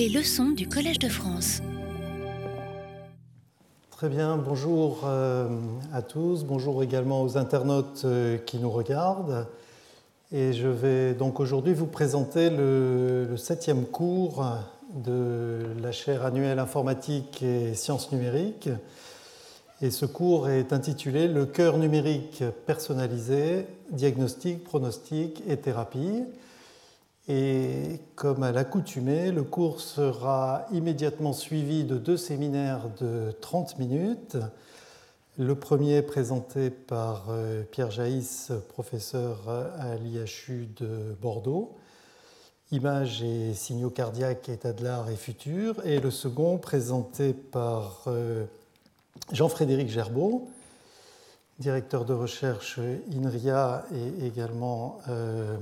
Les 0.00 0.08
leçons 0.08 0.52
du 0.52 0.66
Collège 0.66 0.98
de 0.98 1.10
France. 1.10 1.60
Très 3.90 4.08
bien, 4.08 4.38
bonjour 4.38 5.02
euh, 5.04 5.46
à 5.92 6.00
tous, 6.00 6.44
bonjour 6.44 6.82
également 6.82 7.22
aux 7.22 7.36
internautes 7.36 8.04
euh, 8.06 8.38
qui 8.38 8.56
nous 8.56 8.70
regardent. 8.70 9.46
Et 10.32 10.54
je 10.54 10.68
vais 10.68 11.12
donc 11.12 11.38
aujourd'hui 11.38 11.74
vous 11.74 11.84
présenter 11.84 12.48
le, 12.48 13.36
septième 13.36 13.84
cours 13.84 14.42
de 14.94 15.58
la 15.82 15.92
chaire 15.92 16.24
annuelle 16.24 16.60
informatique 16.60 17.42
et 17.42 17.74
sciences 17.74 18.10
numériques. 18.10 18.70
Et 19.82 19.90
ce 19.90 20.06
cours 20.06 20.48
est 20.48 20.72
intitulé 20.72 21.28
Le 21.28 21.44
cœur 21.44 21.76
numérique 21.76 22.42
personnalisé, 22.64 23.66
diagnostic, 23.90 24.64
pronostic 24.64 25.42
et 25.46 25.58
thérapie. 25.58 26.24
Et 27.28 28.00
comme 28.16 28.42
à 28.42 28.52
l'accoutumée, 28.52 29.30
le 29.30 29.44
cours 29.44 29.80
sera 29.80 30.66
immédiatement 30.72 31.32
suivi 31.32 31.84
de 31.84 31.96
deux 31.96 32.16
séminaires 32.16 32.88
de 33.00 33.32
30 33.40 33.78
minutes 33.78 34.36
le 35.40 35.54
premier 35.54 36.02
présenté 36.02 36.68
par 36.68 37.26
euh, 37.30 37.62
Pierre 37.62 37.90
Jaïs, 37.90 38.52
professeur 38.68 39.48
à 39.48 39.94
l'IHU 39.94 40.68
de 40.76 41.16
Bordeaux, 41.20 41.76
Images 42.72 43.22
et 43.22 43.54
signaux 43.54 43.90
cardiaques, 43.90 44.48
état 44.48 44.72
de 44.72 44.84
l'art 44.84 45.08
et 45.08 45.16
futur. 45.16 45.84
Et 45.86 45.98
le 45.98 46.10
second 46.10 46.58
présenté 46.58 47.32
par 47.32 48.04
euh, 48.06 48.44
Jean-Frédéric 49.32 49.88
Gerbeau, 49.88 50.48
directeur 51.58 52.04
de 52.04 52.12
recherche 52.12 52.78
INRIA 53.10 53.86
et 53.94 54.26
également 54.26 54.98
euh, 55.08 55.56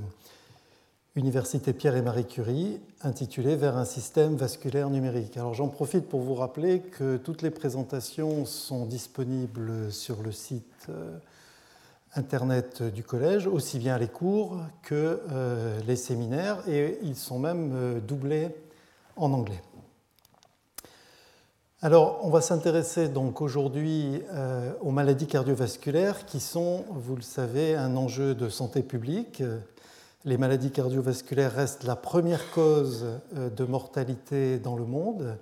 Université 1.15 1.73
Pierre 1.73 1.95
et 1.95 2.03
Marie 2.03 2.25
Curie, 2.25 2.79
intitulé 3.01 3.55
Vers 3.55 3.77
un 3.77 3.85
système 3.85 4.35
vasculaire 4.35 4.91
numérique. 4.91 5.37
Alors 5.37 5.55
j'en 5.55 5.67
profite 5.67 6.07
pour 6.07 6.21
vous 6.21 6.35
rappeler 6.35 6.81
que 6.81 7.17
toutes 7.17 7.41
les 7.41 7.49
présentations 7.49 8.45
sont 8.45 8.85
disponibles 8.85 9.91
sur 9.91 10.21
le 10.21 10.31
site 10.31 10.85
euh, 10.89 11.17
internet 12.13 12.83
du 12.83 13.03
collège, 13.03 13.47
aussi 13.47 13.79
bien 13.79 13.97
les 13.97 14.07
cours 14.07 14.59
que 14.83 15.19
euh, 15.31 15.79
les 15.87 15.95
séminaires, 15.95 16.61
et 16.69 16.99
ils 17.01 17.15
sont 17.15 17.39
même 17.39 17.71
euh, 17.73 17.99
doublés 17.99 18.49
en 19.15 19.33
anglais. 19.33 19.61
Alors, 21.81 22.19
on 22.21 22.29
va 22.29 22.41
s'intéresser 22.41 23.07
donc 23.07 23.39
aujourd'hui 23.39 24.21
aux 24.81 24.91
maladies 24.91 25.27
cardiovasculaires 25.27 26.25
qui 26.25 26.41
sont, 26.41 26.83
vous 26.89 27.15
le 27.15 27.21
savez, 27.21 27.73
un 27.73 27.95
enjeu 27.95 28.35
de 28.35 28.49
santé 28.49 28.83
publique 28.83 29.41
les 30.25 30.37
maladies 30.37 30.71
cardiovasculaires 30.71 31.53
restent 31.53 31.85
la 31.85 31.95
première 31.95 32.51
cause 32.51 33.05
euh, 33.35 33.49
de 33.49 33.63
mortalité 33.63 34.59
dans 34.59 34.75
le 34.75 34.85
monde. 34.85 35.37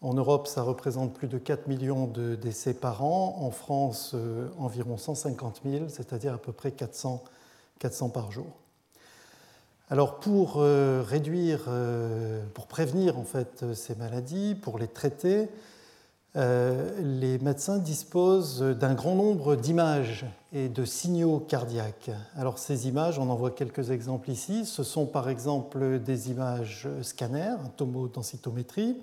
En 0.00 0.14
Europe, 0.14 0.46
ça 0.46 0.62
représente 0.62 1.14
plus 1.14 1.28
de 1.28 1.38
4 1.38 1.68
millions 1.68 2.06
de 2.06 2.34
décès 2.34 2.74
par 2.74 3.04
an. 3.04 3.36
En 3.40 3.50
France, 3.50 4.12
euh, 4.14 4.48
environ 4.58 4.96
150 4.96 5.60
000, 5.64 5.88
c'est-à-dire 5.88 6.34
à 6.34 6.38
peu 6.38 6.52
près 6.52 6.72
400, 6.72 7.22
400 7.78 8.08
par 8.08 8.32
jour. 8.32 8.46
Alors 9.90 10.18
pour 10.18 10.56
euh, 10.56 11.02
réduire, 11.06 11.68
pour 12.54 12.66
prévenir 12.66 13.18
en 13.18 13.24
fait 13.24 13.72
ces 13.74 13.94
maladies, 13.94 14.54
pour 14.54 14.78
les 14.78 14.88
traiter, 14.88 15.48
les 16.38 17.38
médecins 17.40 17.78
disposent 17.78 18.60
d'un 18.60 18.94
grand 18.94 19.14
nombre 19.14 19.56
d'images 19.56 20.24
et 20.52 20.68
de 20.68 20.84
signaux 20.84 21.40
cardiaques. 21.40 22.10
Alors 22.36 22.58
ces 22.58 22.88
images, 22.88 23.18
on 23.18 23.28
en 23.28 23.34
voit 23.34 23.50
quelques 23.50 23.90
exemples 23.90 24.30
ici. 24.30 24.64
Ce 24.64 24.82
sont 24.82 25.06
par 25.06 25.28
exemple 25.28 25.98
des 25.98 26.30
images 26.30 26.88
scanners, 27.02 27.56
tomodensitométrie, 27.76 28.96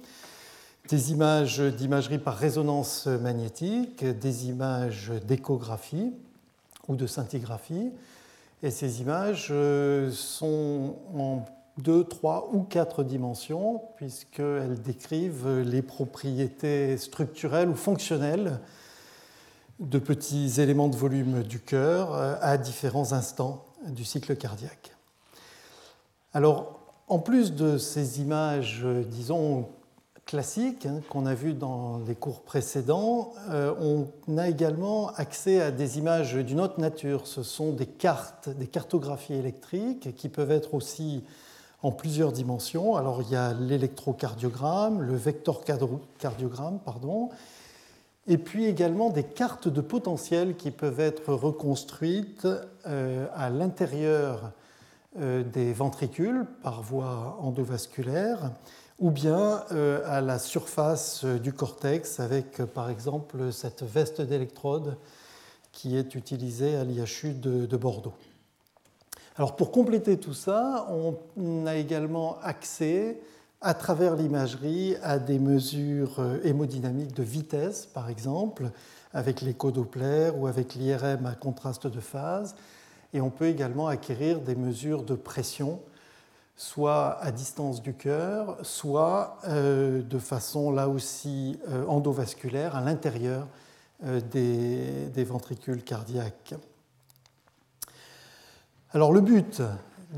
des 0.89 1.11
images 1.11 1.59
d'imagerie 1.59 2.19
par 2.19 2.38
résonance 2.38 3.08
magnétique, 3.08 4.06
des 4.06 4.47
images 4.47 5.11
d'échographie 5.28 6.13
ou 6.88 6.96
de 6.96 7.07
scintigraphie. 7.07 7.91
Et 8.63 8.72
ces 8.72 9.02
images 9.02 9.50
euh, 9.52 10.12
sont 10.12 10.96
en 11.16 11.46
deux, 11.78 12.03
trois 12.03 12.50
ou 12.53 12.63
quatre 12.63 13.03
dimensions, 13.03 13.81
puisqu'elles 13.97 14.81
décrivent 14.81 15.59
les 15.59 15.81
propriétés 15.81 16.97
structurelles 16.97 17.69
ou 17.69 17.75
fonctionnelles 17.75 18.59
de 19.80 20.00
petits 20.00 20.62
éléments 20.62 20.88
de 20.88 20.96
volume 20.96 21.44
du 21.44 21.59
cœur 21.59 22.14
euh, 22.14 22.35
à 22.41 22.58
différents 22.58 23.14
instants 23.14 23.66
du 23.88 24.06
cycle 24.06 24.35
cardiaque. 24.35 24.91
Alors, 26.34 26.80
en 27.08 27.19
plus 27.19 27.53
de 27.53 27.78
ces 27.78 28.22
images, 28.22 28.81
euh, 28.84 29.03
disons, 29.03 29.68
classiques 30.25 30.85
hein, 30.85 31.02
qu'on 31.09 31.25
a 31.25 31.35
vues 31.35 31.53
dans 31.53 32.00
les 32.08 32.16
cours 32.16 32.41
précédents, 32.41 33.34
euh, 33.50 33.74
on 34.28 34.38
a 34.38 34.47
également 34.47 35.09
accès 35.16 35.62
à 35.62 35.72
des 35.72 35.97
images 35.97 36.35
d'une 36.35 36.62
autre 36.62 36.80
nature. 36.80 37.28
Ce 37.28 37.44
sont 37.44 37.74
des 37.74 37.85
cartes, 37.85 38.50
des 38.50 38.68
cartographies 38.68 39.34
électriques 39.34 40.16
qui 40.16 40.30
peuvent 40.30 40.52
être 40.52 40.74
aussi 40.74 41.24
en 41.81 41.91
plusieurs 41.91 42.31
dimensions. 42.31 42.96
Alors 42.96 43.22
il 43.22 43.30
y 43.30 43.36
a 43.36 43.53
l'électrocardiogramme, 43.53 45.02
le 45.02 45.16
vectorcardiogramme, 45.16 46.80
pardon, 46.84 47.30
et 48.28 48.38
puis 48.38 48.66
également 48.66 49.09
des 49.09 49.24
cartes 49.24 49.68
de 49.68 49.81
potentiel 49.81 50.56
qui 50.56 50.72
peuvent 50.72 51.00
être 51.00 51.34
reconstruites 51.34 52.47
euh, 52.88 53.28
à 53.35 53.50
l'intérieur 53.50 54.52
euh, 55.19 55.44
des 55.44 55.74
ventricules 55.74 56.46
par 56.64 56.81
voie 56.81 57.38
endovasculaire 57.41 58.52
ou 58.97 59.12
bien 59.12 59.64
euh, 59.72 60.02
à 60.06 60.22
la 60.22 60.40
surface 60.40 61.25
du 61.25 61.53
cortex 61.53 62.19
avec 62.19 62.58
par 62.58 62.90
exemple 62.90 63.52
cette 63.52 63.84
veste 63.84 64.22
d'électrode 64.22 64.97
qui 65.72 65.97
est 65.97 66.16
utilisée 66.16 66.75
à 66.78 66.84
l'IHU 66.84 67.34
de 67.34 67.78
Bordeaux. 67.78 68.14
Alors 69.38 69.57
pour 69.57 69.72
compléter 69.72 70.18
tout 70.18 70.34
ça, 70.34 70.88
on 70.90 71.66
a 71.66 71.75
également 71.75 72.40
accès 72.41 73.19
à 73.59 73.73
travers 73.73 74.16
l'imagerie 74.16 74.96
à 75.01 75.19
des 75.19 75.40
mesures 75.40 76.19
euh, 76.19 76.40
hémodynamiques 76.44 77.13
de 77.13 77.23
vitesse, 77.23 77.85
par 77.85 78.09
exemple, 78.09 78.69
avec 79.12 79.41
l'écho 79.41 79.72
Doppler 79.72 80.31
ou 80.38 80.47
avec 80.47 80.75
l'IRM 80.75 81.25
à 81.25 81.35
contraste 81.35 81.88
de 81.88 82.00
phase. 82.00 82.56
Et 83.13 83.19
on 83.19 83.29
peut 83.29 83.47
également 83.47 83.88
acquérir 83.88 84.40
des 84.40 84.56
mesures 84.56 85.03
de 85.03 85.16
pression, 85.16 85.81
soit 86.56 87.17
à 87.22 87.31
distance 87.31 87.81
du 87.81 87.94
cœur, 87.94 88.57
soit 88.62 89.40
euh, 89.47 90.02
de 90.02 90.19
façon 90.19 90.72
là 90.72 90.88
aussi 90.88 91.59
euh, 91.69 91.85
endovasculaire 91.88 92.75
à 92.75 92.81
l'intérieur 92.81 93.47
des 94.02 95.23
ventricules 95.23 95.81
cardiaques. 95.81 96.53
Alors 98.95 99.11
le 99.11 99.19
but 99.19 99.61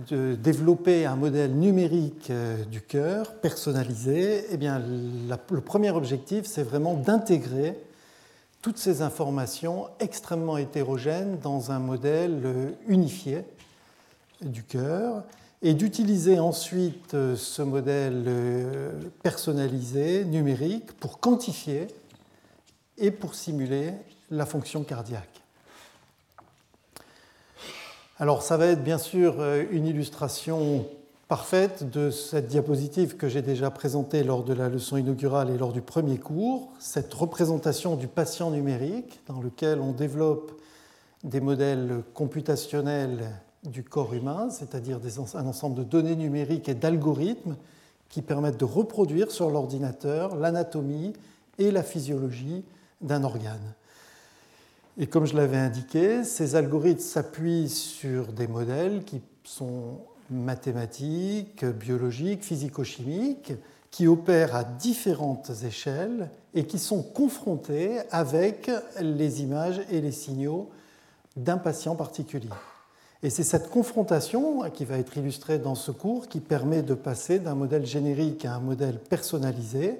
de 0.07 0.35
développer 0.35 1.07
un 1.07 1.15
modèle 1.15 1.55
numérique 1.55 2.29
euh, 2.29 2.63
du 2.65 2.79
cœur 2.79 3.33
personnalisé, 3.37 4.45
eh 4.51 4.57
bien, 4.57 4.79
le 4.79 5.61
premier 5.61 5.89
objectif, 5.89 6.45
c'est 6.45 6.61
vraiment 6.61 6.93
d'intégrer 6.93 7.75
toutes 8.61 8.77
ces 8.77 9.01
informations 9.01 9.87
extrêmement 9.99 10.57
hétérogènes 10.57 11.39
dans 11.39 11.71
un 11.71 11.79
modèle 11.79 12.39
euh, 12.45 12.69
unifié 12.87 13.45
du 14.41 14.61
cœur 14.61 15.23
et 15.63 15.73
d'utiliser 15.73 16.37
ensuite 16.37 17.15
euh, 17.15 17.35
ce 17.35 17.63
modèle 17.63 18.29
personnalisé, 19.23 20.23
numérique, 20.23 20.91
pour 20.99 21.19
quantifier 21.19 21.87
et 22.99 23.09
pour 23.09 23.33
simuler 23.33 23.93
la 24.29 24.45
fonction 24.45 24.83
cardiaque. 24.83 25.36
Alors 28.19 28.41
ça 28.41 28.57
va 28.57 28.65
être 28.65 28.83
bien 28.83 28.97
sûr 28.97 29.35
euh, 29.37 29.63
une 29.69 29.85
illustration 29.85 30.87
parfaite 31.27 31.87
de 31.87 32.09
cette 32.09 32.47
diapositive 32.47 33.15
que 33.15 33.29
j'ai 33.29 33.43
déjà 33.43 33.69
présentée 33.69 34.23
lors 34.23 34.43
de 34.43 34.53
la 34.53 34.69
leçon 34.69 34.97
inaugurale 34.97 35.51
et 35.51 35.57
lors 35.59 35.71
du 35.71 35.81
premier 35.81 36.17
cours, 36.17 36.71
cette 36.79 37.13
représentation 37.13 37.95
du 37.95 38.07
patient 38.07 38.49
numérique 38.49 39.19
dans 39.27 39.39
lequel 39.39 39.79
on 39.81 39.91
développe 39.91 40.59
des 41.23 41.41
modèles 41.41 42.01
computationnels 42.15 43.29
du 43.63 43.83
corps 43.83 44.15
humain, 44.15 44.49
c'est-à-dire 44.49 44.99
un 45.35 45.45
ensemble 45.45 45.75
de 45.75 45.83
données 45.83 46.15
numériques 46.15 46.69
et 46.69 46.73
d'algorithmes 46.73 47.55
qui 48.09 48.23
permettent 48.23 48.59
de 48.59 48.65
reproduire 48.65 49.29
sur 49.29 49.51
l'ordinateur 49.51 50.35
l'anatomie 50.35 51.13
et 51.59 51.69
la 51.69 51.83
physiologie 51.83 52.63
d'un 52.99 53.23
organe. 53.23 53.75
Et 54.99 55.05
comme 55.05 55.25
je 55.25 55.35
l'avais 55.35 55.57
indiqué, 55.57 56.23
ces 56.23 56.55
algorithmes 56.55 56.99
s'appuient 56.99 57.69
sur 57.69 58.33
des 58.33 58.47
modèles 58.47 59.03
qui 59.03 59.21
sont 59.43 59.99
mathématiques, 60.31 61.63
biologiques, 61.65 62.43
physico-chimiques, 62.43 63.53
qui 63.91 64.07
opèrent 64.07 64.55
à 64.55 64.63
différentes 64.63 65.51
échelles 65.63 66.29
et 66.53 66.65
qui 66.65 66.79
sont 66.79 67.03
confrontés 67.03 67.99
avec 68.11 68.71
les 68.99 69.41
images 69.43 69.81
et 69.91 70.01
les 70.01 70.11
signaux 70.11 70.69
d'un 71.35 71.57
patient 71.57 71.95
particulier. 71.95 72.49
Et 73.23 73.29
c'est 73.29 73.43
cette 73.43 73.69
confrontation 73.69 74.69
qui 74.71 74.83
va 74.83 74.97
être 74.97 75.17
illustrée 75.17 75.59
dans 75.59 75.75
ce 75.75 75.91
cours 75.91 76.27
qui 76.27 76.39
permet 76.39 76.81
de 76.81 76.93
passer 76.95 77.39
d'un 77.39 77.55
modèle 77.55 77.85
générique 77.85 78.45
à 78.45 78.55
un 78.55 78.59
modèle 78.59 78.99
personnalisé 78.99 79.97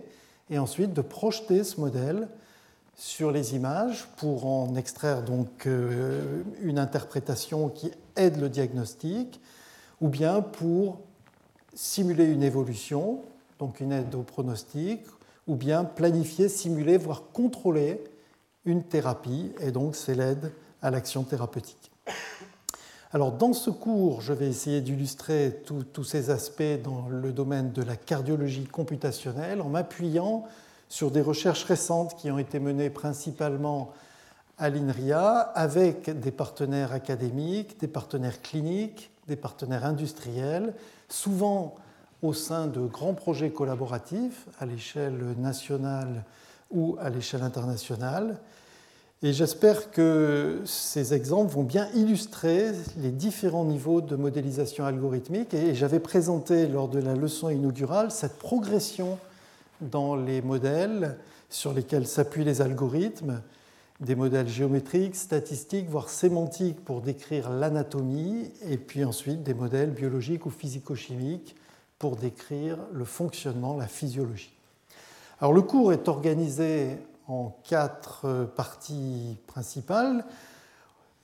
et 0.49 0.59
ensuite 0.59 0.93
de 0.93 1.01
projeter 1.01 1.63
ce 1.63 1.79
modèle 1.79 2.27
sur 2.97 3.31
les 3.31 3.55
images 3.55 4.07
pour 4.17 4.47
en 4.47 4.75
extraire 4.75 5.21
donc 5.21 5.67
euh, 5.67 6.43
une 6.61 6.79
interprétation 6.79 7.69
qui 7.69 7.91
aide 8.15 8.41
le 8.41 8.49
diagnostic 8.49 9.39
ou 10.01 10.09
bien 10.09 10.41
pour 10.41 10.99
simuler 11.75 12.25
une 12.25 12.41
évolution, 12.41 13.21
donc 13.59 13.79
une 13.79 13.91
aide 13.91 14.13
au 14.15 14.23
pronostic, 14.23 15.01
ou 15.45 15.55
bien 15.55 15.85
planifier, 15.85 16.49
simuler, 16.49 16.97
voire 16.97 17.23
contrôler 17.33 18.03
une 18.65 18.83
thérapie, 18.83 19.53
et 19.61 19.71
donc 19.71 19.95
c'est 19.95 20.15
l'aide 20.15 20.51
à 20.81 20.91
l'action 20.91 21.23
thérapeutique. 21.23 21.91
Alors 23.13 23.31
dans 23.31 23.53
ce 23.53 23.69
cours, 23.69 24.21
je 24.21 24.33
vais 24.33 24.47
essayer 24.47 24.81
d'illustrer 24.81 25.61
tous 25.93 26.03
ces 26.03 26.29
aspects 26.29 26.81
dans 26.83 27.07
le 27.07 27.31
domaine 27.31 27.71
de 27.71 27.81
la 27.81 27.95
cardiologie 27.95 28.65
computationnelle 28.65 29.61
en 29.61 29.69
m'appuyant 29.69 30.45
sur 30.89 31.11
des 31.11 31.21
recherches 31.21 31.63
récentes 31.63 32.15
qui 32.15 32.31
ont 32.31 32.39
été 32.39 32.59
menées 32.59 32.89
principalement 32.89 33.91
à 34.57 34.69
l'INRIA 34.69 35.39
avec 35.39 36.09
des 36.19 36.31
partenaires 36.31 36.93
académiques, 36.93 37.79
des 37.79 37.87
partenaires 37.87 38.41
cliniques, 38.41 39.11
des 39.27 39.35
partenaires 39.35 39.85
industriels, 39.85 40.73
souvent 41.09 41.75
au 42.23 42.33
sein 42.33 42.67
de 42.67 42.81
grands 42.81 43.13
projets 43.13 43.51
collaboratifs 43.51 44.47
à 44.59 44.65
l'échelle 44.65 45.35
nationale 45.37 46.23
ou 46.71 46.97
à 46.99 47.09
l'échelle 47.09 47.43
internationale. 47.43 48.39
Et 49.23 49.33
j'espère 49.33 49.89
que 49.91 50.61
ces 50.65 51.13
exemples 51.13 51.51
vont 51.51 51.63
bien 51.63 51.87
illustrer 51.95 52.71
les 52.97 53.09
différents 53.09 53.65
niveaux 53.65 53.99
de 53.99 54.15
modélisation 54.15 54.85
algorithmique. 54.85 55.53
Et 55.55 55.73
j'avais 55.73 55.99
présenté 55.99 56.67
lors 56.67 56.87
de 56.87 56.99
la 56.99 57.15
leçon 57.15 57.49
inaugurale 57.49 58.11
cette 58.11 58.37
progression 58.37 59.17
dans 59.81 60.15
les 60.15 60.41
modèles 60.41 61.17
sur 61.49 61.73
lesquels 61.73 62.07
s'appuient 62.07 62.43
les 62.43 62.61
algorithmes, 62.61 63.41
des 63.99 64.15
modèles 64.15 64.47
géométriques, 64.47 65.15
statistiques, 65.15 65.89
voire 65.89 66.09
sémantiques 66.09 66.83
pour 66.83 67.01
décrire 67.01 67.49
l'anatomie, 67.49 68.51
et 68.63 68.77
puis 68.77 69.03
ensuite 69.03 69.43
des 69.43 69.53
modèles 69.53 69.91
biologiques 69.91 70.45
ou 70.45 70.49
physico-chimiques 70.49 71.55
pour 71.97 72.15
décrire 72.15 72.77
le 72.91 73.05
fonctionnement, 73.05 73.75
la 73.75 73.87
physiologie. 73.87 74.53
Alors 75.39 75.53
le 75.53 75.61
cours 75.61 75.93
est 75.93 76.07
organisé 76.07 76.97
en 77.27 77.55
quatre 77.63 78.45
parties 78.55 79.37
principales. 79.47 80.25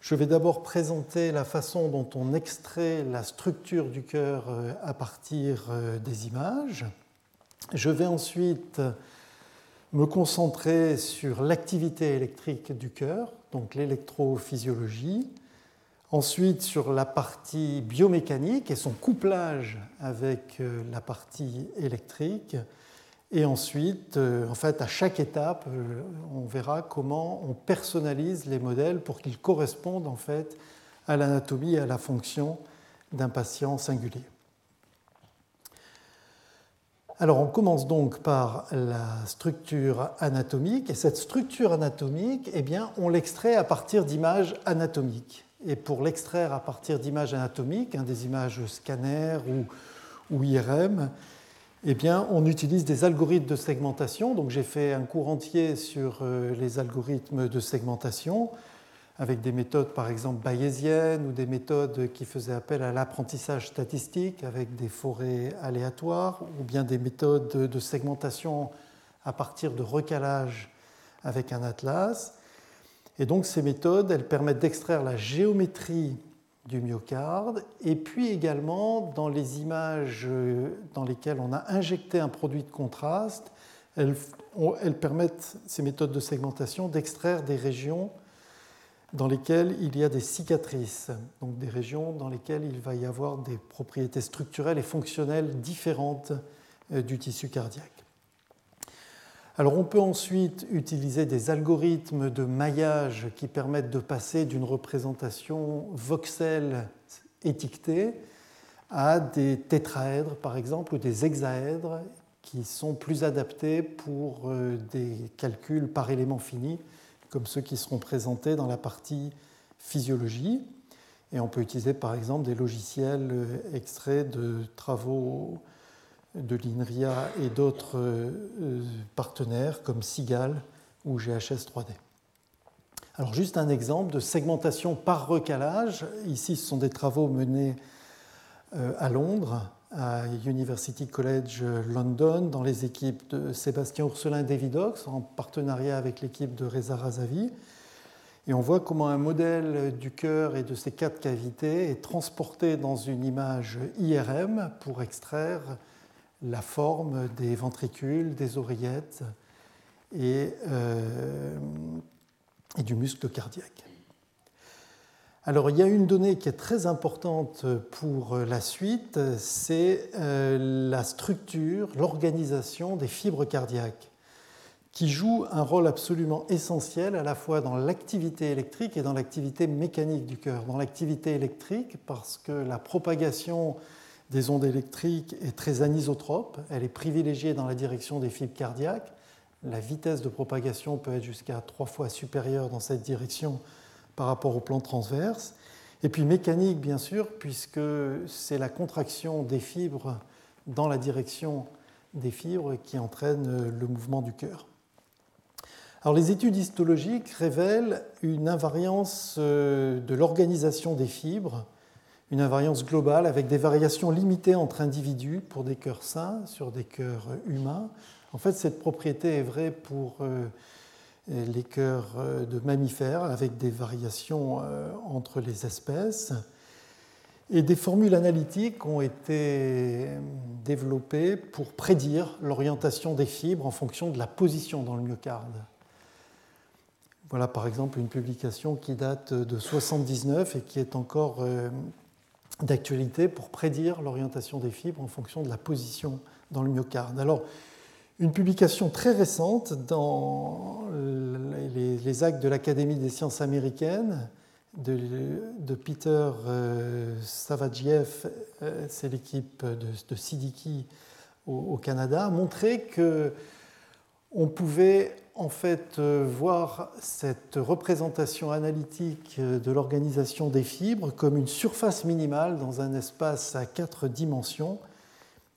Je 0.02 0.16
vais 0.16 0.26
d'abord 0.26 0.64
présenter 0.64 1.32
la 1.32 1.46
façon 1.46 1.88
dont 1.88 2.10
on 2.16 2.34
extrait 2.34 3.06
la 3.06 3.24
structure 3.24 3.90
du 3.90 4.04
cœur 4.04 4.50
euh, 4.50 4.74
à 4.84 4.94
partir 4.94 5.68
euh, 5.70 5.98
des 5.98 6.28
images. 6.28 6.86
Je 7.72 7.90
vais 7.90 8.06
ensuite 8.06 8.82
me 9.94 10.06
concentrer 10.08 10.98
sur 10.98 11.44
l'activité 11.44 12.16
électrique 12.16 12.78
du 12.78 12.90
cœur, 12.90 13.32
donc 13.52 13.76
l'électrophysiologie. 13.76 15.30
Ensuite, 16.12 16.62
sur 16.62 16.94
la 16.94 17.06
partie 17.06 17.82
biomécanique 17.82 18.70
et 18.70 18.76
son 18.76 18.92
couplage 18.92 19.80
avec 20.00 20.58
euh, 20.60 20.84
la 20.92 21.02
partie 21.02 21.68
électrique. 21.78 22.56
Et 23.32 23.46
ensuite, 23.46 24.18
euh, 24.18 24.48
en 24.48 24.54
fait, 24.54 24.82
à 24.84 24.88
chaque 24.88 25.20
étape, 25.20 25.66
euh, 25.68 26.02
on 26.36 26.46
verra 26.46 26.84
comment 26.84 27.44
on 27.50 27.54
personnalise 27.54 28.46
les 28.46 28.60
modèles 28.60 29.00
pour 29.00 29.22
qu'ils 29.22 29.40
correspondent 29.40 30.08
en 30.08 30.16
fait 30.16 30.56
à 31.08 31.18
l'anatomie 31.18 31.74
et 31.74 31.80
à 31.80 31.88
la 31.88 31.98
fonction 31.98 32.60
d'un 33.12 33.30
patient 33.30 33.80
singulier. 33.80 34.22
Alors 37.20 37.40
on 37.40 37.46
commence 37.46 37.88
donc 37.88 38.20
par 38.20 38.66
la 38.72 39.26
structure 39.28 40.10
anatomique 40.20 40.90
et 40.90 40.96
cette 40.96 41.16
structure 41.16 41.72
anatomique, 41.72 42.50
eh 42.54 42.64
on 42.98 43.08
l'extrait 43.08 43.56
à 43.56 43.64
partir 43.64 44.04
d'images 44.04 44.56
anatomiques. 44.66 45.46
Et 45.68 45.76
pour 45.76 46.02
l'extraire 46.04 46.54
à 46.54 46.60
partir 46.60 47.00
d'images 47.00 47.34
anatomiques, 47.34 47.96
hein, 47.96 48.04
des 48.04 48.26
images 48.26 48.66
scanner 48.66 49.38
ou, 50.32 50.44
IRM, 50.44 51.12
eh 51.86 51.96
on 52.32 52.46
utilise 52.48 52.84
des 52.84 53.04
algorithmes 53.04 53.46
de 53.46 53.56
segmentation. 53.56 54.34
Donc, 54.34 54.50
j'ai 54.50 54.64
fait 54.64 54.94
un 54.94 55.04
cours 55.04 55.30
entier 55.30 55.76
sur 55.76 56.20
euh, 56.22 56.54
les 56.60 56.80
algorithmes 56.80 57.48
de 57.48 57.60
segmentation 57.60 58.50
avec 59.20 59.42
des 59.42 59.52
méthodes, 59.52 59.94
par 59.94 60.10
exemple, 60.10 60.44
bayésiennes 60.44 61.28
ou 61.28 61.32
des 61.32 61.46
méthodes 61.46 62.12
qui 62.14 62.26
faisaient 62.26 62.54
appel 62.54 62.82
à 62.82 62.92
l'apprentissage 62.92 63.68
statistique 63.68 64.44
avec 64.44 64.76
des 64.76 64.90
forêts 64.90 65.54
aléatoires 65.62 66.42
ou 66.60 66.64
bien 66.64 66.84
des 66.84 66.98
méthodes 66.98 67.70
de 67.70 67.80
segmentation 67.80 68.72
à 69.24 69.34
partir 69.34 69.72
de 69.72 69.84
recalage 69.84 70.72
avec 71.24 71.52
un 71.52 71.62
atlas. 71.64 72.34
Et 73.20 73.26
donc, 73.26 73.46
ces 73.46 73.62
méthodes, 73.62 74.10
elles 74.12 74.28
permettent 74.28 74.60
d'extraire 74.60 75.04
la 75.04 75.16
géométrie 75.16 76.18
du 76.66 76.82
myocarde, 76.82 77.64
et 77.82 77.96
puis 77.96 78.30
également 78.30 79.12
dans 79.16 79.28
les 79.28 79.60
images 79.60 80.28
dans 80.94 81.04
lesquelles 81.04 81.40
on 81.40 81.52
a 81.52 81.66
injecté 81.68 82.20
un 82.20 82.30
produit 82.30 82.64
de 82.64 82.72
contraste, 82.72 83.52
elles, 83.96 84.16
permettent, 85.00 85.58
ces 85.68 85.84
méthodes 85.84 86.12
de 86.12 86.20
segmentation, 86.20 86.88
d'extraire 86.88 87.44
des 87.44 87.58
régions 87.58 88.10
dans 89.14 89.28
lesquelles 89.28 89.76
il 89.80 89.96
y 89.96 90.04
a 90.04 90.10
des 90.10 90.20
cicatrices, 90.20 91.12
donc 91.40 91.58
des 91.60 91.70
régions 91.70 92.14
dans 92.14 92.30
lesquelles 92.30 92.66
il 92.66 92.80
va 92.80 92.96
y 92.96 93.06
avoir 93.06 93.38
des 93.38 93.58
propriétés 93.58 94.22
structurelles 94.22 94.80
et 94.80 94.84
fonctionnelles 94.84 95.62
différentes 95.62 96.34
euh, 96.92 97.02
du 97.02 97.20
tissu 97.20 97.50
cardiaque. 97.50 97.92
Alors 99.56 99.78
on 99.78 99.84
peut 99.84 100.00
ensuite 100.00 100.66
utiliser 100.72 101.28
des 101.28 101.52
algorithmes 101.52 102.32
de 102.32 102.44
maillage 102.44 103.28
qui 103.36 103.48
permettent 103.48 103.92
de 103.92 104.00
passer 104.00 104.46
d'une 104.46 104.64
représentation 104.64 105.86
voxel 105.94 106.88
étiquetée 107.44 108.16
à 108.90 109.20
des 109.20 109.60
tétraèdres 109.60 110.36
par 110.38 110.58
exemple 110.58 110.96
ou 110.96 110.98
des 110.98 111.24
hexaèdres 111.24 112.02
qui 112.42 112.64
sont 112.64 112.96
plus 112.96 113.24
adaptés 113.24 113.84
pour 113.84 114.50
euh, 114.50 114.76
des 114.92 115.16
calculs 115.38 115.88
par 115.88 116.10
élément 116.10 116.40
fini 116.40 116.80
comme 117.34 117.48
ceux 117.48 117.62
qui 117.62 117.78
seront 117.78 117.98
présentés 117.98 118.56
dans 118.56 118.68
la 118.68 118.78
partie 118.78 119.32
physiologie. 119.80 120.62
Et 121.32 121.40
on 121.40 121.48
peut 121.48 121.62
utiliser 121.62 121.96
par 121.96 122.14
exemple 122.14 122.46
des 122.46 122.54
logiciels 122.54 123.28
euh, 123.32 123.76
extraits 123.76 124.30
de 124.30 124.60
travaux 124.76 125.58
de 126.36 126.56
l'INRIA 126.56 127.30
et 127.42 127.50
d'autres 127.50 127.98
euh, 127.98 128.84
partenaires 129.16 129.82
comme 129.82 130.04
SIGAL 130.04 130.62
ou 131.06 131.18
GHS 131.18 131.66
3D. 131.74 131.88
Alors 133.16 133.34
juste 133.34 133.58
un 133.58 133.68
exemple 133.68 134.14
de 134.14 134.20
segmentation 134.20 134.94
par 134.94 135.26
recalage. 135.26 136.06
Ici, 136.28 136.56
ce 136.56 136.68
sont 136.68 136.78
des 136.78 136.92
travaux 136.92 137.28
menés 137.28 137.76
euh, 138.76 138.94
à 139.00 139.10
Londres, 139.10 139.72
à 139.94 140.24
University 140.46 141.08
College 141.08 141.64
London, 141.88 142.42
dans 142.42 142.64
les 142.64 142.86
équipes 142.86 143.24
de 143.30 143.54
Sébastien 143.54 144.06
Ursulin 144.06 144.40
et 144.40 144.44
David 144.44 144.76
Ox, 144.76 145.08
en 145.08 145.22
partenariat 145.22 145.98
avec 145.98 146.22
l'équipe 146.22 146.56
de 146.56 146.66
Reza 146.66 146.96
Razavi. 146.96 147.52
Et 148.48 148.54
on 148.54 148.62
voit 148.62 148.82
comment 148.82 149.08
un 149.08 149.18
modèle 149.18 149.98
du 149.98 150.12
cœur 150.12 150.58
et 150.58 150.64
de 150.64 150.76
ses 150.76 150.92
quatre 150.92 151.22
cavités 151.22 151.90
est 151.90 152.02
transporté 152.02 152.76
dans 152.76 152.98
une 152.98 153.24
image 153.24 153.80
IRM 154.00 154.72
pour 154.82 155.02
extraire 155.02 155.78
la 156.42 156.62
forme 156.62 157.30
des 157.38 157.56
ventricules, 157.56 158.36
des 158.36 158.58
oreillettes 158.58 159.24
euh, 160.16 161.58
et, 162.78 162.84
du 162.84 162.96
muscle 162.96 163.30
cardiaque. 163.30 163.84
Alors 165.46 165.70
il 165.70 165.78
y 165.78 165.82
a 165.82 165.88
une 165.88 166.08
donnée 166.08 166.38
qui 166.38 166.48
est 166.48 166.54
très 166.54 166.86
importante 166.86 167.66
pour 167.92 168.38
la 168.38 168.62
suite, 168.62 169.20
c'est 169.38 170.10
euh, 170.16 170.90
la 170.90 171.04
structure, 171.04 171.90
l'organisation 171.98 172.96
des 172.96 173.10
fibres 173.10 173.44
cardiaques, 173.44 174.10
qui 174.94 175.10
joue 175.10 175.46
un 175.52 175.64
rôle 175.64 175.88
absolument 175.88 176.46
essentiel 176.48 177.18
à 177.18 177.24
la 177.24 177.36
fois 177.36 177.60
dans 177.60 177.76
l'activité 177.76 178.52
électrique 178.52 178.96
et 178.96 179.02
dans 179.02 179.12
l'activité 179.12 179.68
mécanique 179.68 180.26
du 180.26 180.38
cœur. 180.38 180.64
Dans 180.64 180.78
l'activité 180.78 181.36
électrique, 181.36 181.98
parce 182.06 182.38
que 182.38 182.54
la 182.54 182.80
propagation 182.80 183.76
des 184.30 184.50
ondes 184.50 184.64
électriques 184.64 185.36
est 185.42 185.58
très 185.58 185.82
anisotrope, 185.82 186.58
elle 186.70 186.86
est 186.86 186.88
privilégiée 186.88 187.54
dans 187.54 187.68
la 187.68 187.76
direction 187.76 188.22
des 188.22 188.30
fibres 188.30 188.54
cardiaques. 188.54 189.12
La 189.64 189.82
vitesse 189.82 190.22
de 190.22 190.30
propagation 190.30 190.96
peut 190.96 191.16
être 191.16 191.24
jusqu'à 191.24 191.60
trois 191.60 191.86
fois 191.86 192.08
supérieure 192.08 192.70
dans 192.70 192.80
cette 192.80 193.02
direction 193.02 193.60
par 194.16 194.28
rapport 194.28 194.56
au 194.56 194.60
plan 194.60 194.80
transverse. 194.80 195.56
Et 196.04 196.10
puis 196.10 196.24
mécanique, 196.26 196.80
bien 196.80 196.98
sûr, 196.98 197.28
puisque 197.40 197.80
c'est 198.28 198.58
la 198.58 198.70
contraction 198.70 199.44
des 199.44 199.60
fibres 199.60 200.20
dans 200.68 200.88
la 200.88 200.98
direction 200.98 201.66
des 202.14 202.32
fibres 202.32 202.76
qui 202.84 203.00
entraîne 203.00 203.70
le 203.70 203.88
mouvement 203.88 204.22
du 204.22 204.34
cœur. 204.34 204.68
Alors, 206.02 206.16
les 206.16 206.32
études 206.32 206.58
histologiques 206.58 207.30
révèlent 207.30 208.04
une 208.22 208.50
invariance 208.50 209.36
euh, 209.38 210.02
de 210.02 210.14
l'organisation 210.14 210.96
des 210.96 211.08
fibres 211.08 211.66
une 212.34 212.42
invariance 212.42 212.84
globale 212.84 213.28
avec 213.28 213.46
des 213.46 213.60
variations 213.60 214.10
limitées 214.10 214.56
entre 214.56 214.82
individus 214.82 215.40
pour 215.40 215.64
des 215.64 215.76
cœurs 215.76 216.02
sains 216.02 216.42
sur 216.48 216.72
des 216.72 216.84
cœurs 216.84 217.28
humains. 217.46 217.92
En 218.34 218.40
fait, 218.40 218.54
cette 218.54 218.80
propriété 218.80 219.36
est 219.38 219.44
vraie 219.44 219.70
pour 219.70 220.16
euh, 220.22 220.48
les 221.28 221.64
cœurs 221.64 222.16
euh, 222.18 222.46
de 222.46 222.60
mammifères 222.60 223.24
avec 223.24 223.58
des 223.58 223.70
variations 223.70 224.60
euh, 224.62 224.92
entre 225.06 225.40
les 225.40 225.66
espèces. 225.66 226.34
Et 227.50 227.62
des 227.62 227.76
formules 227.76 228.16
analytiques 228.16 228.86
ont 228.86 229.02
été 229.02 230.08
développées 230.66 231.36
pour 231.36 231.74
prédire 231.74 232.38
l'orientation 232.42 233.14
des 233.14 233.26
fibres 233.26 233.66
en 233.66 233.72
fonction 233.72 234.10
de 234.10 234.18
la 234.18 234.28
position 234.28 234.82
dans 234.84 234.96
le 234.96 235.04
myocarde. 235.04 235.62
Voilà 237.30 237.48
par 237.48 237.68
exemple 237.68 238.00
une 238.00 238.08
publication 238.08 238.76
qui 238.76 238.96
date 238.96 239.34
de 239.34 239.60
79 239.60 240.56
et 240.56 240.62
qui 240.62 240.80
est 240.80 240.96
encore 240.96 241.38
euh, 241.40 241.70
d'actualité 242.62 243.28
pour 243.28 243.50
prédire 243.50 244.02
l'orientation 244.02 244.60
des 244.60 244.72
fibres 244.72 245.02
en 245.02 245.08
fonction 245.08 245.42
de 245.42 245.50
la 245.50 245.58
position 245.58 246.20
dans 246.52 246.64
le 246.64 246.70
myocarde. 246.70 247.20
Alors, 247.20 247.42
une 248.24 248.32
publication 248.32 248.90
très 248.90 249.12
récente 249.12 249.74
dans 249.74 250.84
les, 251.76 252.24
actes 252.24 252.42
de 252.42 252.48
l'Académie 252.48 252.96
des 252.96 253.10
sciences 253.10 253.42
américaines 253.42 254.30
de, 254.78 255.76
Peter 255.76 256.32
euh, 256.48 257.16
euh, 257.38 258.86
c'est 258.88 259.10
l'équipe 259.10 259.66
de, 259.66 260.16
Sidiki 260.16 260.86
au, 261.46 261.78
Canada, 261.78 262.26
a 262.26 262.30
montré 262.30 262.82
que 262.82 263.34
on 264.32 264.48
pouvait 264.48 265.16
en 265.36 265.50
fait 265.50 266.00
euh, 266.00 266.26
voir 266.28 266.92
cette 267.00 267.56
représentation 267.58 268.52
analytique 268.52 269.40
de 269.40 269.72
l'organisation 269.72 270.48
des 270.48 270.64
fibres 270.64 271.12
comme 271.12 271.38
une 271.38 271.48
surface 271.48 272.06
minimale 272.06 272.58
dans 272.58 272.82
un 272.82 272.94
espace 272.94 273.56
à 273.56 273.66
quatre 273.66 274.08
dimensions. 274.08 274.80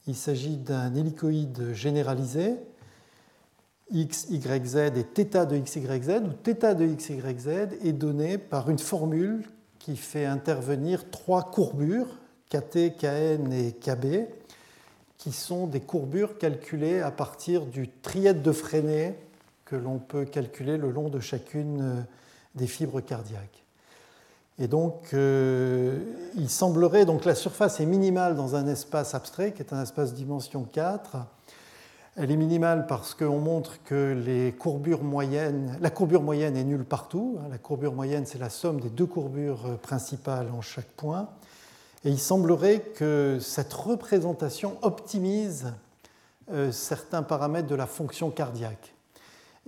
Il 0.07 0.15
s'agit 0.15 0.57
d'un 0.57 0.95
hélicoïde 0.95 1.73
généralisé 1.73 2.57
x, 3.91 4.27
y, 4.31 4.67
z 4.67 4.77
et 4.97 5.05
θ 5.15 5.47
de 5.47 5.57
x, 5.57 5.77
y, 5.77 6.03
z, 6.03 6.23
où 6.25 6.33
θ 6.45 6.75
de 6.75 6.87
x, 6.87 7.11
y, 7.11 7.41
z 7.41 7.49
est 7.83 7.93
donné 7.93 8.39
par 8.39 8.71
une 8.71 8.79
formule 8.79 9.45
qui 9.79 9.97
fait 9.97 10.27
intervenir 10.27 11.11
trois 11.11 11.51
courbures, 11.51 12.19
kt, 12.51 12.97
kn 12.99 13.53
et 13.53 13.73
kb, 13.73 14.29
qui 15.19 15.33
sont 15.33 15.67
des 15.67 15.81
courbures 15.81 16.39
calculées 16.39 17.01
à 17.01 17.11
partir 17.11 17.67
du 17.67 17.89
trièdre 17.89 18.43
de 18.43 18.53
Freinet 18.53 19.19
que 19.65 19.77
l'on 19.77 19.99
peut 19.99 20.25
calculer 20.25 20.77
le 20.77 20.91
long 20.91 21.09
de 21.09 21.21
chacune 21.21 21.81
euh, 21.81 22.01
des 22.55 22.67
fibres 22.67 23.01
cardiaques. 23.01 23.66
Et 24.59 24.69
donc, 24.69 25.11
euh, 25.13 25.99
il 26.37 26.49
semblerait, 26.49 27.05
donc 27.05 27.25
la 27.25 27.35
surface 27.35 27.81
est 27.81 27.87
minimale 27.87 28.37
dans 28.37 28.57
un 28.57 28.67
espace 28.67 29.15
abstrait, 29.15 29.53
qui 29.53 29.63
est 29.63 29.73
un 29.73 29.83
espace 29.83 30.15
dimension 30.15 30.65
4, 30.65 31.19
elle 32.19 32.31
est 32.31 32.37
minimale 32.37 32.87
parce 32.87 33.15
qu'on 33.15 33.39
montre 33.39 33.83
que 33.85 34.17
la 34.25 34.51
courbure 34.53 35.03
moyenne 35.03 36.57
est 36.57 36.65
nulle 36.65 36.85
partout. 36.87 37.39
Hein. 37.39 37.49
La 37.51 37.59
courbure 37.59 37.93
moyenne, 37.93 38.25
c'est 38.25 38.39
la 38.39 38.49
somme 38.49 38.81
des 38.81 38.89
deux 38.89 39.05
courbures 39.05 39.67
euh, 39.67 39.77
principales 39.77 40.49
en 40.57 40.63
chaque 40.63 40.89
point. 40.89 41.29
Et 42.07 42.11
il 42.11 42.19
semblerait 42.19 42.81
que 42.81 43.37
cette 43.41 43.75
représentation 43.75 44.79
optimise 44.81 45.75
euh, 46.51 46.73
certains 46.73 47.23
paramètres 47.23 47.69
de 47.69 47.75
la 47.75 47.87
fonction 47.87 48.31
cardiaque, 48.31 48.95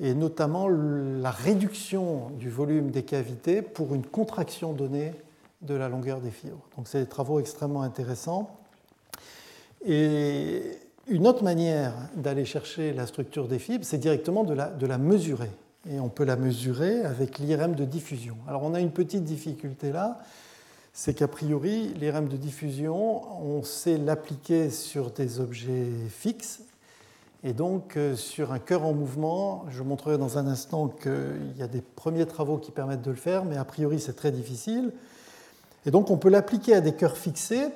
et 0.00 0.14
notamment 0.14 0.68
la 0.68 1.30
réduction 1.30 2.30
du 2.38 2.50
volume 2.50 2.90
des 2.90 3.02
cavités 3.02 3.62
pour 3.62 3.94
une 3.94 4.04
contraction 4.04 4.72
donnée 4.72 5.12
de 5.62 5.74
la 5.74 5.88
longueur 5.88 6.20
des 6.20 6.30
fibres. 6.30 6.64
Donc 6.76 6.86
c'est 6.86 7.00
des 7.00 7.08
travaux 7.08 7.40
extrêmement 7.40 7.82
intéressants. 7.82 8.56
Et 9.84 10.62
une 11.08 11.26
autre 11.26 11.42
manière 11.42 11.94
d'aller 12.14 12.44
chercher 12.44 12.92
la 12.92 13.06
structure 13.06 13.48
des 13.48 13.58
fibres, 13.58 13.84
c'est 13.84 13.98
directement 13.98 14.44
de 14.44 14.54
la, 14.54 14.98
mesurer. 14.98 15.50
Et 15.90 15.98
on 15.98 16.08
peut 16.08 16.24
la 16.24 16.36
mesurer 16.36 17.02
avec 17.02 17.38
l'IRM 17.38 17.74
de 17.74 17.84
diffusion. 17.84 18.36
Alors 18.46 18.62
on 18.62 18.74
a 18.74 18.80
une 18.80 18.90
petite 18.90 19.24
difficulté 19.24 19.90
là, 19.90 20.20
c'est 20.92 21.14
qu'a 21.14 21.28
priori, 21.28 21.94
l'IRM 21.94 22.28
de 22.28 22.36
diffusion, 22.36 23.22
on 23.42 23.62
sait 23.62 23.96
l'appliquer 23.96 24.68
sur 24.70 25.10
des 25.10 25.40
objets 25.40 25.86
fixes. 26.10 26.60
Et 27.44 27.52
donc 27.52 27.96
euh, 27.96 28.16
sur 28.16 28.52
un 28.52 28.58
cœur 28.58 28.84
en 28.84 28.92
mouvement, 28.92 29.64
je 29.70 29.82
montrerai 29.82 30.18
dans 30.18 30.38
un 30.38 30.46
instant 30.46 30.88
qu'il 30.88 31.54
y 31.56 31.62
a 31.62 31.68
des 31.68 31.80
premiers 31.80 32.26
travaux 32.26 32.58
qui 32.58 32.72
permettent 32.72 33.02
de 33.02 33.10
le 33.10 33.16
faire, 33.16 33.44
mais 33.44 33.56
a 33.56 33.64
priori 33.64 34.00
c'est 34.00 34.14
très 34.14 34.32
difficile. 34.32 34.92
Et 35.86 35.90
donc 35.90 36.10
on 36.10 36.16
peut 36.16 36.30
l'appliquer 36.30 36.74
à 36.74 36.80
des 36.80 36.94
cœurs 36.94 37.16
fixés 37.16 37.68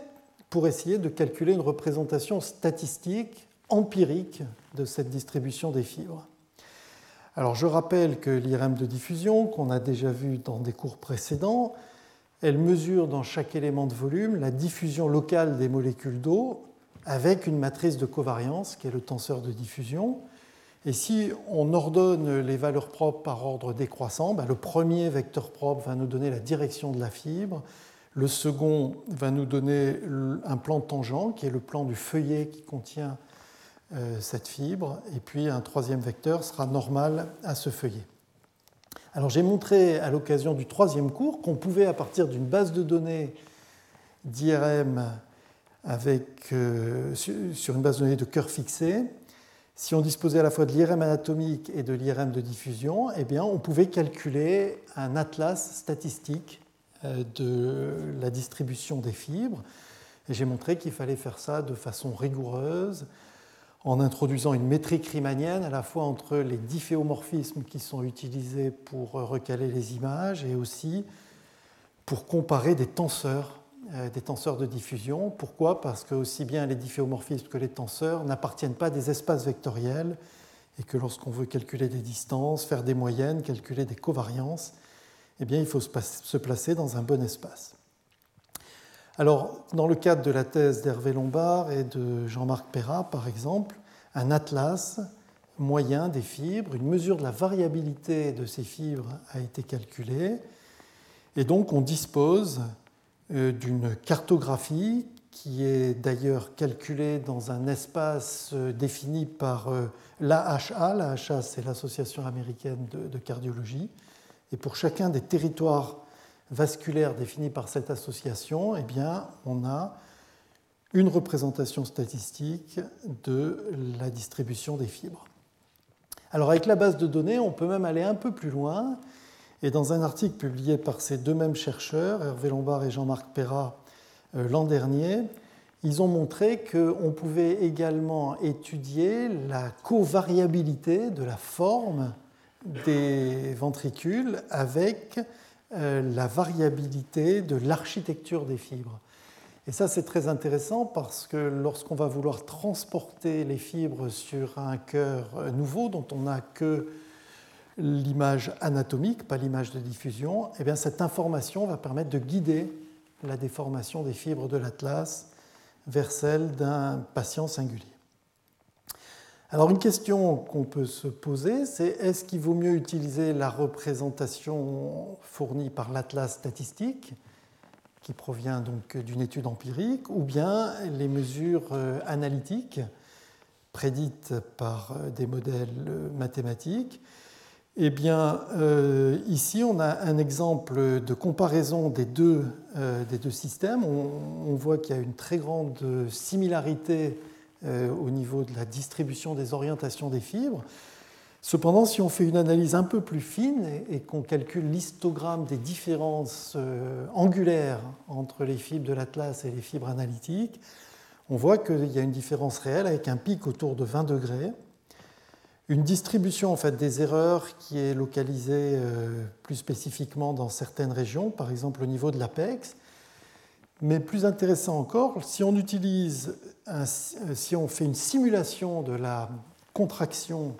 pour 0.51 0.67
essayer 0.67 0.99
de 0.99 1.09
calculer 1.09 1.53
une 1.53 1.61
représentation 1.61 2.41
statistique 2.41 3.49
empirique 3.69 4.43
de 4.75 4.85
cette 4.85 5.09
distribution 5.09 5.71
des 5.71 5.85
fibres. 5.85 6.27
Alors 7.37 7.55
je 7.55 7.67
rappelle 7.67 8.19
que 8.19 8.31
l'IRM 8.31 8.75
de 8.75 8.85
diffusion, 8.85 9.47
qu'on 9.47 9.71
a 9.71 9.79
déjà 9.79 10.11
vu 10.11 10.39
dans 10.39 10.59
des 10.59 10.73
cours 10.73 10.99
précédents, 10.99 11.73
elle 12.43 12.59
mesure 12.59 13.07
dans 13.07 13.23
chaque 13.23 13.55
élément 13.55 13.87
de 13.87 13.95
volume 13.95 14.37
la 14.37 14.51
diffusion 14.51 15.09
locale 15.09 15.57
des 15.57 15.69
molécules 15.69 16.21
d'eau 16.21 16.65
avec 17.07 17.47
une 17.47 17.59
matrice 17.59 17.97
de 17.97 18.07
covariance 18.07 18.77
qui 18.77 18.87
est 18.87 18.91
le 18.91 19.01
tenseur 19.01 19.41
de 19.41 19.53
diffusion. 19.53 20.21
Et 20.85 20.93
si 20.93 21.31
on 21.49 21.75
ordonne 21.75 22.41
les 22.41 22.57
valeurs 22.57 22.89
propres 22.89 23.23
par 23.23 23.47
ordre 23.47 23.73
décroissant, 23.73 24.35
ben, 24.35 24.47
le 24.47 24.55
premier 24.55 25.09
vecteur 25.09 25.51
propre 25.51 25.87
va 25.87 25.95
nous 25.95 26.07
donner 26.07 26.31
la 26.31 26.41
direction 26.41 26.91
de 26.91 26.99
la 26.99 27.11
fibre, 27.11 27.63
le 28.15 28.27
second 28.27 28.97
va 29.09 29.31
nous 29.31 29.47
donner 29.47 29.97
un 30.45 30.57
plan 30.57 30.81
tangent, 30.81 31.33
qui 31.35 31.47
est 31.47 31.51
le 31.51 31.61
plan 31.61 31.85
du 31.85 31.95
feuillet 31.95 32.49
qui 32.49 32.63
contient 32.63 33.17
euh, 33.95 34.21
cette 34.21 34.49
fibre. 34.49 35.01
Et 35.17 35.21
puis 35.21 35.49
un 35.49 35.61
troisième 35.61 36.01
vecteur 36.01 36.45
sera 36.45 36.67
normal 36.67 37.29
à 37.43 37.55
ce 37.55 37.71
feuillet. 37.71 38.05
Alors 39.15 39.31
j'ai 39.31 39.43
montré 39.43 39.99
à 39.99 40.11
l'occasion 40.11 40.53
du 40.55 40.67
troisième 40.67 41.11
cours 41.11 41.43
qu'on 41.43 41.55
pouvait, 41.55 41.87
à 41.87 41.93
partir 41.95 42.29
d'une 42.29 42.47
base 42.47 42.73
de 42.73 42.83
données 42.83 43.35
d'IRM 44.25 45.05
euh, 45.89 47.15
sur 47.15 47.75
une 47.75 47.83
base 47.83 47.97
de 47.97 48.05
données 48.05 48.17
de 48.17 48.25
cœur 48.25 48.51
fixé, 48.51 49.05
si 49.75 49.95
on 49.95 50.01
disposait 50.01 50.39
à 50.39 50.43
la 50.43 50.51
fois 50.51 50.67
de 50.67 50.73
l'IRM 50.73 51.03
anatomique 51.03 51.71
et 51.75 51.83
de 51.83 51.93
l'IRM 51.93 52.31
de 52.31 52.41
diffusion, 52.41 53.11
eh 53.17 53.25
bien, 53.25 53.43
on 53.43 53.59
pouvait 53.59 53.87
calculer 53.87 54.79
un 54.97 55.17
atlas 55.17 55.77
statistique 55.77 56.61
euh, 57.05 57.25
de 57.35 58.21
la 58.21 58.31
distribution 58.31 58.99
des 58.99 59.13
fibres. 59.13 59.63
J'ai 60.29 60.45
montré 60.45 60.77
qu'il 60.79 60.93
fallait 60.93 61.17
faire 61.17 61.39
ça 61.39 61.63
de 61.63 61.75
façon 61.75 62.15
rigoureuse, 62.15 63.07
en 63.85 63.99
introduisant 63.99 64.55
une 64.55 64.67
métrique 64.69 65.09
riemannienne 65.09 65.65
à 65.65 65.71
la 65.71 65.83
fois 65.83 66.05
entre 66.05 66.37
les 66.37 66.59
difféomorphismes 66.59 67.65
qui 67.65 67.81
sont 67.81 68.05
utilisés 68.05 68.71
pour 68.71 69.11
recaler 69.13 69.67
les 69.67 69.95
images 69.95 70.45
et 70.45 70.55
aussi 70.55 71.05
pour 72.07 72.27
comparer 72.27 72.77
des 72.77 72.87
tenseurs, 72.87 73.62
des 74.15 74.21
tenseurs 74.21 74.57
de 74.57 74.67
diffusion. 74.67 75.31
Pourquoi? 75.31 75.81
Parce 75.81 76.05
que 76.05 76.15
aussi 76.15 76.45
bien 76.45 76.67
les 76.67 76.75
difféomorphismes 76.75 77.49
que 77.49 77.59
les 77.59 77.69
tenseurs 77.69 78.25
n'appartiennent 78.25 78.75
pas 78.75 78.87
à 78.87 78.91
des 78.91 79.11
espaces 79.11 79.45
vectoriels 79.45 80.17
et 80.79 80.83
que 80.83 80.97
lorsqu'on 80.97 81.31
veut 81.31 81.47
calculer 81.47 81.89
des 81.89 81.99
distances, 81.99 82.65
faire 82.65 82.83
des 82.83 82.95
moyennes, 82.95 83.43
calculer 83.43 83.85
des 83.85 83.95
covariances, 83.95 84.73
eh 85.41 85.45
bien, 85.45 85.59
il 85.59 85.67
faut 85.67 85.81
se 85.81 86.37
placer 86.37 86.75
dans 86.75 86.97
un 86.97 87.03
bon 87.03 87.23
espace. 87.23 87.75
Alors, 89.19 89.65
dans 89.75 89.87
le 89.87 89.95
cadre 89.95 90.23
de 90.23 90.31
la 90.31 90.45
thèse 90.45 90.83
d'Hervé 90.83 91.13
Lombard 91.13 91.71
et 91.71 91.85
de 91.85 92.27
Jean-Marc 92.29 92.67
Perrat, 92.73 93.11
par 93.11 93.29
exemple, 93.29 93.77
un 94.15 94.31
atlas 94.31 95.01
moyen 95.59 96.09
des 96.09 96.23
fibres, 96.23 96.75
une 96.75 96.89
mesure 96.89 97.17
de 97.17 97.23
la 97.23 97.31
variabilité 97.31 98.33
de 98.33 98.47
ces 98.47 98.65
fibres 98.65 99.19
a 99.33 99.41
été 99.41 99.63
calculée. 99.63 100.39
Et 101.37 101.45
donc, 101.45 101.73
on 101.73 101.81
dispose 101.81 102.61
euh, 102.61 102.82
d'une 103.33 103.97
cartographie 103.97 105.07
qui 105.31 105.65
est 105.65 105.95
d'ailleurs 105.95 106.55
calculée 106.55 107.19
dans 107.19 107.51
un 107.51 107.67
espace 107.67 108.51
euh, 108.53 108.73
défini 108.73 109.25
par 109.25 109.69
euh, 109.69 109.87
l'AHA. 110.21 110.95
L'AHA, 110.95 111.41
c'est 111.41 111.65
l'Association 111.65 112.27
américaine 112.27 112.87
de 112.93 113.19
cardiologie. 113.19 113.89
Et 114.53 114.57
pour 114.59 114.77
chacun 114.77 115.09
des 115.09 115.23
territoires 115.23 115.97
vasculaires 116.51 117.15
définis 117.15 117.51
par 117.51 117.69
cette 117.69 117.91
association, 117.91 118.77
eh 118.77 118.83
bien, 118.83 119.27
on 119.47 119.65
a 119.65 119.97
une 120.93 121.09
représentation 121.09 121.87
statistique 121.87 122.79
de 123.25 123.65
la 123.99 124.11
distribution 124.11 124.77
des 124.77 124.87
fibres. 124.87 125.25
Alors 126.31 126.51
avec 126.51 126.67
la 126.67 126.77
base 126.77 126.99
de 126.99 127.07
données, 127.07 127.39
on 127.39 127.51
peut 127.51 127.67
même 127.67 127.87
aller 127.87 128.03
un 128.03 128.15
peu 128.15 128.35
plus 128.35 128.51
loin. 128.51 128.99
Et 129.65 129.71
dans 129.71 129.93
un 129.93 130.03
article 130.03 130.35
publié 130.35 130.77
par 130.77 131.01
ces 131.01 131.19
deux 131.19 131.35
mêmes 131.35 131.55
chercheurs, 131.55 132.25
Hervé 132.25 132.49
Lombard 132.49 132.85
et 132.85 132.91
Jean-Marc 132.91 133.27
Perrat, 133.33 133.77
euh, 134.35 134.49
l'an 134.49 134.65
dernier, 134.65 135.23
ils 135.85 136.03
ont 136.03 136.09
montré 136.09 136.65
qu'on 136.65 137.13
pouvait 137.13 137.63
également 137.63 138.37
étudier 138.41 139.29
la 139.29 139.71
covariabilité 139.85 141.11
de 141.11 141.23
la 141.23 141.37
forme 141.37 142.13
des 142.85 143.55
ventricules 143.55 144.43
avec 144.51 145.21
euh, 145.75 146.03
la 146.13 146.27
variabilité 146.27 147.41
de 147.41 147.55
l'architecture 147.55 148.47
des 148.47 148.57
fibres. 148.57 148.99
Et 149.69 149.73
ça, 149.73 149.87
c'est 149.87 150.03
très 150.03 150.27
intéressant 150.27 150.87
parce 150.87 151.29
que 151.29 151.37
lorsqu'on 151.37 151.95
va 151.95 152.09
vouloir 152.09 152.45
transporter 152.45 153.45
les 153.45 153.59
fibres 153.59 154.09
sur 154.09 154.59
un 154.59 154.77
cœur 154.77 155.53
nouveau 155.53 155.89
dont 155.89 156.07
on 156.11 156.23
n'a 156.23 156.41
que 156.41 156.89
l'image 157.79 158.53
anatomique, 158.61 159.27
pas 159.27 159.37
l'image 159.37 159.73
de 159.73 159.81
diffusion, 159.81 160.51
eh 160.59 160.65
bien, 160.65 160.77
cette 160.77 161.01
information 161.01 161.67
va 161.67 161.77
permettre 161.77 162.11
de 162.11 162.19
guider 162.19 162.73
la 163.23 163.37
déformation 163.37 164.03
des 164.03 164.13
fibres 164.13 164.49
de 164.49 164.57
l'atlas 164.57 165.29
vers 165.87 166.11
celle 166.11 166.53
d'un 166.53 167.05
patient 167.15 167.47
singulier. 167.47 167.87
Alors 169.51 169.69
une 169.69 169.79
question 169.79 170.37
qu'on 170.37 170.65
peut 170.65 170.87
se 170.87 171.09
poser, 171.09 171.67
c'est 171.67 171.89
est-ce 172.01 172.25
qu'il 172.25 172.41
vaut 172.41 172.55
mieux 172.55 172.73
utiliser 172.73 173.35
la 173.35 173.51
représentation 173.51 175.19
fournie 175.21 175.69
par 175.69 175.93
l'atlas 175.93 176.33
statistique, 176.33 177.13
qui 178.03 178.15
provient 178.15 178.61
donc 178.61 178.97
d'une 178.97 179.21
étude 179.21 179.47
empirique, 179.47 180.09
ou 180.09 180.23
bien 180.23 180.73
les 180.99 181.07
mesures 181.07 181.69
euh, 181.73 182.01
analytiques 182.07 182.81
prédites 183.73 184.35
par 184.57 184.93
euh, 184.93 185.11
des 185.11 185.27
modèles 185.27 185.69
euh, 185.87 186.09
mathématiques 186.19 187.01
eh 187.77 187.91
bien, 187.91 188.41
ici, 189.27 189.65
on 189.65 189.81
a 189.81 190.03
un 190.03 190.19
exemple 190.19 191.01
de 191.01 191.15
comparaison 191.15 191.89
des 191.89 192.05
deux, 192.05 192.45
deux 192.75 193.31
systèmes. 193.31 193.83
On, 193.85 194.55
voit 194.55 194.79
qu'il 194.79 194.95
y 194.95 194.99
a 194.99 195.03
une 195.03 195.15
très 195.15 195.39
grande 195.39 195.79
similarité 196.11 197.19
au 197.65 198.11
niveau 198.11 198.45
de 198.45 198.55
la 198.55 198.67
distribution 198.67 199.35
des 199.35 199.55
orientations 199.55 200.11
des 200.11 200.21
fibres. 200.21 200.63
Cependant, 201.45 201.87
si 201.87 202.01
on 202.01 202.09
fait 202.09 202.25
une 202.25 202.37
analyse 202.37 202.77
un 202.77 202.85
peu 202.85 203.01
plus 203.01 203.21
fine 203.21 203.65
et, 203.91 203.99
qu'on 203.99 204.23
calcule 204.23 204.71
l'histogramme 204.71 205.45
des 205.45 205.57
différences 205.57 206.53
euh, 206.55 207.05
angulaires 207.15 207.81
entre 208.07 208.45
les 208.45 208.57
fibres 208.57 208.87
de 208.87 208.93
l'atlas 208.93 209.45
et 209.45 209.51
les 209.51 209.61
fibres 209.61 209.89
analytiques, 209.89 210.61
on 211.29 211.35
voit 211.35 211.59
qu'il 211.59 211.91
y 211.91 211.99
a 211.99 212.03
une 212.03 212.13
différence 212.13 212.59
réelle 212.59 212.87
avec 212.87 213.09
un 213.09 213.17
pic 213.17 213.49
autour 213.49 213.75
de 213.75 213.85
20 213.85 214.05
degrés, 214.05 214.53
une 215.69 215.83
distribution 215.83 216.53
en 216.53 216.57
fait, 216.57 216.77
des 216.77 217.03
erreurs 217.03 217.57
qui 217.59 217.79
est 217.79 217.95
localisée 217.95 218.75
euh, 218.77 219.25
plus 219.43 219.57
spécifiquement 219.57 220.33
dans 220.33 220.49
certaines 220.49 220.93
régions, 220.93 221.31
par 221.31 221.51
exemple 221.51 221.83
au 221.83 221.87
niveau 221.87 222.11
de 222.11 222.19
l'apex. 222.19 222.75
Mais 223.81 223.99
plus 223.99 224.25
intéressant 224.25 224.79
encore, 224.79 225.25
si 225.25 225.43
on 225.43 225.57
utilise, 225.57 226.37
si 227.35 227.57
on 227.57 227.67
fait 227.67 227.85
une 227.85 227.97
simulation 227.97 228.83
de 228.83 228.93
la 228.93 229.29
contraction 229.73 230.55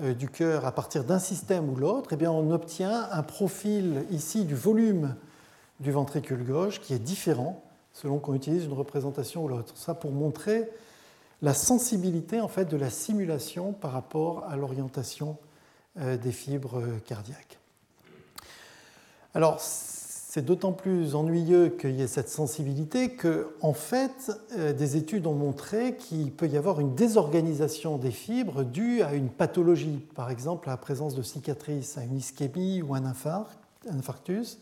euh, 0.00 0.12
du 0.12 0.28
cœur 0.28 0.64
à 0.64 0.72
partir 0.72 1.04
d'un 1.04 1.20
système 1.20 1.70
ou 1.70 1.76
l'autre, 1.76 2.10
eh 2.12 2.16
bien 2.16 2.32
on 2.32 2.50
obtient 2.50 3.08
un 3.12 3.22
profil 3.22 4.04
ici 4.10 4.44
du 4.44 4.56
volume 4.56 5.14
du 5.78 5.92
ventricule 5.92 6.44
gauche 6.44 6.80
qui 6.80 6.94
est 6.94 6.98
différent 6.98 7.62
selon 7.92 8.18
qu'on 8.18 8.34
utilise 8.34 8.64
une 8.64 8.72
représentation 8.72 9.44
ou 9.44 9.48
l'autre. 9.48 9.72
Ça 9.76 9.94
pour 9.94 10.10
montrer 10.10 10.68
la 11.44 11.54
sensibilité 11.54 12.40
en 12.40 12.48
fait 12.48 12.64
de 12.64 12.76
la 12.76 12.90
simulation 12.90 13.72
par 13.72 13.92
rapport 13.92 14.44
à 14.48 14.56
l'orientation 14.56 15.36
euh, 15.98 16.16
des 16.16 16.32
fibres 16.32 16.82
cardiaques. 17.06 17.58
Alors 19.34 19.60
c'est 19.60 20.44
d'autant 20.44 20.72
plus 20.72 21.14
ennuyeux 21.14 21.68
qu'il 21.68 21.94
y 21.94 22.02
ait 22.02 22.08
cette 22.08 22.28
sensibilité 22.28 23.10
que, 23.10 23.54
en 23.60 23.72
fait, 23.72 24.32
euh, 24.56 24.72
des 24.72 24.96
études 24.96 25.28
ont 25.28 25.34
montré 25.34 25.94
qu'il 25.94 26.32
peut 26.32 26.48
y 26.48 26.56
avoir 26.56 26.80
une 26.80 26.96
désorganisation 26.96 27.98
des 27.98 28.10
fibres 28.10 28.64
due 28.64 29.02
à 29.02 29.14
une 29.14 29.28
pathologie, 29.28 30.04
par 30.16 30.30
exemple 30.30 30.68
à 30.68 30.72
la 30.72 30.76
présence 30.76 31.14
de 31.14 31.22
cicatrices, 31.22 31.98
à 31.98 32.02
une 32.02 32.16
ischémie 32.16 32.82
ou 32.82 32.96
un, 32.96 33.04
infarctus. 33.88 34.58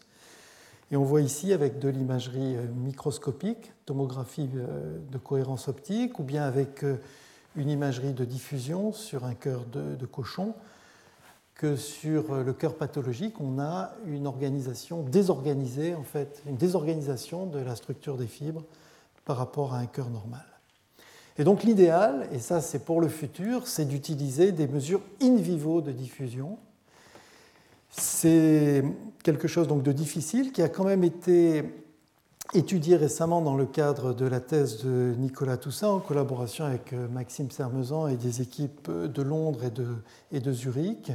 Et 0.93 0.97
on 0.97 1.03
voit 1.03 1.23
ici 1.23 1.53
avec 1.53 1.81
de 1.81 1.89
l'imagerie 1.89 2.55
euh, 2.55 2.67
microscopique, 2.85 3.73
tomographie 3.87 4.49
euh, 4.55 4.99
de 5.11 5.19
cohérence 5.19 5.67
optique, 5.67 6.21
ou 6.21 6.23
bien 6.23 6.45
avec 6.45 6.85
une 7.57 7.71
imagerie 7.71 8.13
de 8.13 8.25
diffusion 8.25 8.93
sur 8.93 9.25
un 9.25 9.35
cœur 9.35 9.65
de 9.65 10.07
cochon, 10.07 10.55
que 11.55 11.77
sur 11.77 12.35
le 12.35 12.53
cœur 12.53 12.76
pathologique, 12.76 13.41
on 13.41 13.59
a 13.59 13.93
une 14.07 14.26
organisation 14.26 15.02
désorganisée, 15.02 15.95
en 15.95 16.02
fait, 16.02 16.43
une 16.47 16.57
désorganisation 16.57 17.47
de 17.47 17.59
la 17.59 17.76
structure 17.76 18.17
des 18.17 18.26
fibres 18.26 18.65
par 19.25 19.37
rapport 19.37 19.75
à 19.75 19.78
un 19.78 19.87
cœur 19.87 20.11
normal. 20.11 20.45
Et 21.39 21.45
donc 21.45 21.63
l'idéal, 21.63 22.28
et 22.33 22.39
ça 22.39 22.61
c'est 22.61 22.85
pour 22.85 23.00
le 23.00 23.09
futur, 23.09 23.67
c'est 23.67 23.87
d'utiliser 23.87 24.52
des 24.52 24.67
mesures 24.67 25.00
in 25.23 25.37
vivo 25.37 25.81
de 25.81 25.93
diffusion. 25.93 26.59
C'est 27.93 28.83
quelque 29.23 29.47
chose 29.47 29.69
donc 29.69 29.83
de 29.83 29.93
difficile 29.93 30.50
qui 30.50 30.63
a 30.63 30.69
quand 30.69 30.85
même 30.85 31.05
été 31.05 31.63
étudié 32.55 32.97
récemment 32.97 33.41
dans 33.41 33.57
le 33.57 33.67
cadre 33.67 34.13
de 34.13 34.26
la 34.26 34.41
thèse 34.41 34.85
de 34.85 35.15
Nicolas 35.19 35.57
Toussaint 35.57 35.89
en 35.89 36.00
collaboration 36.00 36.65
avec 36.65 36.93
Maxime 36.93 37.50
Sermezan 37.50 38.09
et 38.09 38.17
des 38.17 38.43
équipes 38.43 38.91
de 38.91 39.23
Londres 39.23 39.65
et 39.65 39.71
de, 39.71 39.87
et 40.33 40.41
de 40.41 40.52
Zurich. 40.52 41.13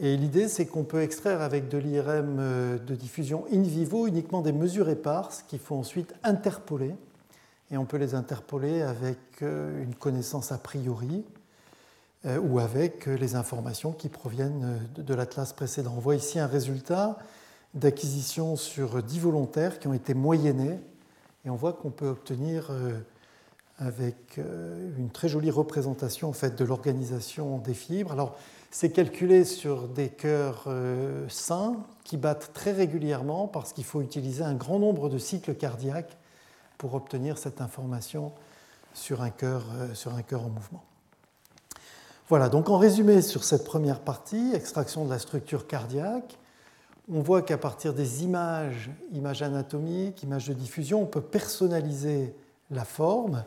Et 0.00 0.16
l'idée, 0.16 0.46
c'est 0.46 0.66
qu'on 0.66 0.84
peut 0.84 1.02
extraire 1.02 1.42
avec 1.42 1.68
de 1.68 1.76
l'IRM 1.76 2.36
euh, 2.38 2.78
de 2.78 2.94
diffusion 2.94 3.44
in 3.52 3.62
vivo 3.62 4.06
uniquement 4.06 4.42
des 4.42 4.52
mesures 4.52 4.88
éparses 4.88 5.42
qu'il 5.42 5.58
faut 5.58 5.74
ensuite 5.74 6.14
interpoler. 6.22 6.94
Et 7.72 7.76
on 7.76 7.84
peut 7.84 7.96
les 7.96 8.14
interpoler 8.14 8.82
avec 8.82 9.18
euh, 9.42 9.82
une 9.82 9.96
connaissance 9.96 10.52
a 10.52 10.58
priori 10.58 11.24
euh, 11.24 11.37
ou 12.24 12.58
avec 12.58 13.06
les 13.06 13.36
informations 13.36 13.92
qui 13.92 14.08
proviennent 14.08 14.80
de 14.96 15.14
l'atlas 15.14 15.52
précédent. 15.52 15.94
On 15.96 16.00
voit 16.00 16.16
ici 16.16 16.38
un 16.38 16.46
résultat 16.48 17.18
d'acquisition 17.74 18.56
sur 18.56 19.02
10 19.02 19.20
volontaires 19.20 19.78
qui 19.78 19.86
ont 19.86 19.94
été 19.94 20.14
moyennés. 20.14 20.80
Et 21.44 21.50
on 21.50 21.54
voit 21.54 21.72
qu'on 21.72 21.90
peut 21.90 22.08
obtenir 22.08 22.72
avec 23.78 24.38
une 24.38 25.10
très 25.10 25.28
jolie 25.28 25.52
représentation 25.52 26.28
en 26.28 26.32
fait, 26.32 26.56
de 26.56 26.64
l'organisation 26.64 27.58
des 27.58 27.74
fibres. 27.74 28.10
Alors, 28.10 28.36
c'est 28.70 28.90
calculé 28.90 29.44
sur 29.44 29.88
des 29.88 30.10
cœurs 30.10 30.64
euh, 30.66 31.26
sains 31.28 31.76
qui 32.04 32.16
battent 32.16 32.52
très 32.52 32.72
régulièrement 32.72 33.48
parce 33.48 33.72
qu'il 33.72 33.84
faut 33.84 34.02
utiliser 34.02 34.44
un 34.44 34.54
grand 34.54 34.78
nombre 34.78 35.08
de 35.08 35.18
cycles 35.18 35.54
cardiaques 35.54 36.18
pour 36.76 36.94
obtenir 36.94 37.38
cette 37.38 37.60
information 37.60 38.32
sur 38.92 39.22
un 39.22 39.32
euh, 39.42 39.94
sur 39.94 40.14
un 40.14 40.22
cœur 40.22 40.44
en 40.44 40.50
mouvement. 40.50 40.84
Voilà, 42.28 42.50
donc 42.50 42.68
en 42.68 42.76
résumé 42.76 43.22
sur 43.22 43.42
cette 43.42 43.64
première 43.64 44.00
partie, 44.00 44.52
extraction 44.52 45.06
de 45.06 45.10
la 45.10 45.18
structure 45.18 45.66
cardiaque, 45.66 46.36
on 47.10 47.22
voit 47.22 47.40
qu'à 47.40 47.56
partir 47.56 47.94
des 47.94 48.22
images, 48.22 48.90
images 49.12 49.40
anatomiques, 49.40 50.22
images 50.24 50.46
de 50.46 50.52
diffusion, 50.52 51.00
on 51.00 51.06
peut 51.06 51.22
personnaliser 51.22 52.34
la 52.70 52.84
forme. 52.84 53.44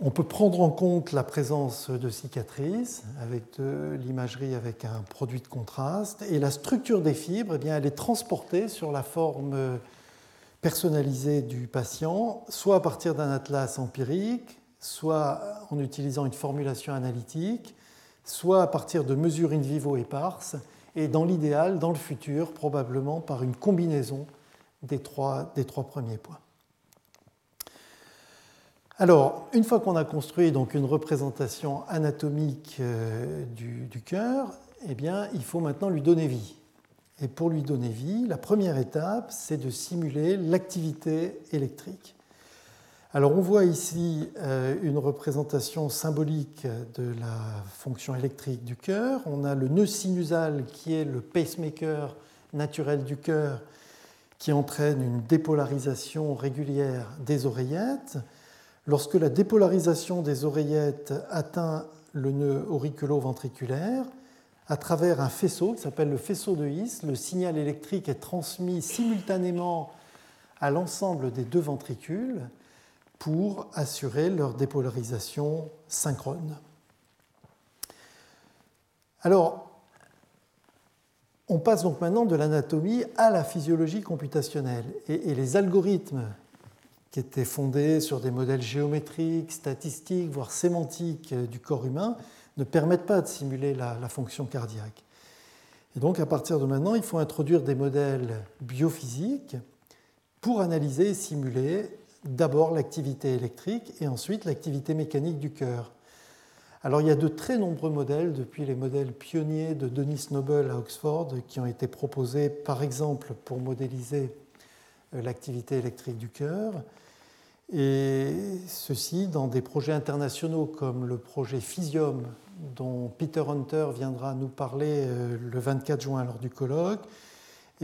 On 0.00 0.10
peut 0.10 0.22
prendre 0.22 0.60
en 0.60 0.70
compte 0.70 1.10
la 1.10 1.24
présence 1.24 1.90
de 1.90 2.08
cicatrices 2.08 3.02
avec 3.20 3.58
de 3.58 3.98
l'imagerie 4.00 4.54
avec 4.54 4.84
un 4.84 5.02
produit 5.10 5.40
de 5.40 5.48
contraste. 5.48 6.22
Et 6.30 6.38
la 6.38 6.52
structure 6.52 7.00
des 7.00 7.14
fibres, 7.14 7.56
eh 7.56 7.58
bien, 7.58 7.76
elle 7.76 7.86
est 7.86 7.96
transportée 7.96 8.68
sur 8.68 8.92
la 8.92 9.02
forme 9.02 9.80
personnalisée 10.60 11.42
du 11.42 11.66
patient, 11.66 12.44
soit 12.48 12.76
à 12.76 12.80
partir 12.80 13.16
d'un 13.16 13.32
atlas 13.32 13.80
empirique, 13.80 14.60
soit 14.84 15.40
en 15.70 15.78
utilisant 15.78 16.26
une 16.26 16.34
formulation 16.34 16.92
analytique, 16.92 17.74
soit 18.22 18.62
à 18.62 18.66
partir 18.66 19.04
de 19.04 19.14
mesures 19.14 19.52
in 19.52 19.60
vivo 19.60 19.96
éparses, 19.96 20.56
et 20.94 21.08
dans 21.08 21.24
l'idéal, 21.24 21.78
dans 21.78 21.88
le 21.88 21.96
futur, 21.96 22.52
probablement 22.52 23.20
par 23.20 23.42
une 23.42 23.56
combinaison 23.56 24.26
des 24.82 24.98
trois, 24.98 25.54
premiers 25.88 26.18
points. 26.18 26.38
Alors, 28.98 29.48
une 29.54 29.64
fois 29.64 29.80
qu'on 29.80 29.96
a 29.96 30.04
construit 30.04 30.52
donc 30.52 30.74
une 30.74 30.84
représentation 30.84 31.82
anatomique 31.88 32.76
euh, 32.80 33.44
du, 33.56 34.02
cœur, 34.04 34.48
eh 34.86 34.94
bien, 34.94 35.28
il 35.32 35.42
faut 35.42 35.60
maintenant 35.60 35.88
lui 35.88 36.02
donner 36.02 36.28
vie. 36.28 36.56
Et 37.22 37.28
pour 37.28 37.48
lui 37.48 37.62
donner 37.62 37.88
vie, 37.88 38.26
la 38.28 38.36
première 38.36 38.76
étape, 38.76 39.32
c'est 39.32 39.56
de 39.56 39.70
simuler 39.70 40.36
l'activité 40.36 41.40
électrique. 41.52 42.14
Alors, 43.16 43.30
on 43.38 43.40
voit 43.40 43.64
ici 43.64 44.28
euh, 44.38 44.74
une 44.82 44.98
représentation 44.98 45.88
symbolique 45.88 46.66
de 46.96 47.14
la 47.20 47.62
fonction 47.72 48.16
électrique 48.16 48.64
du 48.64 48.74
cœur. 48.74 49.20
On 49.26 49.44
a 49.44 49.54
le 49.54 49.68
nœud 49.68 49.86
sinusal 49.86 50.64
qui 50.66 50.94
est 50.94 51.04
le 51.04 51.20
pacemaker 51.20 52.16
naturel 52.54 53.04
du 53.04 53.16
cœur 53.16 53.62
qui 54.40 54.50
entraîne 54.50 55.00
une 55.00 55.20
dépolarisation 55.20 56.34
régulière 56.34 57.06
des 57.24 57.46
oreillettes. 57.46 58.18
Lorsque 58.88 59.14
la 59.14 59.28
dépolarisation 59.28 60.20
des 60.20 60.44
oreillettes 60.44 61.14
atteint 61.30 61.86
le 62.14 62.32
nœud 62.32 62.66
auriculo-ventriculaire, 62.68 64.06
à 64.66 64.76
travers 64.76 65.20
un 65.20 65.28
faisceau 65.28 65.74
qui 65.74 65.82
s'appelle 65.82 66.10
le 66.10 66.16
faisceau 66.16 66.56
de 66.56 66.66
His, 66.66 67.02
le 67.06 67.14
signal 67.14 67.58
électrique 67.58 68.08
est 68.08 68.14
transmis 68.20 68.82
simultanément 68.82 69.92
à 70.60 70.72
l'ensemble 70.72 71.30
des 71.30 71.44
deux 71.44 71.60
ventricules 71.60 72.40
pour 73.24 73.68
assurer 73.72 74.28
leur 74.28 74.52
dépolarisation 74.52 75.70
synchrone. 75.88 76.58
Alors, 79.22 79.70
on 81.48 81.58
passe 81.58 81.84
donc 81.84 82.02
maintenant 82.02 82.26
de 82.26 82.36
l'anatomie 82.36 83.02
à 83.16 83.30
la 83.30 83.42
physiologie 83.42 84.02
computationnelle. 84.02 84.84
Et, 85.08 85.34
les 85.34 85.56
algorithmes 85.56 86.26
qui 87.12 87.20
étaient 87.20 87.46
fondés 87.46 88.00
sur 88.00 88.20
des 88.20 88.30
modèles 88.30 88.60
géométriques, 88.60 89.52
statistiques, 89.52 90.30
voire 90.30 90.50
sémantiques 90.50 91.32
du 91.32 91.60
corps 91.60 91.86
humain, 91.86 92.18
ne 92.58 92.64
permettent 92.64 93.06
pas 93.06 93.22
de 93.22 93.26
simuler 93.26 93.72
la, 93.72 93.96
la 93.98 94.10
fonction 94.10 94.44
cardiaque. 94.44 95.02
Et 95.96 95.98
donc 95.98 96.20
à 96.20 96.26
partir 96.26 96.60
de 96.60 96.66
maintenant, 96.66 96.94
il 96.94 97.02
faut 97.02 97.16
introduire 97.16 97.62
des 97.62 97.74
modèles 97.74 98.44
biophysiques 98.60 99.56
pour 100.42 100.60
analyser 100.60 101.08
et 101.08 101.14
simuler 101.14 101.88
d'abord 102.24 102.72
l'activité 102.72 103.34
électrique 103.34 103.92
et 104.00 104.08
ensuite 104.08 104.44
l'activité 104.44 104.94
mécanique 104.94 105.38
du 105.38 105.50
cœur. 105.50 105.92
Alors 106.82 107.00
il 107.00 107.06
y 107.06 107.10
a 107.10 107.16
de 107.16 107.28
très 107.28 107.56
nombreux 107.56 107.90
modèles, 107.90 108.34
depuis 108.34 108.66
les 108.66 108.74
modèles 108.74 109.12
pionniers 109.12 109.74
de 109.74 109.88
Denis 109.88 110.26
Noble 110.30 110.70
à 110.70 110.76
Oxford, 110.76 111.28
qui 111.48 111.58
ont 111.58 111.66
été 111.66 111.86
proposés 111.86 112.50
par 112.50 112.82
exemple 112.82 113.32
pour 113.44 113.58
modéliser 113.58 114.30
euh, 115.14 115.22
l'activité 115.22 115.78
électrique 115.78 116.18
du 116.18 116.28
cœur, 116.28 116.74
et 117.72 118.34
ceci 118.66 119.28
dans 119.28 119.48
des 119.48 119.62
projets 119.62 119.92
internationaux 119.92 120.66
comme 120.66 121.06
le 121.06 121.16
projet 121.16 121.60
Physium, 121.60 122.24
dont 122.76 123.08
Peter 123.16 123.42
Hunter 123.48 123.86
viendra 123.96 124.34
nous 124.34 124.48
parler 124.48 125.04
euh, 125.06 125.38
le 125.40 125.58
24 125.58 126.02
juin 126.02 126.24
lors 126.24 126.38
du 126.38 126.50
colloque, 126.50 127.00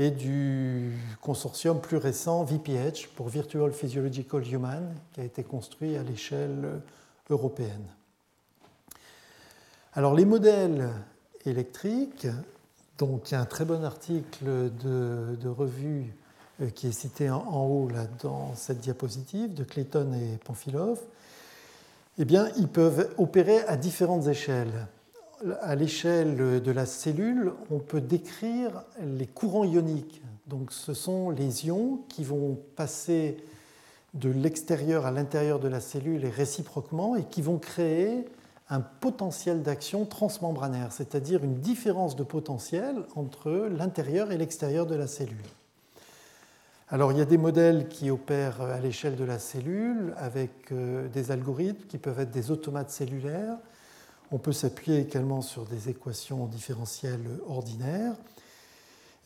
et 0.00 0.10
du 0.10 0.92
consortium 1.20 1.78
plus 1.78 1.98
récent 1.98 2.42
VPH 2.42 3.08
pour 3.14 3.28
Virtual 3.28 3.70
Physiological 3.70 4.42
Human, 4.50 4.94
qui 5.12 5.20
a 5.20 5.24
été 5.24 5.42
construit 5.42 5.94
à 5.98 6.02
l'échelle 6.02 6.80
européenne. 7.28 7.84
Alors 9.92 10.14
les 10.14 10.24
modèles 10.24 10.88
électriques, 11.44 12.26
donc 12.96 13.30
il 13.30 13.34
y 13.34 13.36
a 13.36 13.42
un 13.42 13.44
très 13.44 13.66
bon 13.66 13.84
article 13.84 14.70
de, 14.82 15.48
revue 15.48 16.14
euh, 16.62 16.70
qui 16.70 16.86
est 16.86 16.92
cité 16.92 17.28
en, 17.28 17.66
haut 17.66 17.90
là, 17.90 18.06
dans 18.22 18.54
cette 18.54 18.80
diapositive 18.80 19.52
de 19.52 19.64
Clayton 19.64 20.14
et 20.14 20.38
Pamphilov, 20.38 20.98
eh 22.16 22.24
bien, 22.24 22.48
ils 22.56 22.68
peuvent 22.68 23.12
opérer 23.18 23.58
à 23.66 23.76
différentes 23.76 24.28
échelles 24.28 24.86
à 25.62 25.74
l'échelle 25.74 26.62
de 26.62 26.70
la 26.70 26.86
cellule, 26.86 27.52
on 27.70 27.78
peut 27.78 28.00
décrire 28.00 28.82
les 29.02 29.26
courants 29.26 29.64
ioniques. 29.64 30.22
Donc 30.46 30.72
ce 30.72 30.94
sont 30.94 31.30
les 31.30 31.66
ions 31.66 32.00
qui 32.08 32.24
vont 32.24 32.58
passer 32.76 33.36
de 34.14 34.30
l'extérieur 34.30 35.06
à 35.06 35.10
l'intérieur 35.10 35.60
de 35.60 35.68
la 35.68 35.80
cellule 35.80 36.24
et 36.24 36.30
réciproquement 36.30 37.16
et 37.16 37.24
qui 37.24 37.42
vont 37.42 37.58
créer 37.58 38.24
un 38.68 38.80
potentiel 38.80 39.62
d'action 39.62 40.04
transmembranaire, 40.04 40.92
c'est-à-dire 40.92 41.44
une 41.44 41.60
différence 41.60 42.16
de 42.16 42.22
potentiel 42.22 42.96
entre 43.16 43.68
l'intérieur 43.76 44.30
et 44.32 44.38
l'extérieur 44.38 44.86
de 44.86 44.94
la 44.94 45.06
cellule. 45.06 45.36
Alors 46.88 47.12
il 47.12 47.18
y 47.18 47.20
a 47.20 47.24
des 47.24 47.38
modèles 47.38 47.88
qui 47.88 48.10
opèrent 48.10 48.60
à 48.60 48.80
l'échelle 48.80 49.16
de 49.16 49.24
la 49.24 49.38
cellule 49.38 50.12
avec 50.16 50.72
euh, 50.72 51.08
des 51.08 51.30
algorithmes 51.30 51.86
qui 51.86 51.98
peuvent 51.98 52.18
être 52.18 52.32
des 52.32 52.50
automates 52.50 52.90
cellulaires 52.90 53.58
on 54.32 54.38
peut 54.38 54.52
s'appuyer 54.52 55.00
également 55.00 55.42
sur 55.42 55.64
des 55.64 55.88
équations 55.88 56.46
différentielles 56.46 57.26
ordinaires. 57.48 58.14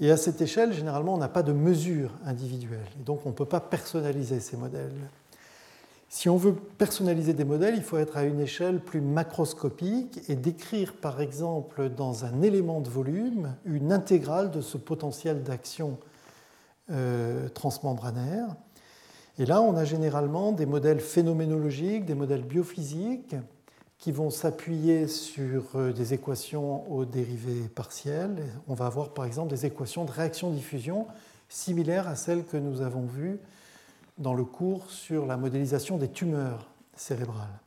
Et 0.00 0.10
à 0.10 0.16
cette 0.16 0.40
échelle, 0.40 0.72
généralement, 0.72 1.14
on 1.14 1.18
n'a 1.18 1.28
pas 1.28 1.42
de 1.42 1.52
mesure 1.52 2.10
individuelle. 2.24 2.88
Et 3.00 3.04
donc, 3.04 3.20
on 3.26 3.28
ne 3.28 3.34
peut 3.34 3.44
pas 3.44 3.60
personnaliser 3.60 4.40
ces 4.40 4.56
modèles. 4.56 5.10
Si 6.08 6.28
on 6.28 6.36
veut 6.36 6.54
personnaliser 6.54 7.32
des 7.32 7.44
modèles, 7.44 7.74
il 7.76 7.82
faut 7.82 7.98
être 7.98 8.16
à 8.16 8.24
une 8.24 8.40
échelle 8.40 8.80
plus 8.80 9.00
macroscopique 9.00 10.20
et 10.28 10.36
décrire, 10.36 10.94
par 10.94 11.20
exemple, 11.20 11.90
dans 11.90 12.24
un 12.24 12.42
élément 12.42 12.80
de 12.80 12.88
volume, 12.88 13.54
une 13.64 13.92
intégrale 13.92 14.50
de 14.50 14.60
ce 14.60 14.78
potentiel 14.78 15.42
d'action 15.42 15.98
euh, 16.90 17.48
transmembranaire. 17.48 18.46
Et 19.38 19.46
là, 19.46 19.60
on 19.60 19.76
a 19.76 19.84
généralement 19.84 20.52
des 20.52 20.66
modèles 20.66 21.00
phénoménologiques, 21.00 22.04
des 22.04 22.14
modèles 22.14 22.44
biophysiques 22.44 23.34
qui 24.04 24.12
vont 24.12 24.28
s'appuyer 24.28 25.08
sur 25.08 25.62
euh, 25.76 25.90
des 25.90 26.12
équations 26.12 26.86
aux 26.92 27.06
dérivées 27.06 27.70
partielles. 27.74 28.36
On 28.68 28.74
va 28.74 28.84
avoir 28.84 29.14
par 29.14 29.24
exemple 29.24 29.48
des 29.48 29.64
équations 29.64 30.04
de 30.04 30.10
réaction-diffusion 30.10 31.06
similaires 31.48 32.06
à 32.06 32.14
celles 32.14 32.44
que 32.44 32.58
nous 32.58 32.82
avons 32.82 33.06
vues 33.06 33.38
dans 34.18 34.34
le 34.34 34.44
cours 34.44 34.90
sur 34.90 35.24
la 35.24 35.38
modélisation 35.38 35.96
des 35.96 36.08
tumeurs 36.08 36.68
cérébrales. 36.94 37.58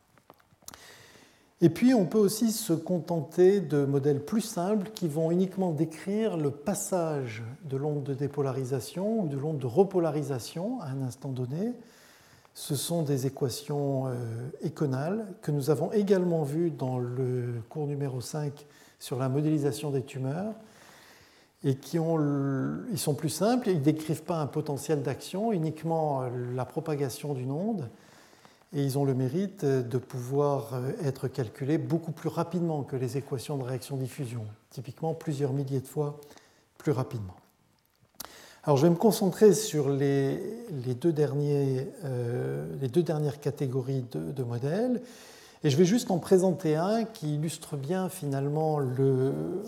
Et 1.61 1.71
puis 1.71 1.95
on 1.95 2.05
peut 2.05 2.19
aussi 2.19 2.51
se 2.51 2.73
contenter 2.73 3.59
de 3.59 3.85
modèles 3.85 4.23
plus 4.23 4.41
simples 4.41 4.91
qui 4.93 5.07
vont 5.07 5.31
uniquement 5.31 5.71
décrire 5.71 6.37
le 6.37 6.51
passage 6.51 7.41
de 7.63 7.77
l'onde 7.77 8.03
de 8.03 8.13
dépolarisation 8.13 9.21
ou 9.21 9.27
de 9.27 9.37
l'onde 9.37 9.57
de 9.57 9.65
repolarisation 9.65 10.81
à 10.81 10.89
un 10.89 11.01
instant 11.01 11.29
donné 11.29 11.73
ce 12.57 12.75
sont 12.75 13.03
des 13.03 13.27
équations 13.27 14.07
euh, 14.07 14.15
éconales 14.63 15.27
que 15.43 15.51
nous 15.51 15.69
avons 15.69 15.91
également 15.91 16.41
vues 16.41 16.71
dans 16.71 16.97
le 16.97 17.61
cours 17.69 17.85
numéro 17.85 18.19
5 18.19 18.65
sur 18.97 19.19
la 19.19 19.29
modélisation 19.29 19.91
des 19.91 20.01
tumeurs 20.01 20.55
et 21.63 21.75
qui 21.75 21.99
ont, 21.99 22.17
ils 22.91 22.97
sont 22.97 23.13
plus 23.13 23.29
simples, 23.29 23.69
ils 23.69 23.77
ne 23.77 23.83
décrivent 23.83 24.23
pas 24.23 24.41
un 24.41 24.47
potentiel 24.47 25.03
d'action, 25.03 25.51
uniquement 25.51 26.23
euh, 26.23 26.29
la 26.55 26.65
propagation 26.65 27.35
d'une 27.35 27.51
onde, 27.51 27.91
et 28.73 28.83
ils 28.83 28.97
ont 28.97 29.05
le 29.05 29.13
mérite 29.13 29.63
de 29.63 29.97
pouvoir 29.99 30.73
euh, 30.73 30.93
être 31.03 31.27
calculés 31.27 31.77
beaucoup 31.77 32.11
plus 32.11 32.29
rapidement 32.29 32.81
que 32.81 32.95
les 32.95 33.17
équations 33.17 33.57
de 33.57 33.65
réaction-diffusion, 33.65 34.43
typiquement 34.71 35.13
plusieurs 35.13 35.53
milliers 35.53 35.81
de 35.81 35.87
fois 35.87 36.19
plus 36.79 36.91
rapidement. 36.91 37.35
Alors, 38.67 38.75
je 38.75 38.83
vais 38.83 38.89
me 38.89 38.97
concentrer 38.97 39.53
sur 39.53 39.89
les, 39.89 40.41
euh, 40.75 42.65
deux, 42.91 43.01
dernières 43.01 43.39
catégories 43.39 44.03
de, 44.11 44.43
modèles. 44.43 45.01
Et 45.63 45.69
je 45.69 45.77
vais 45.77 45.85
juste 45.85 46.11
en 46.11 46.19
présenter 46.19 46.75
un 46.75 47.05
qui 47.05 47.35
illustre 47.35 47.77
bien 47.77 48.09
finalement 48.09 48.79
le, 48.79 49.63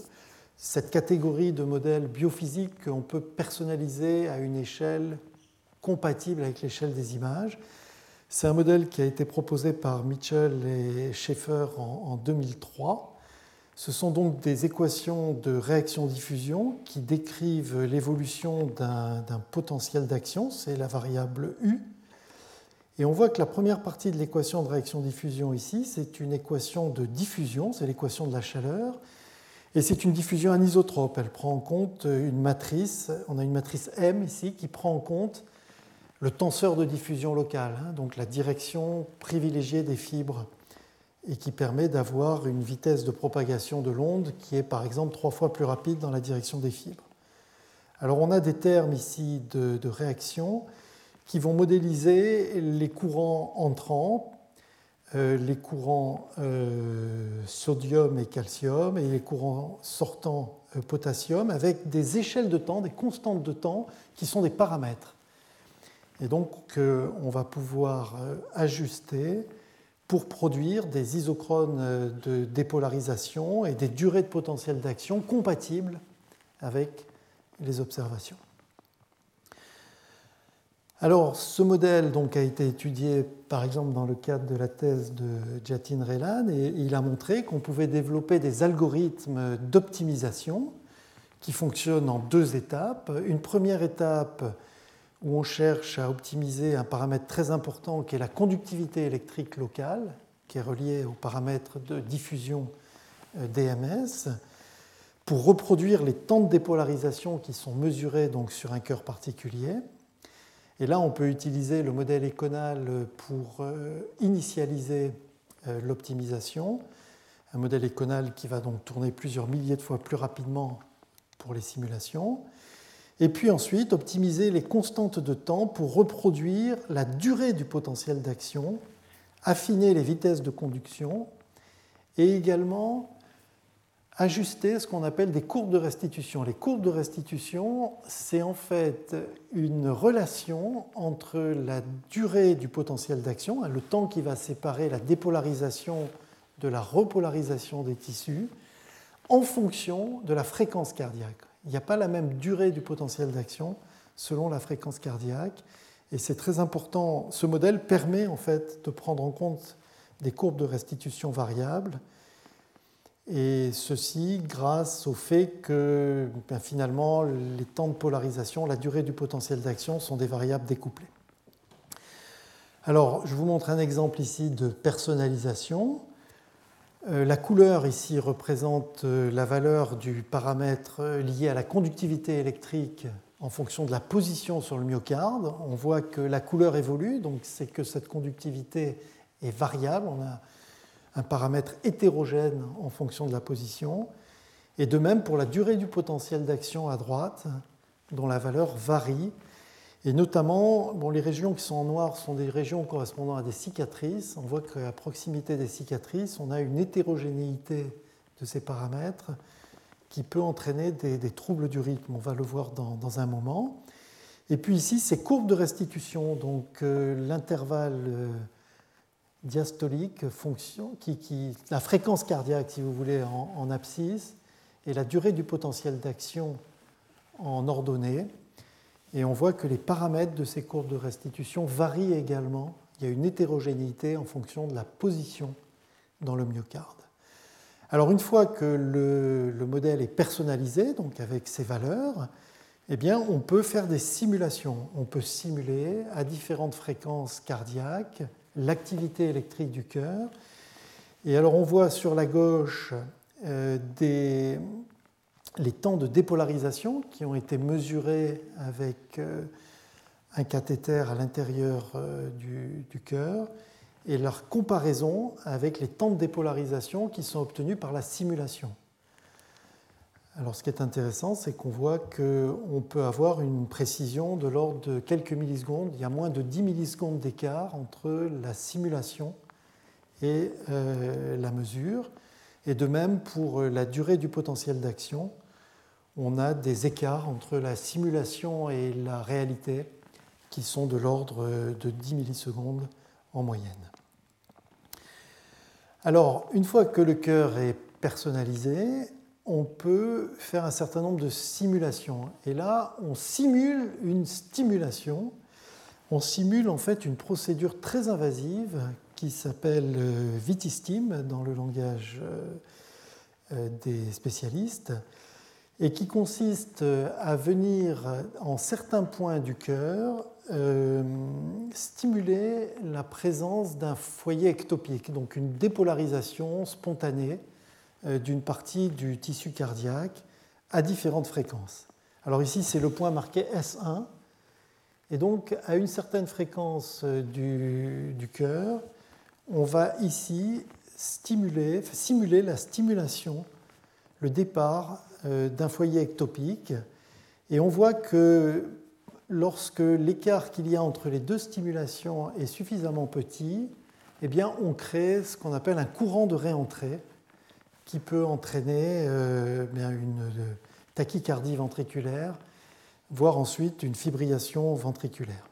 cette 0.57 0.91
catégorie 0.91 1.53
de 1.53 1.63
modèles 1.63 2.07
biophysiques 2.07 2.83
qu'on 2.83 2.99
peut 2.99 3.21
personnaliser 3.21 4.27
à 4.27 4.38
une 4.38 4.57
échelle 4.57 5.17
compatible 5.79 6.43
avec 6.43 6.62
l'échelle 6.62 6.93
des 6.93 7.15
images. 7.15 7.57
C'est 8.27 8.47
un 8.47 8.53
modèle 8.53 8.89
qui 8.89 9.01
a 9.01 9.05
été 9.05 9.23
proposé 9.23 9.71
par 9.71 10.03
Mitchell 10.03 10.51
et 10.67 11.13
Schaeffer 11.13 11.67
en 11.77 12.17
2003 12.17 13.18
ce 13.79 13.93
sont 13.93 14.11
donc 14.11 14.41
des 14.41 14.65
équations 14.65 15.31
de 15.31 15.55
réaction-diffusion 15.55 16.79
qui 16.83 16.99
décrivent 16.99 17.83
l'évolution 17.83 18.65
d'un 18.65 19.41
potentiel 19.51 20.05
d'action, 20.05 20.51
c'est 20.51 20.75
la 20.75 20.87
variable 20.87 21.55
U. 21.61 21.79
Et 22.97 23.05
on 23.05 23.13
voit 23.13 23.29
que 23.29 23.39
la 23.39 23.45
première 23.45 23.81
partie 23.81 24.11
de 24.11 24.17
l'équation 24.17 24.63
de 24.63 24.67
réaction-diffusion 24.67 25.53
ici, 25.53 25.85
c'est 25.85 26.19
une 26.19 26.33
équation 26.33 26.89
de 26.89 27.05
diffusion, 27.05 27.71
c'est 27.71 27.87
l'équation 27.87 28.27
de 28.27 28.33
la 28.33 28.41
chaleur, 28.41 28.99
et 29.75 29.81
c'est 29.81 30.03
une 30.03 30.11
diffusion 30.11 30.51
anisotrope. 30.51 31.17
Elle 31.17 31.31
prend 31.31 31.53
en 31.53 31.59
compte 31.59 32.03
une 32.03 32.41
matrice, 32.41 33.13
on 33.29 33.39
a 33.39 33.45
une 33.45 33.53
matrice 33.53 33.91
M 33.95 34.23
ici 34.23 34.55
qui 34.55 34.67
prend 34.67 34.93
en 34.93 34.99
compte 34.99 35.45
le 36.19 36.31
tenseur 36.31 36.75
de 36.75 36.83
diffusion 36.83 37.33
locale, 37.33 37.75
hein, 37.79 37.93
donc 37.93 38.17
la 38.17 38.25
direction 38.25 39.07
privilégiée 39.19 39.83
des 39.83 39.95
fibres 39.95 40.47
et 41.29 41.35
qui 41.35 41.51
permet 41.51 41.87
d'avoir 41.89 42.47
une 42.47 42.63
vitesse 42.63 43.05
de 43.05 43.11
propagation 43.11 43.81
de 43.81 43.91
l'onde 43.91 44.33
qui 44.39 44.55
est 44.55 44.63
par 44.63 44.83
exemple 44.83 45.13
trois 45.13 45.29
fois 45.29 45.53
plus 45.53 45.63
rapide 45.63 45.99
dans 45.99 46.09
la 46.09 46.19
direction 46.19 46.57
des 46.57 46.71
fibres. 46.71 47.03
Alors 47.99 48.19
on 48.19 48.31
a 48.31 48.39
des 48.39 48.55
termes 48.55 48.93
ici 48.93 49.41
de, 49.51 49.87
réaction 49.87 50.63
qui 51.27 51.37
vont 51.37 51.53
modéliser 51.53 52.59
les 52.59 52.89
courants 52.89 53.53
entrants, 53.57 54.31
euh, 55.13 55.37
les 55.37 55.55
courants 55.55 56.29
euh, 56.39 57.29
sodium 57.45 58.17
et 58.17 58.25
calcium 58.25 58.97
et 58.97 59.07
les 59.07 59.19
courants 59.19 59.77
sortants 59.83 60.57
euh, 60.75 60.81
potassium 60.81 61.51
avec 61.51 61.89
des 61.89 62.17
échelles 62.17 62.49
de 62.49 62.57
temps, 62.57 62.81
des 62.81 62.89
constantes 62.89 63.43
de 63.43 63.53
temps 63.53 63.85
qui 64.15 64.25
sont 64.25 64.41
des 64.41 64.49
paramètres. 64.49 65.13
Et 66.21 66.27
donc 66.27 66.77
on 66.77 67.29
va 67.29 67.45
pouvoir 67.45 68.15
ajuster 68.53 69.45
pour 70.09 70.25
produire 70.25 70.87
des 70.87 71.17
isochrones 71.17 72.11
de 72.23 72.43
dépolarisation 72.43 73.65
et 73.65 73.75
des 73.75 73.87
durées 73.87 74.23
de 74.23 74.27
potentiel 74.27 74.81
d'action 74.81 75.21
compatibles 75.21 75.99
avec 76.61 77.05
les 77.61 77.79
observations. 77.79 78.35
Alors, 80.99 81.35
ce 81.35 81.61
modèle 81.61 82.11
donc, 82.11 82.35
a 82.35 82.41
été 82.41 82.67
étudié 82.67 83.23
par 83.49 83.63
exemple 83.63 83.93
dans 83.93 84.05
le 84.05 84.15
cadre 84.15 84.47
de 84.47 84.55
la 84.55 84.67
thèse 84.67 85.13
de 85.13 85.37
Jatin 85.63 86.03
Relan 86.03 86.49
et 86.49 86.73
il 86.75 86.95
a 86.95 87.01
montré 87.01 87.45
qu'on 87.45 87.59
pouvait 87.59 87.87
développer 87.87 88.39
des 88.39 88.63
algorithmes 88.63 89.57
d'optimisation 89.57 90.73
qui 91.39 91.51
fonctionnent 91.51 92.09
en 92.09 92.17
deux 92.17 92.55
étapes. 92.55 93.11
Une 93.27 93.39
première 93.39 93.83
étape 93.83 94.43
où 95.21 95.38
on 95.38 95.43
cherche 95.43 95.99
à 95.99 96.10
optimiser 96.10 96.75
un 96.75 96.84
paramètre 96.84 97.27
très 97.27 97.51
important 97.51 98.03
qui 98.03 98.15
est 98.15 98.19
la 98.19 98.27
conductivité 98.27 99.05
électrique 99.05 99.58
locale, 99.58 100.13
qui 100.47 100.58
est 100.58 100.62
relié 100.62 101.03
au 101.05 101.12
paramètre 101.12 101.79
de 101.79 101.99
diffusion 101.99 102.67
euh, 103.38 103.47
DMS, 103.47 104.32
pour 105.25 105.43
reproduire 105.43 106.03
les 106.03 106.13
temps 106.13 106.39
de 106.39 106.49
dépolarisation 106.49 107.38
qui 107.38 107.53
sont 107.53 107.75
mesurés 107.75 108.29
donc 108.29 108.51
sur 108.51 108.73
un 108.73 108.79
cœur 108.79 109.03
particulier. 109.03 109.75
Et 110.79 110.88
là, 110.88 110.99
on 110.99 111.12
peut 111.12 111.29
utiliser 111.29 111.84
le 111.84 111.91
modèle 111.91 112.23
éconal 112.23 113.05
pour 113.17 113.63
initialiser 114.21 115.12
l'optimisation. 115.84 116.79
Un 117.53 117.58
modèle 117.58 117.84
éconal 117.84 118.34
qui 118.34 118.47
va 118.47 118.60
donc 118.60 118.84
tourner 118.86 119.12
plusieurs 119.12 119.47
milliers 119.47 119.75
de 119.75 119.82
fois 119.82 119.99
plus 119.99 120.15
rapidement 120.15 120.79
pour 121.38 121.53
les 121.53 121.62
simulations. 121.62 122.39
Et 123.19 123.29
puis 123.29 123.51
ensuite, 123.51 123.91
optimiser 123.93 124.49
les 124.49 124.62
constantes 124.62 125.19
de 125.19 125.34
temps 125.34 125.67
pour 125.67 125.93
reproduire 125.93 126.77
la 126.89 127.05
durée 127.05 127.53
du 127.53 127.65
potentiel 127.65 128.21
d'action, 128.21 128.77
affiner 129.43 129.93
les 129.93 130.03
vitesses 130.03 130.41
de 130.41 130.49
conduction 130.49 131.27
et 132.17 132.36
également 132.36 133.10
ajuster 134.15 134.79
ce 134.79 134.88
qu'on 134.88 135.03
appelle 135.03 135.32
des 135.32 135.41
courbes 135.41 135.69
de 135.69 135.77
restitution. 135.77 136.43
Les 136.43 136.53
courbes 136.53 136.82
de 136.82 136.89
restitution, 136.89 137.93
c'est 138.08 138.41
en 138.41 138.53
fait 138.53 139.15
une 139.53 139.89
relation 139.89 140.86
entre 140.95 141.39
la 141.39 141.82
durée 142.10 142.55
du 142.55 142.67
potentiel 142.67 143.21
d'action, 143.21 143.63
le 143.63 143.82
temps 143.82 144.08
qui 144.08 144.21
va 144.21 144.36
séparer 144.36 144.89
la 144.89 144.99
dépolarisation 144.99 146.10
de 146.60 146.67
la 146.67 146.82
repolarisation 146.82 147.84
des 147.84 147.95
tissus, 147.95 148.49
en 149.29 149.41
fonction 149.41 150.19
de 150.25 150.34
la 150.34 150.43
fréquence 150.43 150.91
cardiaque. 150.91 151.48
Il 151.69 151.73
n'y 151.73 151.77
a 151.77 151.82
pas 151.82 151.97
la 151.97 152.08
même 152.08 152.34
durée 152.34 152.71
du 152.71 152.82
potentiel 152.82 153.32
d'action 153.32 153.75
selon 154.15 154.49
la 154.49 154.60
fréquence 154.60 154.97
cardiaque. 154.97 155.63
Et 156.12 156.17
c'est 156.17 156.34
très 156.34 156.58
important. 156.58 157.27
Ce 157.29 157.45
modèle 157.45 157.86
permet 157.86 158.25
en 158.25 158.38
fait 158.38 158.84
de 158.84 158.89
prendre 158.89 159.21
en 159.21 159.29
compte 159.29 159.77
des 160.19 160.32
courbes 160.32 160.58
de 160.58 160.65
restitution 160.65 161.29
variables. 161.29 161.99
Et 163.27 163.69
ceci 163.71 164.41
grâce 164.43 165.05
au 165.05 165.13
fait 165.13 165.62
que 165.62 166.27
ben, 166.47 166.60
finalement 166.60 167.21
les 167.21 167.65
temps 167.65 167.88
de 167.88 167.93
polarisation, 167.93 168.65
la 168.65 168.75
durée 168.75 169.03
du 169.03 169.13
potentiel 169.13 169.62
d'action 169.62 169.99
sont 169.99 170.15
des 170.17 170.25
variables 170.25 170.65
découplées. 170.65 171.05
Alors 172.84 173.27
je 173.27 173.36
vous 173.36 173.45
montre 173.45 173.69
un 173.69 173.77
exemple 173.77 174.19
ici 174.21 174.49
de 174.49 174.69
personnalisation. 174.69 176.01
Euh, 177.07 177.23
la 177.23 177.38
couleur 177.38 177.88
ici 177.88 178.19
représente 178.19 179.05
euh, 179.05 179.31
la 179.31 179.45
valeur 179.45 179.95
du 179.95 180.21
paramètre 180.21 180.97
euh, 180.99 181.21
lié 181.21 181.47
à 181.47 181.53
la 181.53 181.63
conductivité 181.63 182.39
électrique 182.39 183.07
en 183.39 183.49
fonction 183.49 183.85
de 183.85 183.91
la 183.91 184.01
position 184.01 184.59
sur 184.59 184.77
le 184.77 184.83
myocarde. 184.83 185.53
On 185.65 185.75
voit 185.75 186.01
que 186.01 186.19
la 186.19 186.41
couleur 186.41 186.75
évolue, 186.75 187.21
donc 187.21 187.39
c'est 187.43 187.71
que 187.71 187.85
cette 187.85 188.09
conductivité 188.09 188.99
est 189.41 189.57
variable. 189.57 190.09
On 190.09 190.21
a 190.21 190.41
un 191.15 191.23
paramètre 191.23 191.75
hétérogène 191.85 192.65
en 192.81 192.89
fonction 192.89 193.27
de 193.27 193.31
la 193.31 193.39
position. 193.39 194.09
Et 194.77 194.85
de 194.85 194.97
même 194.97 195.23
pour 195.23 195.38
la 195.38 195.45
durée 195.45 195.77
du 195.77 195.88
potentiel 195.88 196.43
d'action 196.45 196.89
à 196.89 196.97
droite, 196.97 197.47
dont 198.12 198.27
la 198.27 198.39
valeur 198.39 198.75
varie 198.75 199.31
et 200.05 200.13
notamment, 200.13 200.93
bon, 200.93 201.09
les 201.09 201.19
régions 201.19 201.53
qui 201.53 201.62
sont 201.62 201.75
en 201.75 201.83
noir 201.83 202.15
sont 202.15 202.33
des 202.33 202.49
régions 202.49 202.83
correspondant 202.83 203.35
à 203.35 203.43
des 203.43 203.51
cicatrices. 203.51 204.38
On 204.38 204.41
voit 204.41 204.62
qu'à 204.62 204.91
proximité 204.93 205.57
des 205.57 205.67
cicatrices, 205.67 206.39
on 206.39 206.51
a 206.51 206.62
une 206.62 206.77
hétérogénéité 206.77 207.85
de 208.39 208.45
ces 208.45 208.62
paramètres 208.62 209.31
qui 210.07 210.23
peut 210.23 210.41
entraîner 210.41 210.91
des, 210.91 211.31
troubles 211.31 211.67
du 211.67 211.79
rythme. 211.79 212.15
On 212.15 212.19
va 212.19 212.33
le 212.33 212.43
voir 212.43 212.71
dans, 212.71 213.19
un 213.19 213.25
moment. 213.25 213.83
Et 214.49 214.57
puis 214.57 214.75
ici, 214.75 214.99
ces 214.99 215.21
courbes 215.21 215.47
de 215.47 215.53
restitution, 215.53 216.35
donc 216.35 216.81
euh, 216.81 217.27
l'intervalle 217.27 218.05
euh, 218.07 218.33
diastolique, 219.43 220.29
fonction, 220.29 220.97
la 221.69 221.79
fréquence 221.79 222.23
cardiaque, 222.23 222.71
si 222.71 222.81
vous 222.81 222.93
voulez, 222.93 223.21
en 223.23 223.69
abscisse, 223.69 224.35
et 224.88 224.93
la 224.93 225.03
durée 225.03 225.33
du 225.33 225.43
potentiel 225.43 225.99
d'action 225.99 226.55
en 227.38 227.67
ordonnée. 227.67 228.27
Et 229.13 229.25
on 229.25 229.33
voit 229.33 229.53
que 229.53 229.67
les 229.67 229.77
paramètres 229.77 230.35
de 230.35 230.43
ces 230.43 230.63
courbes 230.63 230.87
de 230.87 230.95
restitution 230.95 231.65
varient 231.65 232.13
également. 232.13 232.75
Il 232.99 233.07
y 233.07 233.09
a 233.09 233.13
une 233.13 233.25
hétérogénéité 233.25 234.17
en 234.17 234.25
fonction 234.25 234.67
de 234.67 234.75
la 234.75 234.83
position 234.83 235.55
dans 236.21 236.35
le 236.35 236.45
myocarde. 236.45 236.97
Alors 237.91 238.11
une 238.11 238.19
fois 238.19 238.45
que 238.45 238.65
le, 238.65 239.65
modèle 239.65 240.01
est 240.01 240.07
personnalisé, 240.07 240.93
donc 240.93 241.19
avec 241.19 241.47
ses 241.47 241.63
valeurs, 241.63 242.27
eh 242.89 242.97
bien, 242.97 243.19
on 243.19 243.39
peut 243.39 243.63
faire 243.63 243.87
des 243.87 243.99
simulations. 243.99 244.89
On 244.95 245.05
peut 245.05 245.21
simuler 245.21 246.03
à 246.13 246.23
différentes 246.23 246.75
fréquences 246.75 247.39
cardiaques 247.39 248.23
l'activité 248.55 249.29
électrique 249.29 249.71
du 249.71 249.83
cœur. 249.83 250.29
Et 251.25 251.35
alors 251.35 251.55
on 251.55 251.63
voit 251.63 251.89
sur 251.89 252.15
la 252.15 252.25
gauche 252.25 252.93
euh, 253.45 253.77
des, 253.97 254.59
les 255.57 255.71
temps 255.71 255.97
de 255.97 256.07
dépolarisation 256.07 257.01
qui 257.12 257.25
ont 257.25 257.35
été 257.35 257.57
mesurés 257.57 258.41
avec 258.57 259.19
euh, 259.19 259.43
un 260.35 260.43
cathéter 260.43 260.99
à 260.99 261.15
l'intérieur 261.15 261.91
euh, 261.95 262.29
du, 262.29 262.99
cœur 263.03 263.47
et 264.05 264.17
leur 264.17 264.47
comparaison 264.47 265.33
avec 265.43 265.79
les 265.79 265.88
temps 265.88 266.12
de 266.12 266.15
dépolarisation 266.15 267.07
qui 267.07 267.23
sont 267.23 267.39
obtenus 267.39 267.77
par 267.79 267.91
la 267.91 268.01
simulation. 268.01 268.71
Alors 270.35 270.55
ce 270.55 270.63
qui 270.63 270.69
est 270.69 270.81
intéressant, 270.81 271.35
c'est 271.35 271.51
qu'on 271.51 271.69
voit 271.69 271.99
qu'on 271.99 272.81
peut 272.88 273.03
avoir 273.03 273.41
une 273.41 273.67
précision 273.67 274.38
de 274.38 274.47
l'ordre 274.47 274.79
de 274.81 274.99
quelques 274.99 275.33
millisecondes. 275.33 275.91
Il 275.95 275.99
y 275.99 276.05
a 276.05 276.09
moins 276.09 276.29
de 276.29 276.41
10 276.41 276.62
millisecondes 276.62 277.19
d'écart 277.19 277.75
entre 277.75 278.29
la 278.41 278.53
simulation 278.53 279.33
et 280.21 280.51
euh, 280.69 281.35
la 281.35 281.51
mesure. 281.51 282.09
Et 282.67 282.75
de 282.75 282.85
même 282.85 283.19
pour 283.19 283.63
la 283.63 283.85
durée 283.85 284.17
du 284.17 284.29
potentiel 284.29 284.79
d'action, 284.79 285.31
on 286.19 286.38
a 286.38 286.53
des 286.53 286.86
écarts 286.86 287.29
entre 287.29 287.58
la 287.58 287.75
simulation 287.75 288.69
et 288.69 288.93
la 288.93 289.21
réalité 289.21 289.86
qui 290.49 290.63
sont 290.63 290.86
de 290.86 290.97
l'ordre 290.97 291.47
de 291.79 291.89
10 291.89 292.15
millisecondes 292.15 292.88
en 293.34 293.43
moyenne. 293.43 293.89
Alors, 296.03 296.49
une 296.53 296.63
fois 296.63 296.86
que 296.86 297.01
le 297.01 297.13
cœur 297.13 297.58
est 297.58 297.75
personnalisé, 298.01 298.86
on 299.45 299.63
peut 299.63 300.32
faire 300.38 300.63
un 300.63 300.71
certain 300.71 301.01
nombre 301.01 301.19
de 301.19 301.29
simulations. 301.29 302.29
Et 302.45 302.53
là, 302.53 302.95
on 303.01 303.15
simule 303.15 303.91
une 304.03 304.25
stimulation. 304.25 305.34
On 306.12 306.19
simule 306.19 306.69
en 306.69 306.77
fait 306.77 307.05
une 307.05 307.15
procédure 307.15 307.82
très 307.82 308.10
invasive 308.10 308.79
qui 309.15 309.32
s'appelle 309.32 309.95
euh, 309.97 310.38
VITISTIM 310.38 311.23
dans 311.23 311.43
le 311.43 311.53
langage 311.53 312.21
euh, 312.21 312.53
euh, 313.51 313.69
des 313.84 314.12
spécialistes 314.12 314.93
et 315.79 315.91
qui 315.91 316.07
consiste 316.07 316.83
à 317.19 317.35
venir 317.35 318.23
en 318.41 318.57
certains 318.57 319.03
points 319.03 319.39
du 319.39 319.55
cœur 319.55 320.25
euh, 320.51 321.03
stimuler 321.73 322.73
la 322.83 323.03
présence 323.03 323.77
d'un 323.77 323.93
foyer 323.95 324.49
ectopique, 324.49 325.13
donc 325.13 325.35
une 325.35 325.53
dépolarisation 325.53 326.65
spontanée 326.65 327.39
euh, 328.05 328.17
d'une 328.17 328.41
partie 328.41 328.89
du 328.89 329.19
tissu 329.19 329.51
cardiaque 329.51 330.23
à 330.71 330.81
différentes 330.81 331.27
fréquences. 331.27 331.87
Alors 332.25 332.41
ici, 332.41 332.63
c'est 332.63 332.79
le 332.79 332.89
point 332.89 333.11
marqué 333.11 333.45
S1. 333.55 334.05
Et 335.11 335.17
donc, 335.17 335.55
à 335.65 335.75
une 335.75 335.87
certaine 335.87 336.25
fréquence 336.25 337.01
euh, 337.03 337.21
du, 337.21 338.27
cœur, 338.27 338.81
on 339.51 339.63
va 339.63 339.95
ici 340.01 340.65
stimuler, 340.95 341.83
simuler 341.91 342.41
la 342.41 342.57
stimulation, 342.57 343.45
le 344.21 344.29
départ 344.29 345.03
euh, 345.08 345.08
d'un 345.23 345.69
foyer 345.69 346.01
ectopique. 346.01 346.73
Et 347.49 347.60
on 347.60 347.67
voit 347.67 347.93
que 347.93 348.65
lorsque 349.29 349.79
l'écart 349.79 350.51
qu'il 350.51 350.67
y 350.67 350.75
a 350.75 350.84
entre 350.84 351.10
les 351.10 351.19
deux 351.19 351.38
stimulations 351.38 352.36
est 352.38 352.45
suffisamment 352.45 353.08
petit, 353.08 353.69
eh 354.21 354.27
bien, 354.27 354.53
on 354.62 354.73
crée 354.73 355.23
ce 355.23 355.38
qu'on 355.38 355.53
appelle 355.53 355.77
un 355.77 355.86
courant 355.86 356.27
de 356.27 356.36
réentrée 356.36 356.99
qui 357.86 357.99
peut 357.99 358.25
entraîner 358.25 359.05
euh, 359.08 359.65
une 359.73 360.29
tachycardie 360.93 361.55
ventriculaire, 361.55 362.36
voire 363.10 363.38
ensuite 363.38 363.84
une 363.84 363.95
fibrillation 363.95 364.73
ventriculaire. 364.75 365.45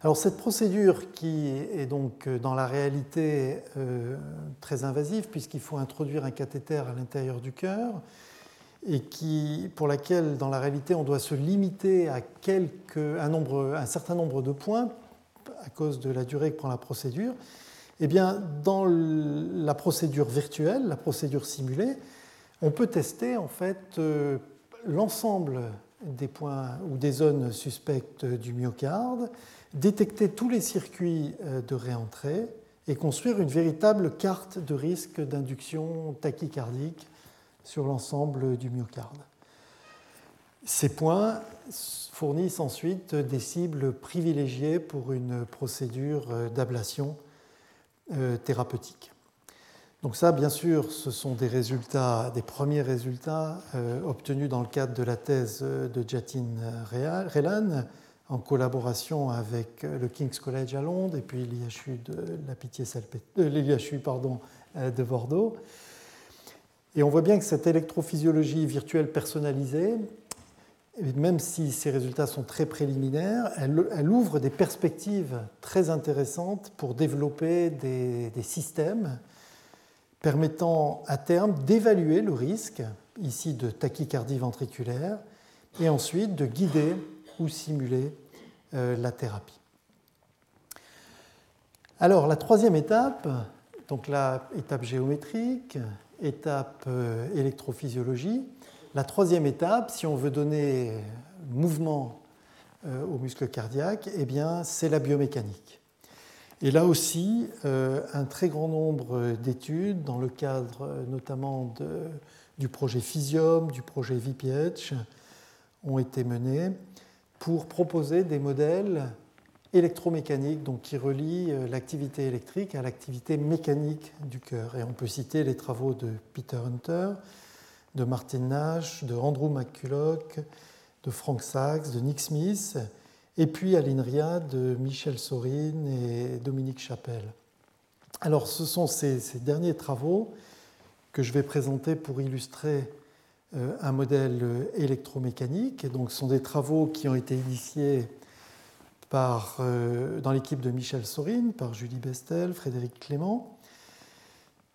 Alors 0.00 0.16
cette 0.16 0.36
procédure 0.36 1.12
qui 1.12 1.48
est 1.48 1.86
donc 1.86 2.28
dans 2.28 2.54
la 2.54 2.66
réalité 2.66 3.62
euh, 3.76 4.16
très 4.60 4.84
invasive 4.84 5.28
puisqu'il 5.28 5.60
faut 5.60 5.78
introduire 5.78 6.24
un 6.24 6.30
cathéter 6.30 6.76
à 6.76 6.92
l'intérieur 6.94 7.40
du 7.40 7.52
cœur, 7.52 8.02
et 8.86 9.00
qui, 9.00 9.70
pour 9.74 9.88
laquelle, 9.88 10.36
dans 10.36 10.50
la 10.50 10.60
réalité, 10.60 10.94
on 10.94 11.04
doit 11.04 11.18
se 11.18 11.34
limiter 11.34 12.08
à 12.08 12.20
quelques, 12.20 12.96
un, 12.96 13.28
nombre, 13.28 13.74
un 13.76 13.86
certain 13.86 14.14
nombre 14.14 14.42
de 14.42 14.52
points 14.52 14.90
à 15.64 15.70
cause 15.70 16.00
de 16.00 16.10
la 16.10 16.24
durée 16.24 16.52
que 16.52 16.58
prend 16.58 16.68
la 16.68 16.76
procédure, 16.76 17.32
eh 18.00 18.06
bien, 18.06 18.42
dans 18.62 18.84
la 18.84 19.74
procédure 19.74 20.28
virtuelle, 20.28 20.86
la 20.86 20.96
procédure 20.96 21.46
simulée, 21.46 21.96
on 22.60 22.70
peut 22.70 22.86
tester 22.86 23.36
en 23.36 23.48
fait 23.48 23.98
euh, 23.98 24.38
l'ensemble 24.86 25.60
des 26.02 26.28
points 26.28 26.78
ou 26.90 26.96
des 26.96 27.12
zones 27.12 27.52
suspectes 27.52 28.24
du 28.24 28.52
myocarde, 28.52 29.30
détecter 29.72 30.28
tous 30.28 30.48
les 30.48 30.60
circuits 30.60 31.34
euh, 31.44 31.62
de 31.62 31.74
réentrée 31.74 32.46
et 32.86 32.94
construire 32.94 33.40
une 33.40 33.48
véritable 33.48 34.16
carte 34.16 34.58
de 34.58 34.74
risque 34.74 35.20
d'induction 35.20 36.14
tachycardique 36.20 37.06
sur 37.64 37.84
l'ensemble 37.84 38.56
du 38.56 38.70
myocarde. 38.70 39.18
Ces 40.64 40.90
points 40.90 41.40
fournissent 42.12 42.60
ensuite 42.60 43.14
des 43.14 43.40
cibles 43.40 43.92
privilégiées 43.92 44.78
pour 44.78 45.12
une 45.12 45.44
procédure 45.44 46.50
d'ablation 46.54 47.16
thérapeutique. 48.44 49.10
Donc 50.02 50.16
ça, 50.16 50.32
bien 50.32 50.50
sûr, 50.50 50.92
ce 50.92 51.10
sont 51.10 51.34
des 51.34 51.48
résultats, 51.48 52.30
des 52.34 52.42
premiers 52.42 52.82
résultats 52.82 53.58
obtenus 54.06 54.48
dans 54.48 54.60
le 54.60 54.66
cadre 54.66 54.94
de 54.94 55.02
la 55.02 55.16
thèse 55.16 55.62
de 55.62 56.04
Jatin 56.06 56.44
Relan 56.90 57.84
en 58.28 58.38
collaboration 58.38 59.30
avec 59.30 59.82
le 59.82 60.08
King's 60.08 60.38
College 60.38 60.74
à 60.74 60.82
Londres 60.82 61.16
et 61.16 61.22
puis 61.22 61.44
l'IHU 61.44 61.98
de 62.04 62.38
la 62.46 62.54
Pitié 62.54 62.84
l'IHU 63.36 63.98
pardon 63.98 64.40
de 64.76 65.02
Bordeaux. 65.02 65.56
Et 66.96 67.02
on 67.02 67.08
voit 67.08 67.22
bien 67.22 67.38
que 67.38 67.44
cette 67.44 67.66
électrophysiologie 67.66 68.66
virtuelle 68.66 69.10
personnalisée, 69.10 69.96
même 71.16 71.40
si 71.40 71.72
ces 71.72 71.90
résultats 71.90 72.26
sont 72.26 72.44
très 72.44 72.66
préliminaires, 72.66 73.50
elle, 73.56 74.08
ouvre 74.08 74.38
des 74.38 74.50
perspectives 74.50 75.40
très 75.60 75.90
intéressantes 75.90 76.72
pour 76.76 76.94
développer 76.94 77.70
des, 77.70 78.30
systèmes 78.42 79.18
permettant 80.20 81.02
à 81.06 81.18
terme 81.18 81.54
d'évaluer 81.64 82.22
le 82.22 82.32
risque, 82.32 82.82
ici 83.20 83.54
de 83.54 83.70
tachycardie 83.70 84.38
ventriculaire, 84.38 85.18
et 85.80 85.88
ensuite 85.88 86.36
de 86.36 86.46
guider 86.46 86.94
ou 87.40 87.48
simuler 87.48 88.14
euh, 88.74 88.96
la 88.96 89.10
thérapie. 89.10 89.58
Alors 91.98 92.28
la 92.28 92.36
troisième 92.36 92.76
étape, 92.76 93.28
donc 93.88 94.08
la 94.08 94.48
étape 94.56 94.84
géométrique, 94.84 95.78
étape 96.24 96.84
euh, 96.86 97.28
électrophysiologie. 97.34 98.42
La 98.94 99.04
troisième 99.04 99.46
étape, 99.46 99.90
si 99.90 100.06
on 100.06 100.16
veut 100.16 100.30
donner 100.30 100.92
mouvement 101.50 102.22
euh, 102.86 103.04
au 103.04 103.18
muscle 103.18 103.48
cardiaque, 103.48 104.08
eh 104.16 104.26
c'est 104.62 104.88
la 104.88 104.98
biomécanique. 104.98 105.80
Et 106.62 106.70
là 106.70 106.86
aussi, 106.86 107.48
un 107.64 108.24
très 108.24 108.48
grand 108.48 108.68
nombre 108.68 109.32
d'études, 109.42 110.02
dans 110.02 110.18
le 110.18 110.28
cadre 110.28 111.04
notamment 111.08 111.74
du 112.56 112.68
projet 112.68 113.00
Physium, 113.00 113.70
du 113.70 113.82
projet 113.82 114.14
VPH, 114.14 114.94
ont 115.82 115.98
été 115.98 116.24
menées 116.24 116.70
pour 117.38 117.66
proposer 117.66 118.24
des 118.24 118.38
modèles 118.38 119.10
électromécaniques, 119.74 120.62
donc 120.62 120.82
qui 120.82 120.96
relient 120.96 121.50
euh, 121.50 121.66
l'activité 121.66 122.26
électrique 122.26 122.74
à 122.74 122.82
l'activité 122.82 123.36
mécanique 123.36 124.12
du 124.30 124.38
cœur. 124.38 124.76
Et 124.76 124.84
on 124.84 124.92
peut 124.92 125.08
citer 125.08 125.42
les 125.42 125.56
travaux 125.56 125.94
de 125.94 126.08
Peter 126.32 126.56
Hunter, 126.56 127.10
de 127.96 128.04
Martin 128.04 128.38
Nash, 128.38 129.04
de 129.04 129.14
Andrew 129.14 129.50
McCulloch, 129.50 130.38
de 131.02 131.10
Frank 131.10 131.42
Sachs, 131.42 131.92
de 131.92 132.00
Nick 132.00 132.20
Smith, 132.20 132.78
et 133.36 133.48
puis 133.48 133.76
à 133.76 133.82
l'INRIA 133.82 134.38
de 134.38 134.76
Michel 134.78 135.18
Sorin 135.18 135.72
et 135.86 136.38
Dominique 136.38 136.78
Chapelle. 136.78 137.32
Alors 138.20 138.46
ce 138.46 138.64
sont 138.64 138.86
ces, 138.86 139.20
derniers 139.40 139.74
travaux 139.74 140.32
que 141.12 141.24
je 141.24 141.32
vais 141.32 141.42
présenter 141.42 141.96
pour 141.96 142.20
illustrer 142.20 142.88
euh, 143.56 143.76
un 143.80 143.90
modèle 143.90 144.68
électromécanique. 144.76 145.84
Et 145.84 145.88
donc 145.88 146.12
ce 146.12 146.18
sont 146.18 146.28
des 146.28 146.42
travaux 146.42 146.86
qui 146.86 147.08
ont 147.08 147.16
été 147.16 147.34
initiés 147.34 148.08
euh, 149.14 150.20
dans 150.20 150.32
l'équipe 150.32 150.60
de 150.60 150.70
Michel 150.70 151.06
Sorin, 151.06 151.50
par 151.56 151.74
Julie 151.74 151.98
Bestel, 151.98 152.54
Frédéric 152.54 152.98
Clément. 152.98 153.58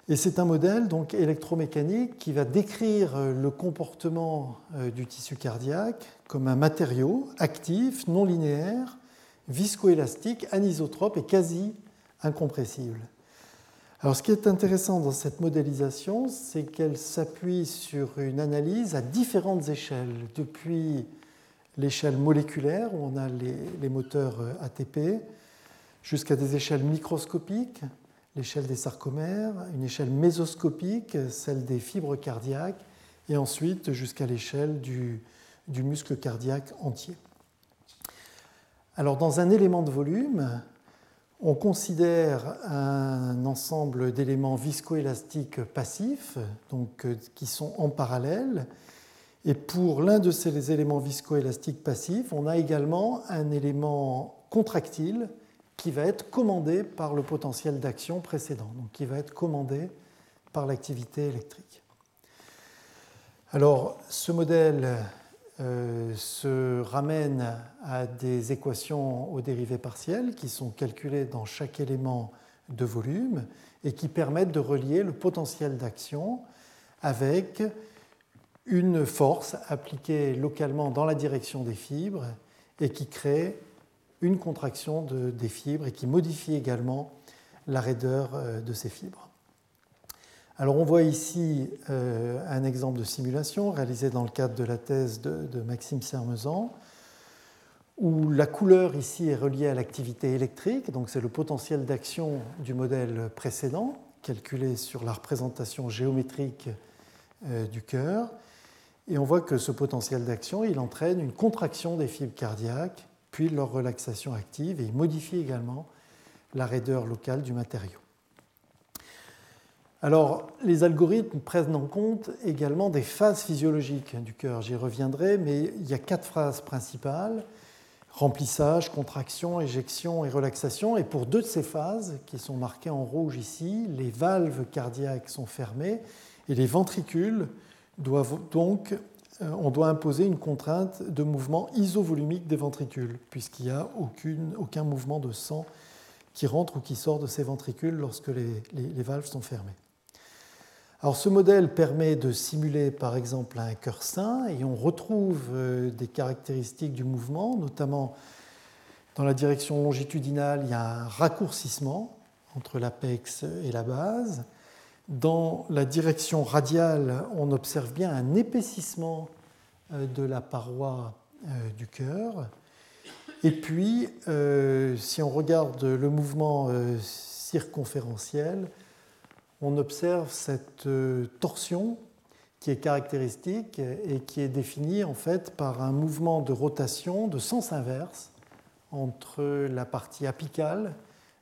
Et 0.07 0.15
c'est 0.15 0.39
un 0.39 0.45
modèle 0.45 0.87
donc 0.87 1.13
électromécanique 1.13 2.17
qui 2.17 2.31
va 2.31 2.45
décrire 2.45 3.17
le 3.19 3.49
comportement 3.51 4.57
euh, 4.75 4.91
du 4.91 5.05
tissu 5.05 5.35
cardiaque 5.35 6.05
comme 6.27 6.47
un 6.47 6.55
matériau 6.55 7.27
actif, 7.37 8.07
non 8.07 8.25
linéaire, 8.25 8.97
viscoélastique, 9.49 10.47
anisotrope 10.51 11.17
et 11.17 11.23
quasi 11.23 11.73
incompressible. 12.23 12.99
Alors 14.01 14.15
ce 14.15 14.23
qui 14.23 14.31
est 14.31 14.47
intéressant 14.47 15.01
dans 15.01 15.11
cette 15.11 15.41
modélisation, 15.41 16.29
c'est 16.29 16.63
qu'elle 16.63 16.97
s'appuie 16.97 17.65
sur 17.65 18.17
une 18.17 18.39
analyse 18.39 18.95
à 18.95 19.01
différentes 19.01 19.67
échelles, 19.67 20.15
depuis 20.35 21.05
l'échelle 21.79 22.17
moléculaire, 22.17 22.93
où 22.93 23.05
on 23.05 23.17
a 23.17 23.27
les, 23.29 23.89
moteurs 23.89 24.35
ATP, 24.61 25.21
jusqu'à 26.03 26.35
des 26.35 26.55
échelles 26.55 26.83
microscopiques, 26.83 27.81
l'échelle 28.35 28.67
des 28.67 28.75
sarcomères, 28.75 29.53
une 29.73 29.83
échelle 29.83 30.09
mésoscopique, 30.09 31.17
celle 31.29 31.65
des 31.65 31.79
fibres 31.79 32.15
cardiaques, 32.15 32.83
et 33.29 33.37
ensuite 33.37 33.91
jusqu'à 33.91 34.25
l'échelle 34.25 34.81
du, 34.81 35.21
du, 35.67 35.83
muscle 35.83 36.17
cardiaque 36.17 36.73
entier. 36.81 37.15
Alors 38.95 39.17
dans 39.17 39.39
un 39.39 39.49
élément 39.49 39.81
de 39.81 39.91
volume, 39.91 40.61
on 41.41 41.55
considère 41.55 42.57
un 42.65 43.45
ensemble 43.45 44.11
d'éléments 44.11 44.55
viscoélastiques 44.55 45.63
passifs, 45.63 46.37
donc, 46.69 47.05
euh, 47.05 47.15
qui 47.35 47.45
sont 47.45 47.73
en 47.77 47.89
parallèle, 47.89 48.67
et 49.45 49.53
pour 49.53 50.01
l'un 50.01 50.19
de 50.19 50.31
ces 50.31 50.71
éléments 50.71 50.99
viscoélastiques 50.99 51.83
passifs, 51.83 52.33
on 52.33 52.45
a 52.45 52.57
également 52.57 53.21
un 53.29 53.51
élément 53.51 54.43
contractile 54.49 55.29
qui 55.77 55.91
va 55.91 56.03
être 56.03 56.29
commandé 56.29 56.83
par 56.83 57.13
le 57.13 57.23
potentiel 57.23 57.79
d'action 57.79 58.19
précédent, 58.19 58.69
donc 58.75 58.91
qui 58.91 59.05
va 59.05 59.17
être 59.17 59.33
commandé 59.33 59.89
par 60.51 60.65
l'activité 60.65 61.27
électrique. 61.27 61.83
Alors, 63.51 63.97
ce 64.09 64.31
modèle 64.31 64.97
euh, 65.61 66.13
se 66.15 66.81
ramène 66.81 67.55
à 67.83 68.07
des 68.07 68.51
équations 68.51 69.33
aux 69.33 69.41
dérivées 69.41 69.77
partielles 69.77 70.35
qui 70.35 70.49
sont 70.49 70.69
calculées 70.69 71.25
dans 71.25 71.45
chaque 71.45 71.79
élément 71.79 72.31
de 72.67 72.85
volume 72.85 73.45
et 73.83 73.93
qui 73.93 74.09
permettent 74.09 74.51
de 74.51 74.59
relier 74.59 75.01
le 75.01 75.13
potentiel 75.13 75.77
d'action 75.77 76.41
avec 77.01 77.63
une 78.69 79.05
force 79.05 79.57
appliquée 79.67 80.35
localement 80.35 80.91
dans 80.91 81.05
la 81.05 81.15
direction 81.15 81.63
des 81.63 81.73
fibres 81.73 82.25
et 82.79 82.89
qui 82.89 83.07
crée 83.07 83.59
une 84.21 84.37
contraction 84.37 85.05
des 85.11 85.49
fibres 85.49 85.87
et 85.87 85.91
qui 85.91 86.07
modifie 86.07 86.55
également 86.55 87.11
la 87.67 87.81
raideur 87.81 88.31
euh, 88.33 88.61
de 88.61 88.73
ces 88.73 88.89
fibres. 88.89 89.29
Alors 90.57 90.75
on 90.75 90.83
voit 90.83 91.03
ici 91.03 91.69
euh, 91.89 92.43
un 92.49 92.63
exemple 92.63 92.99
de 92.99 93.03
simulation 93.05 93.71
réalisé 93.71 94.09
dans 94.09 94.23
le 94.23 94.29
cadre 94.29 94.55
de 94.55 94.63
la 94.65 94.77
thèse 94.77 95.21
de, 95.21 95.61
Maxime 95.61 96.01
Sermezan, 96.01 96.73
où 97.97 98.29
la 98.29 98.45
couleur 98.45 98.95
ici 98.95 99.29
est 99.29 99.35
reliée 99.35 99.67
à 99.67 99.73
l'activité 99.73 100.33
électrique, 100.33 100.91
donc 100.91 101.09
c'est 101.09 101.21
le 101.21 101.29
potentiel 101.29 101.85
d'action 101.85 102.41
du 102.59 102.73
modèle 102.73 103.29
précédent, 103.35 103.97
calculé 104.21 104.75
sur 104.75 105.05
la 105.05 105.13
représentation 105.13 105.89
géométrique 105.89 106.69
euh, 107.47 107.65
du 107.65 107.81
cœur. 107.81 108.29
Et 109.09 109.17
on 109.17 109.23
voit 109.23 109.41
que 109.41 109.57
ce 109.57 109.71
potentiel 109.71 110.25
d'action, 110.25 110.63
il 110.63 110.79
entraîne 110.79 111.19
une 111.19 111.31
contraction 111.31 111.97
des 111.97 112.07
fibres 112.07 112.35
cardiaques, 112.35 113.07
puis 113.31 113.49
leur 113.49 113.71
relaxation 113.71 114.33
active, 114.33 114.79
et 114.79 114.85
il 114.85 114.93
modifie 114.93 115.37
également 115.37 115.87
la 116.53 116.65
raideur 116.65 117.05
locale 117.05 117.41
du 117.41 117.53
matériau. 117.53 117.99
Alors, 120.01 120.47
les 120.63 120.83
algorithmes 120.83 121.39
prennent 121.39 121.75
en 121.75 121.85
compte 121.85 122.29
également 122.45 122.89
des 122.89 123.01
phases 123.01 123.41
physiologiques 123.41 124.15
du 124.23 124.33
cœur. 124.33 124.61
J'y 124.61 124.75
reviendrai, 124.75 125.37
mais 125.37 125.73
il 125.79 125.89
y 125.89 125.93
a 125.93 125.99
quatre 125.99 126.25
phases 126.25 126.61
principales 126.61 127.43
remplissage, 128.11 128.89
contraction, 128.89 129.61
éjection 129.61 130.25
et 130.25 130.29
relaxation. 130.29 130.97
Et 130.97 131.03
pour 131.03 131.25
deux 131.25 131.41
de 131.41 131.47
ces 131.47 131.63
phases, 131.63 132.19
qui 132.25 132.39
sont 132.39 132.55
marquées 132.55 132.89
en 132.89 133.03
rouge 133.03 133.37
ici, 133.37 133.87
les 133.89 134.09
valves 134.09 134.65
cardiaques 134.71 135.29
sont 135.29 135.45
fermées 135.45 136.01
et 136.47 136.55
les 136.55 136.65
ventricules 136.65 137.47
donc, 137.99 138.93
euh, 139.41 139.49
on 139.51 139.71
doit 139.71 139.89
imposer 139.89 140.25
une 140.25 140.37
contrainte 140.37 141.03
de 141.03 141.23
mouvement 141.23 141.69
isovolumique 141.75 142.47
des 142.47 142.55
ventricules, 142.55 143.17
puisqu'il 143.29 143.65
n'y 143.65 143.71
a 143.71 143.89
aucun 144.57 144.83
mouvement 144.83 145.19
de 145.19 145.31
sang 145.31 145.65
qui 146.33 146.47
rentre 146.47 146.77
ou 146.77 146.79
qui 146.79 146.95
sort 146.95 147.19
de 147.19 147.27
ces 147.27 147.43
ventricules 147.43 147.95
lorsque 147.95 148.27
les 148.27 149.03
valves 149.03 149.25
sont 149.25 149.41
fermées. 149.41 149.75
Alors 151.01 151.15
ce 151.15 151.29
modèle 151.29 151.73
permet 151.73 152.17
de 152.17 152.33
simuler 152.33 152.91
par 152.91 153.15
exemple 153.15 153.57
un 153.57 153.73
cœur 153.73 154.03
sain 154.03 154.47
et 154.47 154.65
on 154.65 154.75
retrouve 154.75 155.43
euh, 155.53 155.91
des 155.91 156.07
caractéristiques 156.07 156.91
du 156.91 157.05
mouvement, 157.05 157.55
notamment 157.55 158.15
dans 159.15 159.23
la 159.23 159.33
direction 159.33 159.81
longitudinale, 159.81 160.63
il 160.65 160.71
y 160.71 160.73
a 160.73 161.03
un 161.03 161.07
raccourcissement 161.07 162.17
entre 162.53 162.79
l'apex 162.79 163.43
et 163.63 163.71
la 163.71 163.83
base. 163.83 164.43
Dans 165.09 165.65
la 165.69 165.85
direction 165.85 166.43
radiale, 166.43 167.25
on 167.35 167.51
observe 167.51 167.91
bien 167.91 168.11
un 168.11 168.35
épaississement 168.35 169.27
euh, 169.91 170.07
de 170.07 170.23
la 170.23 170.39
paroi 170.39 171.13
euh, 171.45 171.49
du 171.77 171.87
cœur. 171.87 172.47
Et 173.43 173.51
puis, 173.51 174.09
si 174.97 175.21
on 175.21 175.29
regarde 175.29 175.81
le 175.81 176.09
mouvement 176.09 176.69
circonférentiel, 176.99 178.67
on 179.61 179.77
observe 179.77 180.31
cette 180.31 180.85
euh, 180.85 181.25
torsion 181.39 181.97
qui 182.59 182.71
est 182.71 182.77
caractéristique 182.77 183.79
et 183.79 184.19
qui 184.19 184.41
est 184.41 184.49
défini 184.49 185.03
en 185.03 185.13
fait 185.13 185.55
par 185.55 185.81
un 185.81 185.91
mouvement 185.91 186.41
de 186.41 186.51
rotation 186.51 187.27
de 187.27 187.39
sens 187.39 187.71
inverse 187.71 188.31
entre 188.91 189.43
la 189.69 189.85
partie 189.85 190.27
apicale 190.27 190.93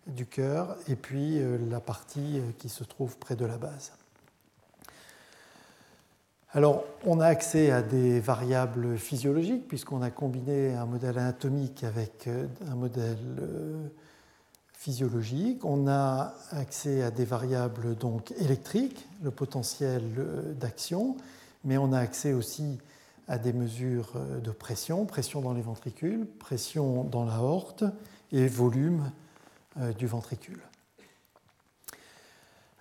du 0.07 0.25
cœur 0.25 0.77
et 0.87 0.95
puis 0.95 1.39
euh, 1.39 1.57
la 1.69 1.79
partie 1.79 2.39
euh, 2.39 2.51
qui 2.57 2.69
se 2.69 2.83
trouve 2.83 3.17
près 3.17 3.35
de 3.35 3.45
la 3.45 3.57
base. 3.57 3.91
Alors, 6.53 6.85
on 7.05 7.19
a 7.19 7.27
accès 7.27 7.71
à 7.71 7.81
des 7.81 8.19
variables 8.19 8.97
physiologiques 8.97 9.67
puisqu'on 9.67 10.01
a 10.01 10.09
combiné 10.09 10.73
un 10.73 10.85
modèle 10.85 11.17
anatomique 11.17 11.83
avec 11.83 12.27
euh, 12.27 12.47
un 12.71 12.75
modèle 12.75 13.17
physiologique. 14.73 15.65
On 15.65 15.87
a 15.87 16.33
accès 16.51 17.03
à 17.03 17.11
des 17.11 17.25
variables 17.25 17.95
donc 17.95 18.31
électriques, 18.37 19.05
le 19.23 19.31
potentiel 19.31 20.03
d'action, 20.59 21.17
mais 21.65 21.77
on 21.77 21.91
a 21.91 21.99
accès 21.99 22.33
aussi 22.33 22.77
à 23.27 23.37
des 23.37 23.51
mesures 23.51 24.13
de 24.41 24.51
pression, 24.51 25.05
pression 25.05 25.41
dans 25.41 25.53
les 25.53 25.61
ventricules, 25.61 26.25
pression 26.39 27.03
dans 27.03 27.25
la 27.25 27.41
horte 27.41 27.83
et 28.31 28.47
volume 28.47 29.11
du 29.97 30.07
ventricule. 30.07 30.61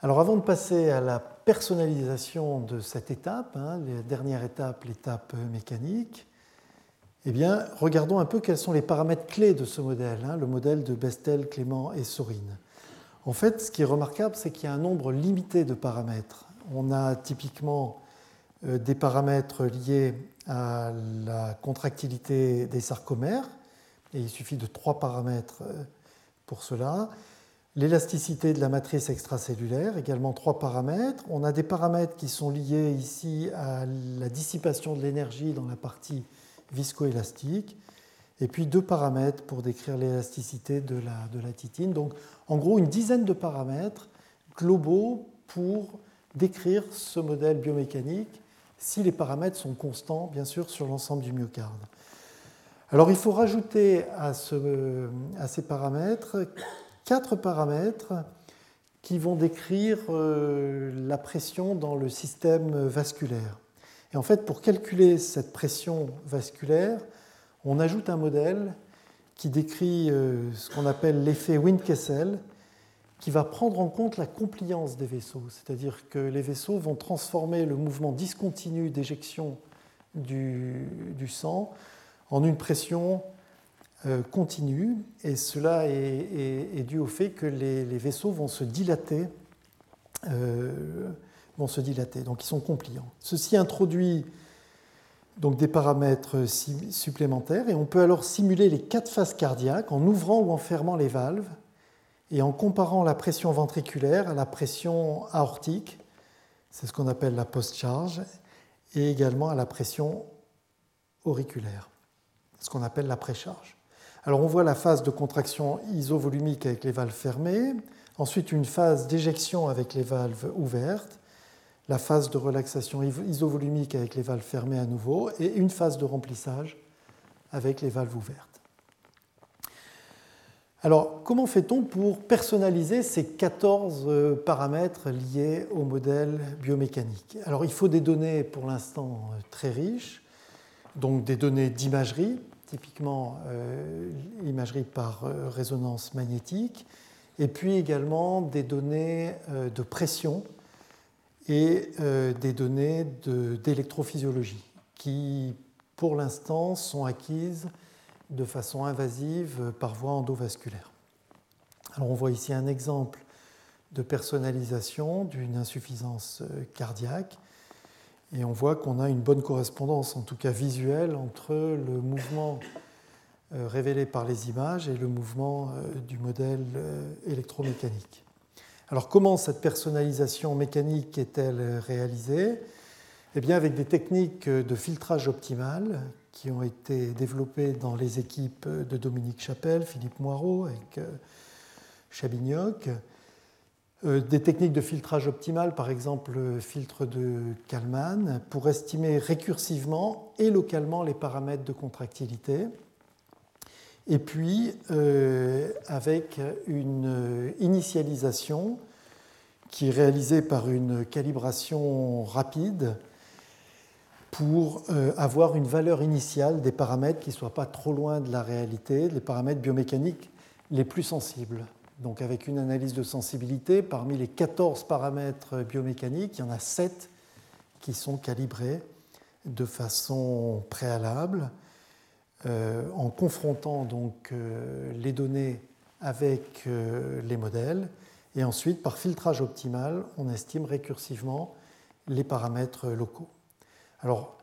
Alors 0.03 0.20
avant 0.20 0.36
de 0.36 0.42
passer 0.42 0.90
à 0.90 1.01
la 1.01 1.18
personnalisation 1.18 2.61
de 2.61 2.80
cette 2.80 3.11
étape, 3.11 3.57
hein, 3.57 3.80
la 3.86 4.03
dernière 4.03 4.44
étape, 4.44 4.84
l'étape 4.84 5.34
mécanique, 5.53 6.26
eh 7.24 7.32
bien, 7.32 7.64
regardons 7.80 8.20
un 8.20 8.24
peu 8.24 8.38
quels 8.38 8.59
sont 8.59 8.72
les 8.72 8.82
paramètres 8.82 9.26
clés 9.26 9.53
de 9.53 9.64
ce 9.64 9.80
modèle, 9.80 10.20
hein, 10.24 10.36
le 10.36 10.47
modèle 10.47 10.84
de 10.84 10.94
Bestel, 10.94 11.49
Clément 11.49 11.92
et 11.92 12.05
Sorine. 12.05 12.57
En 13.24 13.32
fait, 13.32 13.61
ce 13.61 13.72
qui 13.72 13.82
est 13.82 13.86
remarquable, 13.86 14.36
c'est 14.36 14.53
qu'il 14.53 14.64
y 14.64 14.66
a 14.68 14.72
un 14.72 14.78
nombre 14.78 15.11
limité 15.11 15.64
de 15.64 15.74
paramètres. 15.74 16.47
On 16.72 16.92
a 16.92 17.16
typiquement 17.16 18.01
euh, 18.64 18.78
des 18.78 18.94
paramètres 18.94 19.64
liés 19.64 20.14
à 20.47 20.92
la 21.24 21.55
contractilité 21.55 22.66
des 22.66 22.80
sarcomères, 22.80 23.49
et 24.14 24.20
il 24.20 24.28
suffit 24.28 24.57
de 24.57 24.66
trois 24.66 25.01
paramètres 25.01 25.62
euh, 25.62 25.82
pour 26.47 26.62
cela. 26.62 27.11
L'élasticité 27.74 28.55
de 28.55 28.61
la 28.61 28.70
matrice 28.70 29.11
extracellulaire, 29.11 29.99
également 29.99 30.32
trois 30.32 30.59
paramètres. 30.59 31.24
On 31.28 31.44
a 31.44 31.53
des 31.53 31.62
paramètres 31.62 32.16
qui 32.16 32.28
sont 32.28 32.49
liés 32.49 32.90
ici 32.92 33.51
à 33.55 33.84
la 34.18 34.28
dissipation 34.30 34.97
de 34.97 35.03
l'énergie 35.03 35.53
dans 35.53 35.66
la 35.66 35.76
partie 35.76 36.22
viscoélastique. 36.72 37.76
Et 38.40 38.49
puis 38.49 38.66
deux 38.66 38.82
paramètres 38.82 39.42
pour 39.42 39.62
décrire 39.62 39.97
l'élasticité 39.99 40.80
de 40.80 40.97
la, 40.97 41.28
de 41.32 41.40
la 41.40 41.53
titine. 41.53 41.92
Donc 41.92 42.12
en 42.49 42.57
gros 42.57 42.78
une 42.78 42.86
dizaine 42.86 43.24
de 43.24 43.32
paramètres 43.32 44.09
globaux 44.57 45.28
pour 45.47 45.99
décrire 46.34 46.82
ce 46.90 47.20
modèle 47.20 47.59
biomécanique 47.59 48.40
si 48.78 49.03
les 49.03 49.12
paramètres 49.12 49.57
sont 49.57 49.74
constants, 49.74 50.30
bien 50.32 50.44
sûr, 50.44 50.68
sur 50.70 50.86
l'ensemble 50.86 51.22
du 51.22 51.32
myocarde. 51.32 51.72
Alors 52.93 53.11
il 53.11 53.16
faut 53.16 53.32
rajouter 53.32 54.05
à, 54.16 54.32
ces 54.32 55.62
paramètres 55.62 56.47
quatre 57.05 57.37
paramètres 57.37 58.14
qui 59.03 59.18
vont 59.18 59.37
décrire 59.37 59.99
euh, 60.09 60.93
la 61.07 61.18
pression 61.18 61.74
dans 61.74 61.95
le 61.95 62.09
système 62.09 62.87
vasculaire. 62.87 63.59
Et 64.12 64.16
en 64.16 64.22
fait, 64.22 64.45
pour 64.45 64.61
calculer 64.61 65.18
cette 65.18 65.53
pression 65.53 66.09
vasculaire, 66.26 67.01
on 67.64 67.78
ajoute 67.78 68.09
un 68.09 68.16
modèle 68.16 68.74
qui 69.37 69.49
décrit 69.49 70.11
euh, 70.11 70.53
ce 70.55 70.70
qu'on 70.70 70.87
appelle 70.87 71.22
l'effet 71.22 71.59
Windkessel, 71.59 72.39
qui 73.20 73.30
va 73.30 73.45
prendre 73.45 73.80
en 73.80 73.89
compte 73.89 74.16
la 74.16 74.26
compliance 74.26 74.97
des 74.97 75.07
vaisseaux, 75.07 75.45
c'est-à-dire 75.49 76.09
que 76.09 76.18
les 76.18 76.43
vaisseaux 76.43 76.78
vont 76.78 76.95
transformer 76.95 77.64
le 77.64 77.76
mouvement 77.76 78.12
discontinu 78.12 78.91
d'éjection 78.91 79.57
du, 80.14 80.89
sang 81.28 81.72
en 82.31 82.45
une 82.45 82.57
pression 82.57 83.22
euh, 84.07 84.22
continue, 84.22 84.97
et 85.24 85.37
cela 85.37 85.89
est, 85.89 86.87
dû 86.87 86.99
au 86.99 87.07
fait 87.07 87.31
que 87.31 87.47
les, 87.47 87.85
vaisseaux 87.85 88.31
vont 88.31 88.49
se 88.49 88.62
dilater, 88.62 89.27
euh, 90.29 91.11
vont 91.57 91.66
se 91.66 91.81
dilater, 91.81 92.20
donc 92.20 92.45
ils 92.45 92.47
sont 92.47 92.61
compliants. 92.61 93.11
Ceci 93.20 93.57
introduit 93.57 94.27
donc 95.39 95.57
des 95.57 95.68
paramètres 95.68 96.47
supplémentaires, 96.47 97.68
et 97.68 97.74
on 97.74 97.85
peut 97.85 98.01
alors 98.01 98.24
simuler 98.24 98.68
les 98.68 98.81
quatre 98.81 99.11
phases 99.11 99.35
cardiaques 99.35 99.93
en 99.93 100.01
ouvrant 100.03 100.41
ou 100.41 100.51
en 100.51 100.57
fermant 100.57 100.97
les 100.97 101.09
valves, 101.09 101.49
et 102.31 102.43
en 102.43 102.53
comparant 102.53 103.03
la 103.05 103.14
pression 103.14 103.51
ventriculaire 103.53 104.29
à 104.29 104.35
la 104.35 104.47
pression 104.47 105.27
aortique, 105.33 105.99
c'est 106.70 106.87
ce 106.87 106.93
qu'on 106.93 107.09
appelle 107.09 107.35
la 107.35 107.45
post-charge, 107.45 108.22
et 108.95 109.11
également 109.11 109.49
à 109.49 109.55
la 109.55 109.66
pression 109.66 110.27
auriculaire 111.24 111.89
ce 112.61 112.71
qu'on 112.71 112.83
appelle 112.83 113.07
la 113.07 113.17
précharge. 113.17 113.77
Alors 114.25 114.41
on 114.41 114.47
voit 114.47 114.65
la 114.65 114.75
phase 114.75 115.03
de 115.03 115.11
contraction 115.11 115.81
isovolumique 115.93 116.67
avec 116.67 116.85
les 116.85 116.93
valves 116.93 117.11
fermées, 117.11 117.75
ensuite 118.19 118.53
une 118.53 118.65
phase 118.65 119.07
d'éjection 119.07 119.69
avec 119.69 119.95
les 119.95 120.03
valves 120.03 120.51
ouvertes, 120.57 121.19
la 121.89 121.99
phase 121.99 122.31
de 122.31 122.39
relaxation 122.39 123.03
isovolumique 123.03 123.95
avec 123.95 124.15
les 124.17 124.23
valves 124.23 124.43
fermées 124.43 124.79
à 124.79 124.87
nouveau, 124.87 125.31
et 125.39 125.55
une 125.55 125.71
phase 125.71 125.99
de 125.99 126.05
remplissage 126.05 126.77
avec 127.53 127.81
les 127.81 127.91
valves 127.91 128.17
ouvertes. 128.17 128.57
Alors, 130.83 131.23
comment 131.25 131.47
fait-on 131.47 131.83
pour 131.83 132.19
personnaliser 132.19 133.03
ces 133.03 133.25
14 133.25 134.05
euh, 134.07 134.37
paramètres 134.37 135.11
liés 135.11 135.67
au 135.73 135.83
modèle 135.85 136.39
biomécanique? 136.63 137.39
Alors, 137.45 137.65
il 137.65 137.73
faut 137.73 137.89
des 137.89 138.01
données 138.01 138.45
pour 138.45 138.67
l'instant 138.67 139.31
euh, 139.33 139.41
très 139.51 139.71
riches, 139.71 140.23
donc 140.97 141.24
des 141.24 141.36
données 141.36 141.70
d'imagerie, 141.70 142.38
typiquement 142.66 143.38
euh, 143.47 144.11
imagerie 144.44 144.84
par 144.84 145.24
euh, 145.24 145.49
résonance 145.49 146.14
magnétique, 146.14 146.86
et 147.38 147.49
puis 147.49 147.76
également 147.76 148.40
des 148.40 148.62
données 148.62 149.34
euh, 149.51 149.70
de 149.70 149.82
pression 149.82 150.44
et 151.49 151.92
des 152.40 152.53
données 152.53 153.07
d'électrophysiologie 153.24 154.64
qui, 154.97 155.55
pour 155.94 156.16
l'instant, 156.16 156.74
sont 156.74 157.05
acquises 157.05 157.68
de 158.30 158.44
façon 158.44 158.84
invasive 158.84 159.72
par 159.78 159.94
voie 159.94 160.11
endovasculaire. 160.11 160.90
Alors 161.94 162.11
on 162.11 162.14
voit 162.14 162.32
ici 162.32 162.53
un 162.53 162.66
exemple 162.66 163.20
de 163.92 164.03
personnalisation 164.03 165.24
d'une 165.24 165.57
insuffisance 165.57 166.42
cardiaque 166.74 167.38
et 168.39 168.45
on 168.45 168.53
voit 168.53 168.76
qu'on 168.76 169.01
a 169.01 169.09
une 169.09 169.20
bonne 169.20 169.43
correspondance, 169.43 170.16
en 170.16 170.22
tout 170.22 170.37
cas 170.37 170.51
visuelle, 170.51 171.14
entre 171.14 171.55
le 171.55 172.01
mouvement 172.01 172.61
euh, 173.55 173.66
révélé 173.66 174.05
par 174.05 174.26
les 174.26 174.51
images 174.51 174.89
et 174.89 174.97
le 174.97 175.07
mouvement 175.07 175.70
euh, 175.70 175.95
du 176.07 176.18
modèle 176.18 176.66
euh, 176.74 177.12
électromécanique. 177.26 178.24
Alors 178.89 179.09
comment 179.09 179.37
cette 179.37 179.61
personnalisation 179.61 180.55
mécanique 180.55 181.16
est-elle 181.16 181.78
réalisée? 181.78 182.61
Eh 183.34 183.41
bien 183.41 183.57
avec 183.57 183.74
des 183.74 183.84
techniques 183.84 184.49
de 184.49 184.74
filtrage 184.74 185.28
optimal 185.28 186.01
qui 186.32 186.51
ont 186.51 186.62
été 186.62 187.09
développées 187.12 187.72
dans 187.72 187.97
les 187.97 188.18
équipes 188.18 188.68
de 188.68 188.97
Dominique 188.97 189.41
Chapelle, 189.41 189.84
Philippe 189.84 190.20
Moirot 190.20 190.66
avec 190.66 191.01
Chabignoc, 192.11 192.89
des 194.07 194.41
techniques 194.41 194.73
de 194.73 194.81
filtrage 194.81 195.27
optimal, 195.27 195.75
par 195.75 195.91
exemple 195.91 196.33
le 196.33 196.61
filtre 196.61 197.07
de 197.07 197.41
Kalman, 197.69 198.41
pour 198.51 198.69
estimer 198.69 199.19
récursivement 199.19 200.33
et 200.39 200.51
localement 200.51 201.03
les 201.03 201.15
paramètres 201.15 201.65
de 201.65 201.73
contractilité. 201.73 202.67
Et 204.09 204.19
puis, 204.19 204.73
euh, 204.93 205.73
avec 205.87 206.41
une 206.69 207.53
initialisation 207.59 208.79
qui 209.71 209.89
est 209.89 209.91
réalisée 209.91 210.43
par 210.43 210.71
une 210.71 211.05
calibration 211.05 212.23
rapide 212.25 212.95
pour 214.31 214.83
euh, 214.91 215.13
avoir 215.17 215.57
une 215.57 215.67
valeur 215.67 216.03
initiale 216.03 216.61
des 216.61 216.73
paramètres 216.73 217.21
qui 217.21 217.31
ne 217.31 217.35
soient 217.35 217.55
pas 217.55 217.67
trop 217.67 217.93
loin 217.93 218.21
de 218.21 218.31
la 218.31 218.43
réalité, 218.43 219.09
les 219.09 219.21
paramètres 219.21 219.61
biomécaniques 219.61 220.31
les 220.71 220.85
plus 220.85 221.03
sensibles. 221.03 221.65
Donc 221.99 222.20
avec 222.20 222.47
une 222.47 222.59
analyse 222.59 222.92
de 222.92 223.03
sensibilité, 223.03 223.82
parmi 223.82 224.18
les 224.18 224.28
14 224.28 224.84
paramètres 224.84 225.62
biomécaniques, 225.62 226.38
il 226.38 226.40
y 226.40 226.44
en 226.44 226.51
a 226.51 226.59
7 226.59 227.11
qui 227.80 227.94
sont 227.94 228.18
calibrés 228.18 228.82
de 229.47 229.64
façon 229.64 230.64
préalable 230.68 231.51
euh, 232.44 232.82
en 232.94 233.09
confrontant 233.09 233.84
donc 233.84 234.30
euh, 234.32 234.92
les 234.99 235.12
données 235.12 235.61
avec 236.03 236.64
euh, 236.66 237.22
les 237.22 237.38
modèles 237.38 237.88
et 238.34 238.44
ensuite 238.44 238.82
par 238.82 238.99
filtrage 238.99 239.40
optimal, 239.40 240.05
on 240.18 240.28
estime 240.30 240.66
récursivement 240.66 241.55
les 242.09 242.24
paramètres 242.24 242.88
locaux. 242.88 243.28
Alors 244.01 244.36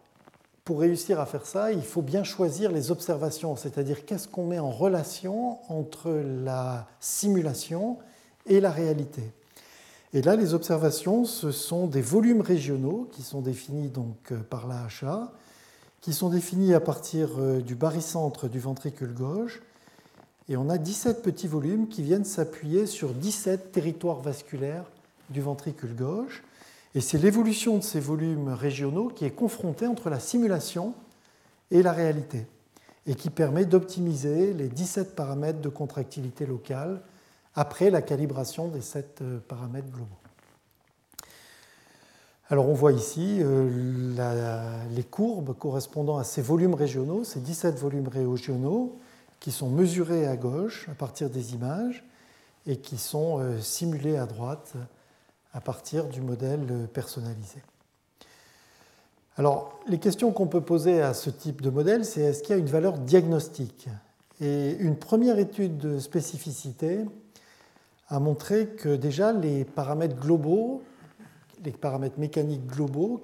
pour 0.64 0.80
réussir 0.80 1.20
à 1.20 1.26
faire 1.26 1.46
ça, 1.46 1.72
il 1.72 1.84
faut 1.84 2.02
bien 2.02 2.24
choisir 2.24 2.72
les 2.72 2.90
observations, 2.90 3.56
c'est-à-dire 3.56 4.06
qu'est-ce 4.06 4.28
qu'on 4.28 4.46
met 4.46 4.60
en 4.60 4.72
relation 4.72 5.58
entre 5.70 6.12
la 6.12 6.88
simulation 7.00 7.98
et 8.46 8.62
la 8.62 8.72
réalité? 8.72 9.24
Et 10.14 10.22
là, 10.22 10.36
les 10.36 10.54
observations, 10.54 11.26
ce 11.26 11.52
sont 11.52 11.88
des 11.88 12.02
volumes 12.02 12.42
régionaux 12.42 13.10
qui 13.12 13.24
sont 13.24 13.42
définis 13.42 13.90
donc 13.90 14.32
euh, 14.32 14.38
par 14.38 14.68
l'AHA, 14.68 15.34
qui 16.02 16.14
sont 16.14 16.30
définis 16.30 16.74
à 16.74 16.80
partir 16.80 17.30
euh, 17.40 17.62
du 17.62 17.74
barycentre 17.74 18.48
du 18.48 18.60
ventricule 18.60 19.14
gauche. 19.14 19.62
Et 20.50 20.56
on 20.56 20.70
a 20.70 20.78
17 20.78 21.24
petits 21.24 21.48
volumes 21.48 21.88
qui 21.88 22.04
viennent 22.04 22.26
s'appuyer 22.26 22.86
sur 22.86 23.14
17 23.14 23.72
territoires 23.72 24.20
vasculaires 24.20 24.86
du 25.30 25.42
ventricule 25.42 25.96
gauche. 25.96 26.44
Et 26.96 27.02
c'est 27.02 27.18
l'évolution 27.18 27.78
de 27.78 27.84
ces 27.84 28.00
volumes 28.00 28.50
régionaux 28.50 29.08
qui 29.08 29.26
est 29.26 29.32
confrontée 29.32 29.88
entre 29.88 30.10
la 30.10 30.20
simulation 30.20 30.94
et 31.72 31.82
la 31.82 31.92
réalité, 31.92 32.46
et 33.08 33.16
qui 33.16 33.30
permet 33.30 33.66
d'optimiser 33.66 34.54
les 34.54 34.68
17 34.68 35.16
paramètres 35.16 35.62
de 35.62 35.70
contractilité 35.70 36.46
locale 36.46 37.02
après 37.56 37.90
la 37.90 38.02
calibration 38.02 38.68
des 38.68 38.82
7 38.82 39.20
euh, 39.22 39.40
paramètres 39.48 39.90
globaux. 39.90 40.10
Alors 42.50 42.70
on 42.70 42.74
voit 42.74 42.92
ici 42.92 43.40
euh, 43.42 44.86
les 44.92 45.04
courbes 45.04 45.58
correspondant 45.58 46.18
à 46.18 46.24
ces 46.24 46.42
volumes 46.42 46.74
régionaux, 46.74 47.24
ces 47.24 47.40
17 47.40 47.80
volumes 47.80 48.10
régionaux 48.10 49.00
qui 49.40 49.52
sont 49.52 49.70
mesurés 49.70 50.28
à 50.28 50.36
gauche 50.36 50.88
à 50.90 50.94
partir 50.94 51.30
des 51.30 51.54
images 51.54 52.04
et 52.68 52.78
qui 52.78 52.98
sont 52.98 53.40
euh, 53.40 53.60
simulés 53.60 54.18
à 54.18 54.26
droite 54.26 54.74
à 55.54 55.62
partir 55.62 56.08
du 56.08 56.22
modèle 56.22 56.88
personnalisé. 56.94 57.62
Alors, 59.38 59.80
les 59.88 59.98
questions 59.98 60.32
qu'on 60.32 60.48
peut 60.48 60.62
poser 60.62 61.02
à 61.02 61.14
ce 61.14 61.30
type 61.30 61.62
de 61.62 61.70
modèle, 61.70 62.06
c'est 62.06 62.22
est-ce 62.22 62.44
qu'il 62.44 62.52
y 62.52 62.54
a 62.54 62.60
une 62.60 62.68
valeur 62.68 62.98
diagnostique? 63.00 63.88
Et 64.42 64.72
une 64.80 64.96
première 64.96 65.40
étude 65.40 65.78
de 65.78 66.00
spécificité 66.00 67.00
a 68.10 68.20
montré 68.20 68.68
que 68.68 68.96
déjà 68.96 69.34
les 69.34 69.66
paramètres 69.66 70.18
globaux, 70.18 70.84
les 71.64 71.72
paramètres 71.72 72.20
mécaniques 72.20 72.68
globaux, 72.68 73.24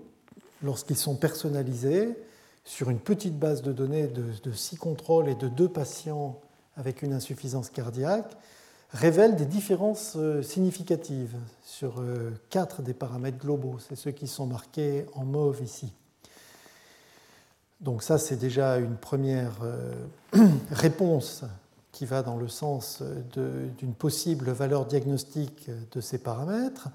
lorsqu'ils 0.63 0.97
sont 0.97 1.15
personnalisés 1.15 2.15
sur 2.63 2.89
une 2.89 2.99
petite 2.99 3.37
base 3.37 3.61
de 3.61 3.71
données 3.71 4.07
de, 4.07 4.51
six 4.51 4.77
contrôles 4.77 5.29
et 5.29 5.35
de 5.35 5.47
deux 5.47 5.69
patients 5.69 6.39
avec 6.75 7.01
une 7.01 7.13
insuffisance 7.13 7.69
cardiaque, 7.69 8.31
révèlent 8.93 9.35
des 9.35 9.45
différences 9.45 10.13
euh, 10.15 10.41
significatives 10.41 11.35
sur 11.63 11.99
euh, 11.99 12.31
quatre 12.49 12.81
des 12.81 12.93
paramètres 12.93 13.37
globaux. 13.37 13.77
C'est 13.87 13.95
ceux 13.95 14.11
qui 14.11 14.27
sont 14.27 14.47
marqués 14.47 15.05
en 15.13 15.25
mauve 15.25 15.61
ici. 15.63 15.93
Donc 17.81 18.03
ça, 18.03 18.17
c'est 18.17 18.35
déjà 18.35 18.77
une 18.77 18.95
première 18.95 19.59
euh, 19.63 19.93
réponse 20.71 21.43
qui 21.91 22.05
va 22.05 22.23
dans 22.23 22.37
le 22.37 22.47
sens 22.47 23.03
d'une 23.33 23.93
possible 23.93 24.51
valeur 24.51 24.85
diagnostique 24.85 25.69
de 25.91 26.01
ces 26.01 26.17
paramètres. 26.17 26.87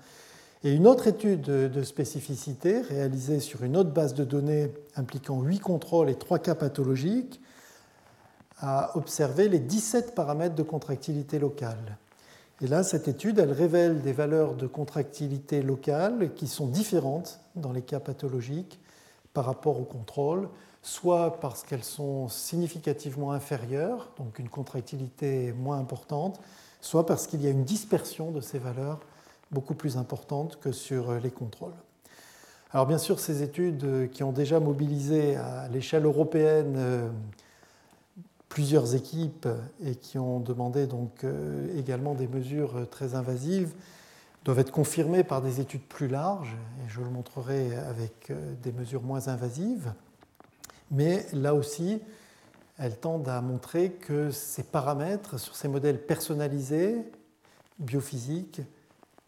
Et 0.62 0.72
une 0.72 0.86
autre 0.86 1.08
étude 1.08 1.42
de 1.42 1.82
spécificité 1.82 2.80
réalisée 2.80 3.40
sur 3.40 3.64
une 3.64 3.76
autre 3.76 3.90
base 3.90 4.14
de 4.14 4.24
données 4.24 4.72
impliquant 4.96 5.42
8 5.42 5.58
contrôles 5.58 6.08
et 6.08 6.14
3 6.14 6.38
cas 6.38 6.54
pathologiques 6.54 7.40
a 8.66 8.96
observé 8.96 9.48
les 9.48 9.58
17 9.58 10.14
paramètres 10.14 10.54
de 10.54 10.62
contractilité 10.62 11.38
locale. 11.38 11.98
Et 12.62 12.66
là, 12.66 12.82
cette 12.82 13.08
étude, 13.08 13.38
elle 13.38 13.52
révèle 13.52 14.00
des 14.00 14.12
valeurs 14.12 14.54
de 14.54 14.66
contractilité 14.66 15.60
locale 15.60 16.32
qui 16.34 16.46
sont 16.46 16.66
différentes 16.66 17.40
dans 17.56 17.72
les 17.72 17.82
cas 17.82 18.00
pathologiques 18.00 18.80
par 19.34 19.44
rapport 19.44 19.78
au 19.78 19.84
contrôle, 19.84 20.48
soit 20.82 21.40
parce 21.40 21.62
qu'elles 21.62 21.84
sont 21.84 22.28
significativement 22.28 23.32
inférieures, 23.32 24.10
donc 24.16 24.38
une 24.38 24.48
contractilité 24.48 25.52
moins 25.52 25.78
importante, 25.78 26.40
soit 26.80 27.04
parce 27.04 27.26
qu'il 27.26 27.42
y 27.42 27.46
a 27.46 27.50
une 27.50 27.64
dispersion 27.64 28.30
de 28.30 28.40
ces 28.40 28.58
valeurs 28.58 29.00
beaucoup 29.50 29.74
plus 29.74 29.98
importante 29.98 30.58
que 30.60 30.72
sur 30.72 31.12
les 31.20 31.30
contrôles. 31.30 31.74
Alors 32.70 32.86
bien 32.86 32.98
sûr, 32.98 33.20
ces 33.20 33.42
études 33.42 34.10
qui 34.10 34.22
ont 34.22 34.32
déjà 34.32 34.58
mobilisé 34.58 35.36
à 35.36 35.68
l'échelle 35.68 36.06
européenne 36.06 36.74
euh, 36.76 37.08
plusieurs 38.54 38.94
équipes 38.94 39.48
et 39.84 39.96
qui 39.96 40.16
ont 40.16 40.38
demandé 40.38 40.86
donc 40.86 41.24
euh, 41.24 41.76
également 41.76 42.14
des 42.14 42.28
mesures 42.28 42.88
très 42.88 43.16
invasives 43.16 43.74
doivent 44.44 44.60
être 44.60 44.70
confirmées 44.70 45.24
par 45.24 45.42
des 45.42 45.60
études 45.60 45.82
plus 45.82 46.06
larges, 46.06 46.54
et 46.84 46.88
je 46.88 47.00
le 47.00 47.10
montrerai 47.10 47.74
avec 47.74 48.30
euh, 48.30 48.54
des 48.62 48.70
mesures 48.70 49.02
moins 49.02 49.26
invasives 49.26 49.92
mais 50.94 51.26
là 51.32 51.54
aussi, 51.54 52.00
elles 52.78 52.96
tendent 52.96 53.28
à 53.28 53.40
montrer 53.40 53.90
que 53.90 54.30
ces 54.30 54.62
paramètres 54.62 55.38
sur 55.38 55.56
ces 55.56 55.66
modèles 55.66 56.04
personnalisés, 56.06 56.96
biophysiques, 57.80 58.60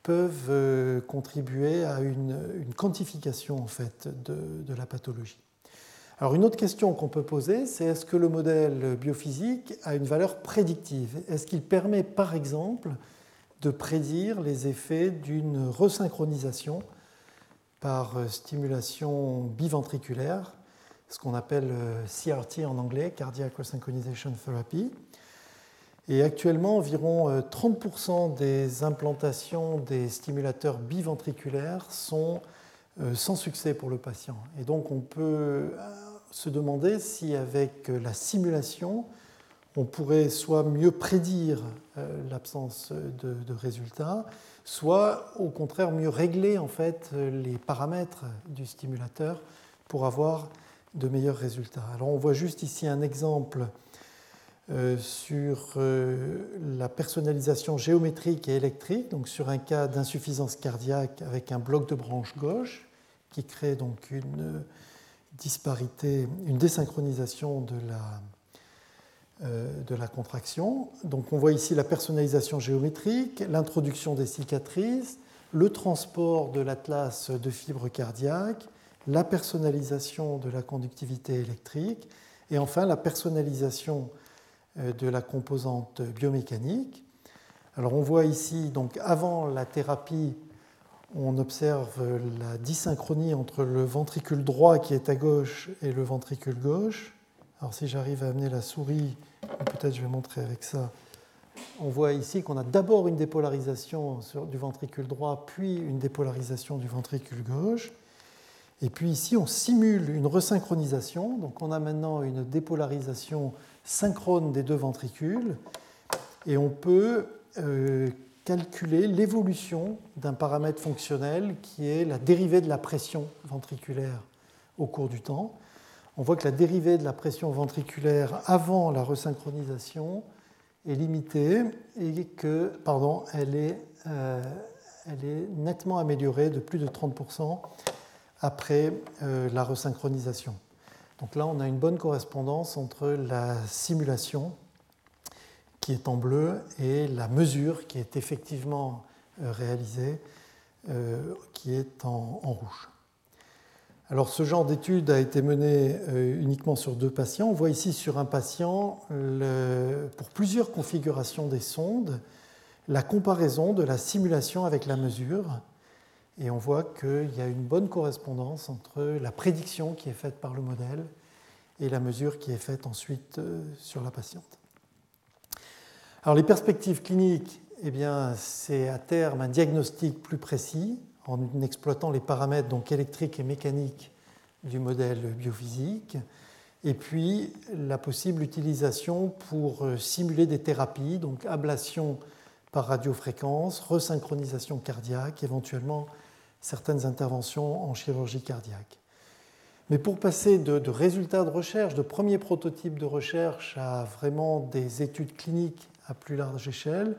peuvent 0.03 0.51
euh, 0.51 1.01
contribuer 1.01 1.85
à 1.85 2.01
une, 2.01 2.73
quantification 2.77 3.61
en 3.61 3.67
fait 3.67 4.09
de, 4.25 4.75
la 4.75 4.87
pathologie. 4.87 5.41
Alors 6.19 6.35
une 6.35 6.45
autre 6.45 6.57
question 6.57 6.95
qu'on 6.95 7.09
peut 7.09 7.23
poser, 7.23 7.67
c'est 7.67 7.85
est-ce 7.85 8.07
que 8.07 8.17
le 8.17 8.31
modèle 8.31 8.97
biophysique 8.97 9.75
a 9.83 9.95
une 9.95 10.05
valeur 10.05 10.39
prédictive? 10.39 11.23
Est-ce 11.29 11.47
qu'il 11.47 11.61
permet 11.61 12.03
par 12.03 12.35
exemple 12.35 12.89
de 13.61 13.71
prédire 13.71 14.41
les 14.41 14.67
effets 14.67 15.11
d'une 15.11 15.69
resynchronisation 15.69 16.83
par 17.81 18.17
euh, 18.17 18.29
stimulation 18.29 19.43
biventriculaire 19.43 20.55
ce 21.11 21.19
qu'on 21.19 21.35
appelle 21.35 21.69
euh, 21.71 22.03
CRT 22.07 22.65
en 22.65 22.79
anglais, 22.79 23.13
Cardiac 23.15 23.55
Resynchronization 23.55 24.33
Therapy? 24.43 24.91
Et 26.09 26.23
actuellement, 26.23 26.79
environ 26.79 27.41
30% 27.41 28.33
euh, 28.33 28.35
des 28.37 28.85
implantations 28.85 29.81
des 29.81 30.09
stimulateurs 30.09 30.79
biventriculaires 30.79 31.91
sont 31.91 32.41
sans 33.13 33.37
succès 33.37 33.75
pour 33.75 33.91
le 33.91 33.99
patient. 33.99 34.39
Et 34.59 34.65
donc 34.65 34.91
on 34.91 35.01
peut 35.01 35.73
se 36.31 36.49
demander 36.49 36.99
si 36.99 37.35
avec 37.35 37.89
la 37.89 38.13
simulation, 38.13 39.05
on 39.77 39.85
pourrait 39.85 40.29
soit 40.29 40.63
mieux 40.63 40.91
prédire 40.91 41.63
l'absence 42.31 42.93
de, 42.93 43.53
résultats, 43.53 44.25
soit 44.65 45.33
au 45.39 45.51
contraire 45.51 45.93
mieux 45.93 46.09
régler 46.09 46.57
en 46.57 46.67
fait 46.67 47.11
les 47.13 47.59
paramètres 47.59 48.25
du 48.49 48.65
stimulateur 48.65 49.43
pour 49.89 50.07
avoir 50.07 50.49
de 50.95 51.09
meilleurs 51.09 51.37
résultats. 51.37 51.85
Alors 51.95 52.09
on 52.09 52.17
voit 52.17 52.33
juste 52.33 52.63
ici 52.63 52.87
un 52.87 53.03
exemple 53.03 53.67
euh, 54.71 54.99
sur 54.99 55.75
euh, 55.77 56.39
la 56.77 56.89
personnalisation 56.89 57.79
géométrique 57.79 58.49
et 58.49 58.57
électrique, 58.57 59.11
donc 59.11 59.29
sur 59.29 59.49
un 59.49 59.59
cas 59.59 59.87
d'insuffisance 59.87 60.57
cardiaque 60.57 61.23
avec 61.23 61.53
un 61.53 61.61
bloc 61.61 61.89
de 61.89 61.95
branche 61.95 62.37
gauche 62.37 62.89
qui 63.31 63.45
crée 63.45 63.77
donc 63.77 64.11
une 64.11 64.65
disparité, 65.39 66.29
une 66.47 66.59
désynchronisation 66.59 67.61
de 67.61 67.75
la, 67.89 68.21
euh, 69.45 69.83
de 69.85 69.95
la 69.95 70.09
contraction. 70.09 70.89
Donc 71.05 71.33
on 71.33 71.39
voit 71.39 71.53
ici 71.53 71.75
la 71.75 71.85
personnalisation 71.85 72.61
géométrique, 72.61 73.45
l'introduction 73.51 74.15
des 74.15 74.27
cicatrices, 74.27 75.19
le 75.53 75.71
transport 75.71 76.51
de 76.51 76.61
l'atlas 76.61 77.31
de 77.31 77.51
fibres 77.51 77.89
cardiaques, 77.89 78.67
la 79.07 79.25
personnalisation 79.25 80.39
de 80.39 80.51
la 80.51 80.63
conductivité 80.63 81.35
électrique 81.35 82.09
et 82.51 82.59
enfin 82.59 82.87
la 82.87 82.97
personnalisation 82.97 84.11
euh, 84.79 84.93
de 84.93 85.09
la 85.09 85.23
composante 85.23 86.03
biomécanique. 86.03 87.05
Alors 87.77 87.93
on 87.93 88.03
voit 88.03 88.25
ici, 88.25 88.71
donc 88.71 88.99
avant 89.03 89.47
la 89.47 89.67
thérapie, 89.67 90.35
on 91.15 91.39
observe 91.39 92.21
la 92.41 92.59
dysynchronie 92.59 93.35
entre 93.35 93.65
le 93.65 93.85
ventricule 93.85 94.43
droit 94.45 94.79
qui 94.79 94.95
est 94.95 95.09
à 95.09 95.15
gauche 95.15 95.71
et 95.83 95.93
le 95.93 96.03
ventricule 96.03 96.59
gauche. 96.59 97.15
Alors 97.61 97.73
si 97.73 97.89
j'arrive 97.89 98.25
à 98.25 98.29
amener 98.29 98.49
la 98.49 98.61
souris, 98.61 99.17
peut-être 99.41 99.95
je 99.95 100.03
vais 100.03 100.09
montrer 100.09 100.43
avec 100.43 100.65
ça. 100.65 100.91
On 101.81 101.89
voit 101.89 102.13
ici 102.13 102.43
qu'on 102.43 102.59
a 102.59 102.65
d'abord 102.65 103.09
une 103.09 103.17
dépolarisation 103.17 104.21
du 104.51 104.59
ventricule 104.59 105.07
droit, 105.07 105.45
puis 105.47 105.77
une 105.77 105.99
dépolarisation 105.99 106.77
du 106.77 106.87
ventricule 106.87 107.43
gauche. 107.43 107.93
Et 108.83 108.91
puis 108.91 109.09
ici, 109.09 109.37
on 109.37 109.47
simule 109.47 110.11
une 110.11 110.27
resynchronisation. 110.27 111.39
Donc 111.39 111.63
on 111.63 111.73
a 111.73 111.79
maintenant 111.79 112.23
une 112.23 112.45
dépolarisation 112.45 113.55
synchrone 113.85 114.53
des 114.53 114.63
deux 114.63 114.75
ventricules. 114.75 115.57
Et 116.47 116.59
on 116.59 116.69
peut 116.69 117.27
euh, 117.59 118.11
calculer 118.47 119.09
l'évolution 119.09 119.99
d'un 120.17 120.33
paramètre 120.33 120.81
fonctionnel 120.81 121.57
qui 121.63 121.87
est 121.89 122.05
la 122.05 122.17
dérivée 122.17 122.61
de 122.61 122.69
la 122.69 122.79
pression 122.79 123.27
ventriculaire 123.45 124.23
au 124.79 124.87
cours 124.87 125.09
du 125.09 125.21
temps. 125.21 125.59
On 126.17 126.23
voit 126.23 126.37
que 126.37 126.45
la 126.45 126.53
dérivée 126.53 126.97
de 126.97 127.03
la 127.03 127.13
pression 127.13 127.51
ventriculaire 127.51 128.41
avant 128.47 128.93
la 128.93 129.03
resynchronisation 129.03 130.23
est 130.89 130.95
limitée 130.95 131.65
et 132.01 132.25
que, 132.25 132.69
pardon, 132.85 133.25
elle 133.35 133.57
est, 133.57 133.81
euh, 134.07 134.41
elle 135.07 135.29
est 135.29 135.49
nettement 135.57 135.99
améliorée 135.99 136.49
de 136.49 136.61
plus 136.61 136.79
de 136.79 136.87
30% 136.87 137.59
après 138.41 138.93
euh, 139.23 139.51
la 139.53 139.65
resynchronisation. 139.65 140.55
Donc 141.19 141.35
là, 141.35 141.49
on 141.49 141.59
a 141.59 141.67
une 141.67 141.79
bonne 141.79 141.99
correspondance 141.99 142.77
entre 142.77 143.09
la 143.09 143.57
simulation 143.67 144.53
qui 145.87 145.93
est 145.93 146.09
en 146.09 146.17
bleu 146.17 146.63
et 146.81 147.07
la 147.07 147.29
mesure 147.29 147.87
qui 147.87 148.01
est 148.01 148.17
effectivement 148.17 149.05
euh, 149.41 149.53
réalisée 149.53 150.21
qui 151.53 151.75
est 151.75 152.05
en, 152.05 152.39
rouge. 152.45 152.89
Alors 154.09 154.29
ce 154.29 154.45
genre 154.45 154.65
d'étude 154.65 155.11
a 155.11 155.19
été 155.19 155.43
mené 155.43 155.97
uniquement 156.39 156.77
sur 156.77 156.95
deux 156.95 157.11
patients. 157.11 157.49
On 157.49 157.55
voit 157.55 157.71
ici 157.71 157.93
sur 157.93 158.19
un 158.19 158.25
patient, 158.25 159.01
pour 160.17 160.29
plusieurs 160.29 160.71
configurations 160.71 161.49
des 161.49 161.59
sondes, 161.59 162.21
la 162.87 163.03
comparaison 163.03 163.73
de 163.73 163.83
la 163.83 163.99
simulation 163.99 164.65
avec 164.65 164.87
la 164.87 164.97
mesure. 164.97 165.59
Et 166.39 166.53
on 166.53 166.59
voit 166.59 166.85
qu'il 166.85 167.35
y 167.37 167.41
a 167.41 167.49
une 167.49 167.65
bonne 167.65 167.89
correspondance 167.89 168.69
entre 168.69 169.03
la 169.03 169.33
prédiction 169.33 169.93
qui 169.95 170.09
est 170.09 170.13
faite 170.13 170.41
par 170.41 170.55
le 170.55 170.63
modèle 170.63 171.05
et 171.81 171.89
la 171.89 171.99
mesure 171.99 172.39
qui 172.39 172.53
est 172.53 172.59
faite 172.59 172.87
ensuite 172.87 173.39
euh, 173.39 173.63
sur 173.79 174.03
la 174.03 174.11
patiente. 174.11 174.59
Alors 176.27 176.35
les 176.35 176.43
perspectives 176.43 177.03
cliniques, 177.03 177.61
eh 177.85 177.93
bien, 177.93 178.35
c'est 178.35 178.89
à 178.89 178.99
terme 178.99 179.43
un 179.43 179.49
diagnostic 179.49 180.21
plus 180.21 180.39
précis 180.39 180.99
en 181.29 181.39
exploitant 181.63 182.11
les 182.11 182.19
paramètres 182.19 182.67
donc 182.67 182.91
électriques 182.91 183.39
et 183.39 183.45
mécaniques 183.45 184.11
du 184.65 184.81
modèle 184.81 185.21
biophysique, 185.21 186.17
et 186.83 186.95
puis 186.95 187.53
la 187.73 187.97
possible 187.97 188.43
utilisation 188.43 189.29
pour 189.49 189.85
euh, 189.85 189.99
simuler 189.99 190.47
des 190.47 190.59
thérapies, 190.59 191.19
donc 191.19 191.47
ablation 191.47 192.19
par 192.73 192.87
radiofréquence, 192.87 193.79
resynchronisation 193.79 194.79
cardiaque, 194.79 195.45
éventuellement 195.45 196.07
certaines 196.61 197.07
interventions 197.07 197.89
en 197.89 197.95
chirurgie 197.95 198.43
cardiaque. 198.43 198.99
Mais 199.91 199.99
pour 199.99 200.19
passer 200.19 200.59
de, 200.59 200.91
résultats 200.91 201.45
de 201.45 201.51
recherche, 201.51 201.95
de 201.95 202.03
premiers 202.03 202.39
prototypes 202.39 202.99
de 202.99 203.05
recherche 203.05 203.79
à 203.79 204.03
vraiment 204.19 204.59
des 204.59 205.03
études 205.03 205.37
cliniques 205.37 205.89
à 206.07 206.15
plus 206.15 206.37
large 206.37 206.69
échelle, 206.69 207.17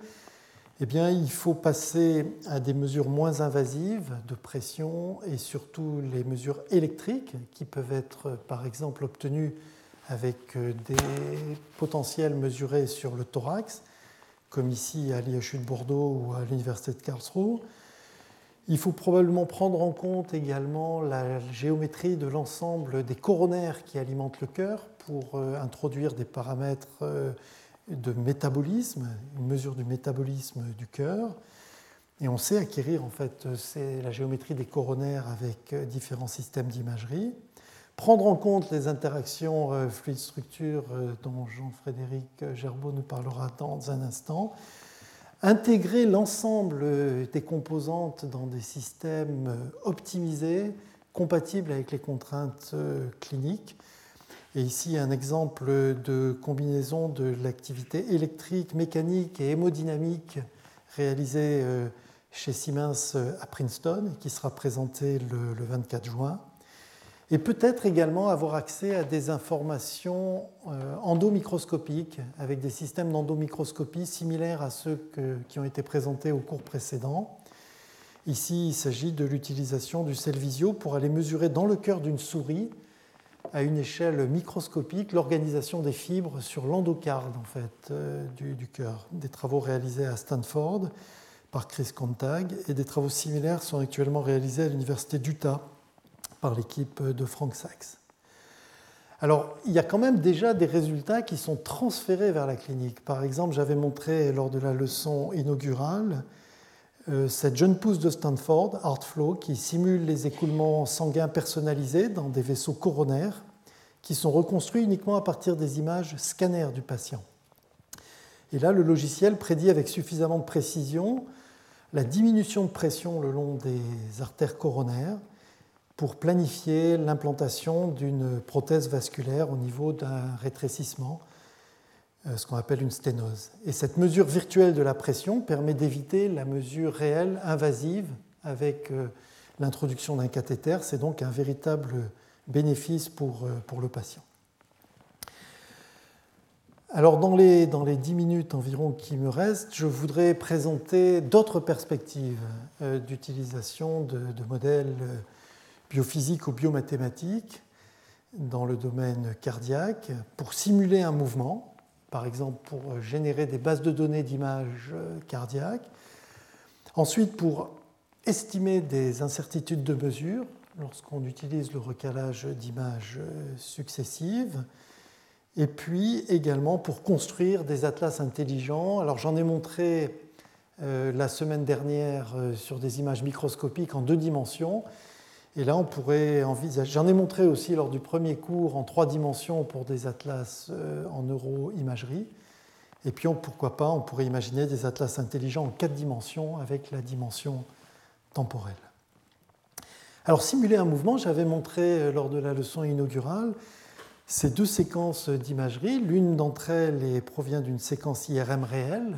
eh 0.79 0.85
bien, 0.85 1.09
il 1.09 1.31
faut 1.31 1.55
passer 1.55 2.25
à 2.47 2.59
des 2.59 2.73
mesures 2.73 3.09
moins 3.09 3.41
invasives 3.41 4.13
de 4.27 4.35
pression 4.35 5.19
et 5.23 5.37
surtout 5.37 6.01
les 6.13 6.23
mesures 6.23 6.61
électriques 6.69 7.33
qui 7.51 7.65
peuvent 7.65 7.93
être 7.93 8.37
par 8.47 8.65
exemple 8.65 9.03
obtenues 9.03 9.55
avec 10.07 10.55
euh, 10.55 10.73
des 10.87 11.57
potentiels 11.77 12.35
mesurés 12.35 12.87
sur 12.87 13.15
le 13.15 13.25
thorax, 13.25 13.81
comme 14.49 14.69
ici 14.69 15.11
à 15.13 15.21
l'IHU 15.21 15.57
de 15.57 15.65
Bordeaux 15.65 16.23
ou 16.23 16.33
à 16.33 16.45
l'Université 16.45 16.93
de 16.93 17.01
Karlsruhe, 17.01 17.59
il 18.69 18.77
faut 18.77 18.91
probablement 18.91 19.45
prendre 19.45 19.81
en 19.81 19.91
compte 19.91 20.33
également 20.33 21.01
la 21.01 21.39
géométrie 21.51 22.17
de 22.17 22.27
l'ensemble 22.27 23.03
des 23.03 23.15
coronaires 23.15 23.83
qui 23.85 23.97
alimentent 23.97 24.41
le 24.41 24.47
cœur 24.47 24.87
pour 25.05 25.35
euh, 25.35 25.59
introduire 25.61 26.13
des 26.13 26.25
paramètres 26.25 26.87
euh, 27.01 27.31
de 27.87 28.13
métabolisme, 28.13 29.07
une 29.37 29.47
mesure 29.47 29.75
du 29.75 29.83
métabolisme 29.83 30.61
du 30.77 30.87
cœur. 30.87 31.35
Et 32.19 32.27
on 32.27 32.37
sait 32.37 32.57
acquérir 32.57 33.03
en 33.03 33.09
fait 33.09 33.47
la 33.75 34.11
géométrie 34.11 34.55
des 34.55 34.65
coronaires 34.65 35.27
avec 35.29 35.73
euh, 35.73 35.85
différents 35.85 36.27
systèmes 36.27 36.67
d'imagerie. 36.67 37.33
Prendre 37.95 38.27
en 38.27 38.35
compte 38.35 38.69
les 38.69 38.87
interactions 38.87 39.89
fluide-structure 39.89 40.83
dont 41.23 41.47
Jean-Frédéric 41.47 42.53
Gerbeau 42.53 42.91
nous 42.91 43.01
parlera 43.01 43.49
dans 43.57 43.89
un 43.89 44.01
instant 44.03 44.53
intégrer 45.41 46.05
l'ensemble 46.05 47.29
des 47.31 47.41
composantes 47.41 48.25
dans 48.25 48.47
des 48.47 48.61
systèmes 48.61 49.71
optimisés, 49.83 50.73
compatibles 51.13 51.71
avec 51.71 51.91
les 51.91 51.99
contraintes 51.99 52.71
euh, 52.73 53.07
cliniques. 53.19 53.75
Et 54.57 54.61
ici, 54.61 54.97
un 54.97 55.11
exemple 55.11 55.69
de 56.03 56.35
combinaison 56.41 57.09
de 57.09 57.35
l'activité 57.43 58.15
électrique, 58.15 58.73
mécanique 58.73 59.39
et 59.39 59.51
hémodynamique 59.51 60.39
réalisée 60.95 61.61
euh, 61.61 61.87
chez 62.31 62.53
Siemens 62.53 63.15
à 63.39 63.45
Princeton, 63.45 64.15
qui 64.19 64.31
sera 64.31 64.49
présenté 64.49 65.19
le 65.19 65.63
24 65.63 66.05
juin 66.05 66.41
et 67.29 67.37
peut-être 67.37 67.85
également 67.85 68.29
avoir 68.29 68.55
accès 68.55 68.95
à 68.95 69.03
des 69.03 69.29
informations 69.29 70.45
euh, 70.67 70.95
endomicroscopiques 71.03 72.19
avec 72.39 72.59
des 72.59 72.71
systèmes 72.71 73.11
d'endomicroscopie 73.11 74.07
similaires 74.07 74.63
à 74.63 74.71
ceux 74.71 75.11
qui 75.49 75.59
ont 75.59 75.65
été 75.65 75.83
présentés 75.83 76.31
au 76.31 76.39
cours 76.39 76.63
précédent. 76.63 77.37
Ici, 78.25 78.69
il 78.69 78.73
s'agit 78.73 79.11
de 79.11 79.23
l'utilisation 79.23 80.03
du 80.03 80.15
Cellvisio 80.15 80.73
pour 80.73 80.95
aller 80.95 81.09
mesurer 81.09 81.49
dans 81.49 81.67
le 81.67 81.75
cœur 81.75 82.01
d'une 82.01 82.17
souris, 82.17 82.71
à 83.53 83.61
une 83.61 83.77
échelle 83.77 84.27
microscopique, 84.27 85.11
l'organisation 85.11 85.81
des 85.81 85.91
fibres 85.91 86.41
sur 86.41 86.65
l'endocarde 86.65 87.35
en 87.37 87.43
fait, 87.43 87.91
euh, 87.91 88.25
du, 88.35 88.55
du 88.55 88.67
cœur. 88.67 89.07
Des 89.11 89.29
travaux 89.29 89.59
réalisés 89.59 90.05
à 90.05 90.15
Stanford 90.15 90.89
par 91.51 91.67
Chris 91.67 91.91
Contag 91.95 92.53
et 92.67 92.73
des 92.73 92.85
travaux 92.85 93.09
similaires 93.09 93.63
sont 93.63 93.79
actuellement 93.79 94.21
réalisés 94.21 94.63
à 94.63 94.69
l'Université 94.69 95.19
d'Utah 95.19 95.61
par 96.41 96.55
l'équipe 96.55 97.01
de 97.01 97.25
Frank 97.25 97.55
Sachs. 97.55 97.97
Alors, 99.19 99.57
il 99.65 99.71
y 99.71 99.79
a 99.79 99.83
quand 99.83 99.97
même 99.97 100.19
déjà 100.19 100.53
des 100.53 100.67
résultats 100.67 101.23
qui 101.23 101.37
sont 101.37 101.55
transférés 101.55 102.31
vers 102.31 102.45
la 102.45 102.55
clinique. 102.55 103.03
Par 103.03 103.23
exemple, 103.23 103.55
j'avais 103.55 103.75
montré 103.75 104.31
lors 104.31 104.51
de 104.51 104.59
la 104.59 104.73
leçon 104.73 105.31
inaugurale 105.33 106.23
cette 107.29 107.55
jeune 107.55 107.77
pousse 107.77 107.99
de 107.99 108.09
Stanford, 108.09 108.79
Artflow, 108.83 109.35
qui 109.35 109.55
simule 109.55 110.05
les 110.05 110.27
écoulements 110.27 110.85
sanguins 110.85 111.29
personnalisés 111.29 112.09
dans 112.09 112.27
des 112.27 112.41
vaisseaux 112.41 112.73
coronaires 112.73 113.43
qui 114.01 114.15
sont 114.15 114.31
reconstruits 114.31 114.83
uniquement 114.83 115.15
à 115.15 115.21
partir 115.21 115.55
des 115.55 115.79
images 115.79 116.15
scanners 116.17 116.71
du 116.73 116.81
patient. 116.81 117.23
Et 118.53 118.59
là, 118.59 118.71
le 118.71 118.83
logiciel 118.83 119.37
prédit 119.37 119.69
avec 119.69 119.87
suffisamment 119.87 120.39
de 120.39 120.43
précision 120.43 121.25
la 121.93 122.03
diminution 122.03 122.63
de 122.63 122.69
pression 122.69 123.21
le 123.21 123.31
long 123.31 123.55
des 123.55 124.21
artères 124.21 124.57
coronaires 124.57 125.17
pour 125.95 126.15
planifier 126.15 126.97
l'implantation 126.97 127.87
d'une 127.87 128.39
prothèse 128.39 128.89
vasculaire 128.89 129.49
au 129.49 129.55
niveau 129.55 129.93
d'un 129.93 130.35
rétrécissement, 130.41 131.19
euh, 131.21 131.36
ce 132.35 132.45
qu'on 132.45 132.57
appelle 132.57 132.81
une 132.81 132.91
sténose. 132.91 133.51
Et 133.65 133.71
cette 133.71 133.97
mesure 133.97 134.25
virtuelle 134.25 134.73
de 134.73 134.81
la 134.81 134.93
pression 134.93 135.39
permet 135.39 135.73
d'éviter 135.73 136.27
la 136.27 136.45
mesure 136.45 136.93
réelle 136.93 137.39
invasive 137.43 138.07
avec 138.43 138.91
euh, 138.91 139.07
l'introduction 139.59 140.15
d'un 140.15 140.27
cathéter. 140.27 140.77
C'est 140.81 140.97
donc 140.97 141.21
un 141.21 141.29
véritable 141.29 142.09
bénéfice 142.47 143.07
pour, 143.07 143.45
euh, 143.45 143.51
pour 143.65 143.79
le 143.79 143.87
patient. 143.87 144.21
Alors 146.89 147.19
dans 147.19 147.35
les, 147.35 147.67
dans 147.67 147.83
les 147.83 147.97
10 147.97 148.13
minutes 148.13 148.55
environ 148.55 148.91
qui 148.91 149.17
me 149.17 149.29
restent, 149.29 149.75
je 149.75 149.85
voudrais 149.85 150.33
présenter 150.33 151.19
d'autres 151.19 151.59
perspectives 151.59 152.39
d'utilisation 152.81 154.01
de, 154.01 154.21
modèles 154.47 154.95
biophysique 155.89 156.47
ou 156.47 156.53
biomathématique 156.53 157.61
dans 158.33 158.65
le 158.65 158.75
domaine 158.75 159.35
cardiaque 159.41 160.11
pour 160.35 160.53
simuler 160.53 161.01
un 161.01 161.11
mouvement, 161.11 161.75
par 162.11 162.25
exemple 162.25 162.59
pour 162.65 163.01
générer 163.01 163.45
des 163.45 163.57
bases 163.57 163.81
de 163.81 163.91
données 163.91 164.23
d'images 164.23 164.93
cardiaques. 165.27 165.89
Ensuite, 166.95 167.37
pour 167.37 167.69
estimer 168.25 168.81
des 168.81 169.21
incertitudes 169.21 169.83
de 169.83 169.93
mesure 169.93 170.45
lorsqu'on 170.79 171.25
utilise 171.25 171.71
le 171.73 171.79
recalage 171.79 172.45
d'images 172.45 173.19
successives. 173.57 174.63
Et 175.55 175.65
puis 175.65 176.19
également 176.29 176.77
pour 176.77 177.01
construire 177.01 177.63
des 177.63 177.83
atlas 177.83 178.21
intelligents. 178.21 178.99
Alors 178.99 179.17
j'en 179.17 179.35
ai 179.35 179.43
montré 179.43 180.15
euh, 180.83 181.11
la 181.11 181.27
semaine 181.27 181.65
dernière 181.65 182.35
euh, 182.35 182.53
sur 182.53 182.77
des 182.77 182.99
images 182.99 183.23
microscopiques 183.23 183.95
en 183.95 184.01
deux 184.01 184.17
dimensions. 184.17 184.83
Et 185.57 185.63
là, 185.63 185.75
on 185.75 185.83
pourrait 185.83 186.43
envisager. 186.43 186.91
J'en 186.91 187.07
ai 187.07 187.13
montré 187.13 187.43
aussi 187.43 187.73
lors 187.73 187.89
du 187.89 187.99
premier 187.99 188.35
cours 188.35 188.77
en 188.77 188.83
trois 188.83 189.07
dimensions 189.07 189.63
pour 189.63 189.85
des 189.85 190.05
atlas 190.05 190.67
euh, 190.69 191.03
en 191.11 191.23
neuroimagerie. 191.23 192.27
Et 193.05 193.11
puis, 193.11 193.27
pourquoi 193.41 193.75
pas, 193.75 193.89
on 193.89 193.99
pourrait 193.99 194.25
imaginer 194.25 194.67
des 194.67 194.85
atlas 194.85 195.17
intelligents 195.17 195.65
en 195.65 195.69
quatre 195.69 195.95
dimensions 195.95 196.57
avec 196.57 196.91
la 196.91 197.01
dimension 197.01 197.63
temporelle. 198.35 198.75
Alors, 200.25 200.43
simuler 200.43 200.75
un 200.75 200.85
mouvement, 200.85 201.17
j'avais 201.17 201.45
montré 201.45 201.81
euh, 201.81 202.11
lors 202.11 202.29
de 202.29 202.37
la 202.37 202.53
leçon 202.53 202.83
inaugurale 202.83 203.53
ces 204.27 204.51
deux 204.51 204.65
séquences 204.65 205.27
d'imagerie. 205.27 205.99
L'une 205.99 206.35
d'entre 206.35 206.69
elles 206.69 207.21
provient 207.23 207.61
d'une 207.61 207.79
séquence 207.79 208.29
IRM 208.29 208.63
réelle 208.63 209.17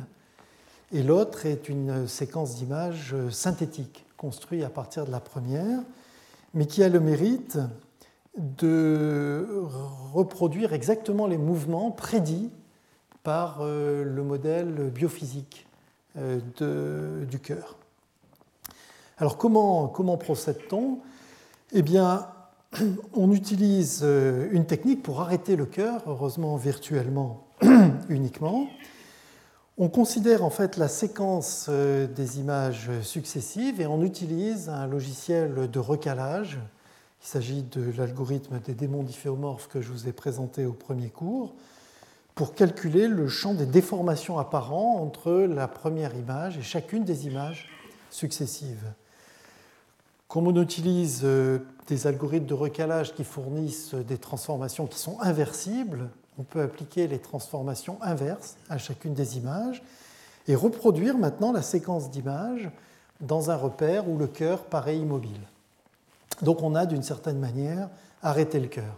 et 0.92 1.02
l'autre 1.02 1.44
est 1.44 1.68
une 1.68 2.08
séquence 2.08 2.54
d'images 2.54 3.14
synthétique 3.30 4.06
construite 4.16 4.62
à 4.62 4.70
partir 4.70 5.06
de 5.06 5.10
la 5.10 5.18
première 5.18 5.80
mais 6.54 6.66
qui 6.66 6.82
a 6.82 6.88
le 6.88 7.00
mérite 7.00 7.58
de 8.36 9.46
reproduire 10.12 10.72
exactement 10.72 11.26
les 11.26 11.38
mouvements 11.38 11.90
prédits 11.90 12.50
par 13.22 13.58
euh, 13.60 14.04
le 14.04 14.22
modèle 14.22 14.90
biophysique 14.90 15.66
euh, 16.16 17.24
du 17.24 17.38
cœur. 17.38 17.76
Alors 19.18 19.36
comment, 19.36 19.88
comment 19.88 20.16
procède-t-on? 20.16 21.00
Eh 21.72 21.82
bien, 21.82 22.26
on 23.14 23.32
utilise 23.32 24.00
euh, 24.02 24.48
une 24.52 24.66
technique 24.66 25.02
pour 25.02 25.20
arrêter 25.20 25.56
le 25.56 25.66
cœur, 25.66 26.02
heureusement 26.06 26.56
virtuellement 26.56 27.46
uniquement. 28.08 28.68
On 29.82 29.88
considère 29.88 30.44
en 30.44 30.50
fait 30.50 30.76
la 30.76 30.88
séquence 30.88 31.68
euh, 31.70 32.06
des 32.06 32.38
images 32.38 32.90
successives 33.00 33.80
et 33.80 33.86
on 33.86 34.02
utilise 34.02 34.68
un 34.68 34.86
logiciel 34.86 35.70
de 35.70 35.78
recalage. 35.78 36.58
Il 37.22 37.26
s'agit 37.26 37.62
de 37.62 37.90
l'algorithme 37.96 38.60
des 38.60 38.74
démons 38.74 39.02
difféomorphes 39.02 39.68
que 39.68 39.80
je 39.80 39.90
vous 39.90 40.06
ai 40.06 40.12
présenté 40.12 40.66
au 40.66 40.74
premier 40.74 41.08
cours 41.08 41.54
pour 42.34 42.54
calculer 42.54 43.08
le 43.08 43.26
champ 43.26 43.54
des 43.54 43.64
déformations 43.64 44.38
apparentes 44.38 45.00
entre 45.00 45.32
la 45.32 45.66
première 45.66 46.14
image 46.14 46.58
et 46.58 46.62
chacune 46.62 47.04
des 47.04 47.26
images 47.26 47.70
successives. 48.10 48.92
Comme 50.28 50.46
on 50.46 50.60
utilise 50.60 51.22
euh, 51.24 51.60
des 51.86 52.06
algorithmes 52.06 52.44
de 52.44 52.52
recalage 52.52 53.14
qui 53.14 53.24
fournissent 53.24 53.94
des 53.94 54.18
transformations 54.18 54.86
qui 54.86 54.98
sont 54.98 55.18
inversibles, 55.20 56.10
on 56.38 56.42
peut 56.42 56.62
appliquer 56.62 57.06
les 57.06 57.18
transformations 57.18 57.98
inverses 58.02 58.56
à 58.68 58.78
chacune 58.78 59.14
des 59.14 59.36
images 59.36 59.82
et 60.48 60.54
reproduire 60.54 61.18
maintenant 61.18 61.52
la 61.52 61.62
séquence 61.62 62.10
d'images 62.10 62.70
dans 63.20 63.50
un 63.50 63.56
repère 63.56 64.08
où 64.08 64.16
le 64.16 64.26
cœur 64.26 64.64
paraît 64.64 64.96
immobile. 64.96 65.40
Donc 66.42 66.62
on 66.62 66.74
a 66.74 66.86
d'une 66.86 67.02
certaine 67.02 67.38
manière 67.38 67.88
arrêté 68.22 68.58
le 68.60 68.68
cœur. 68.68 68.96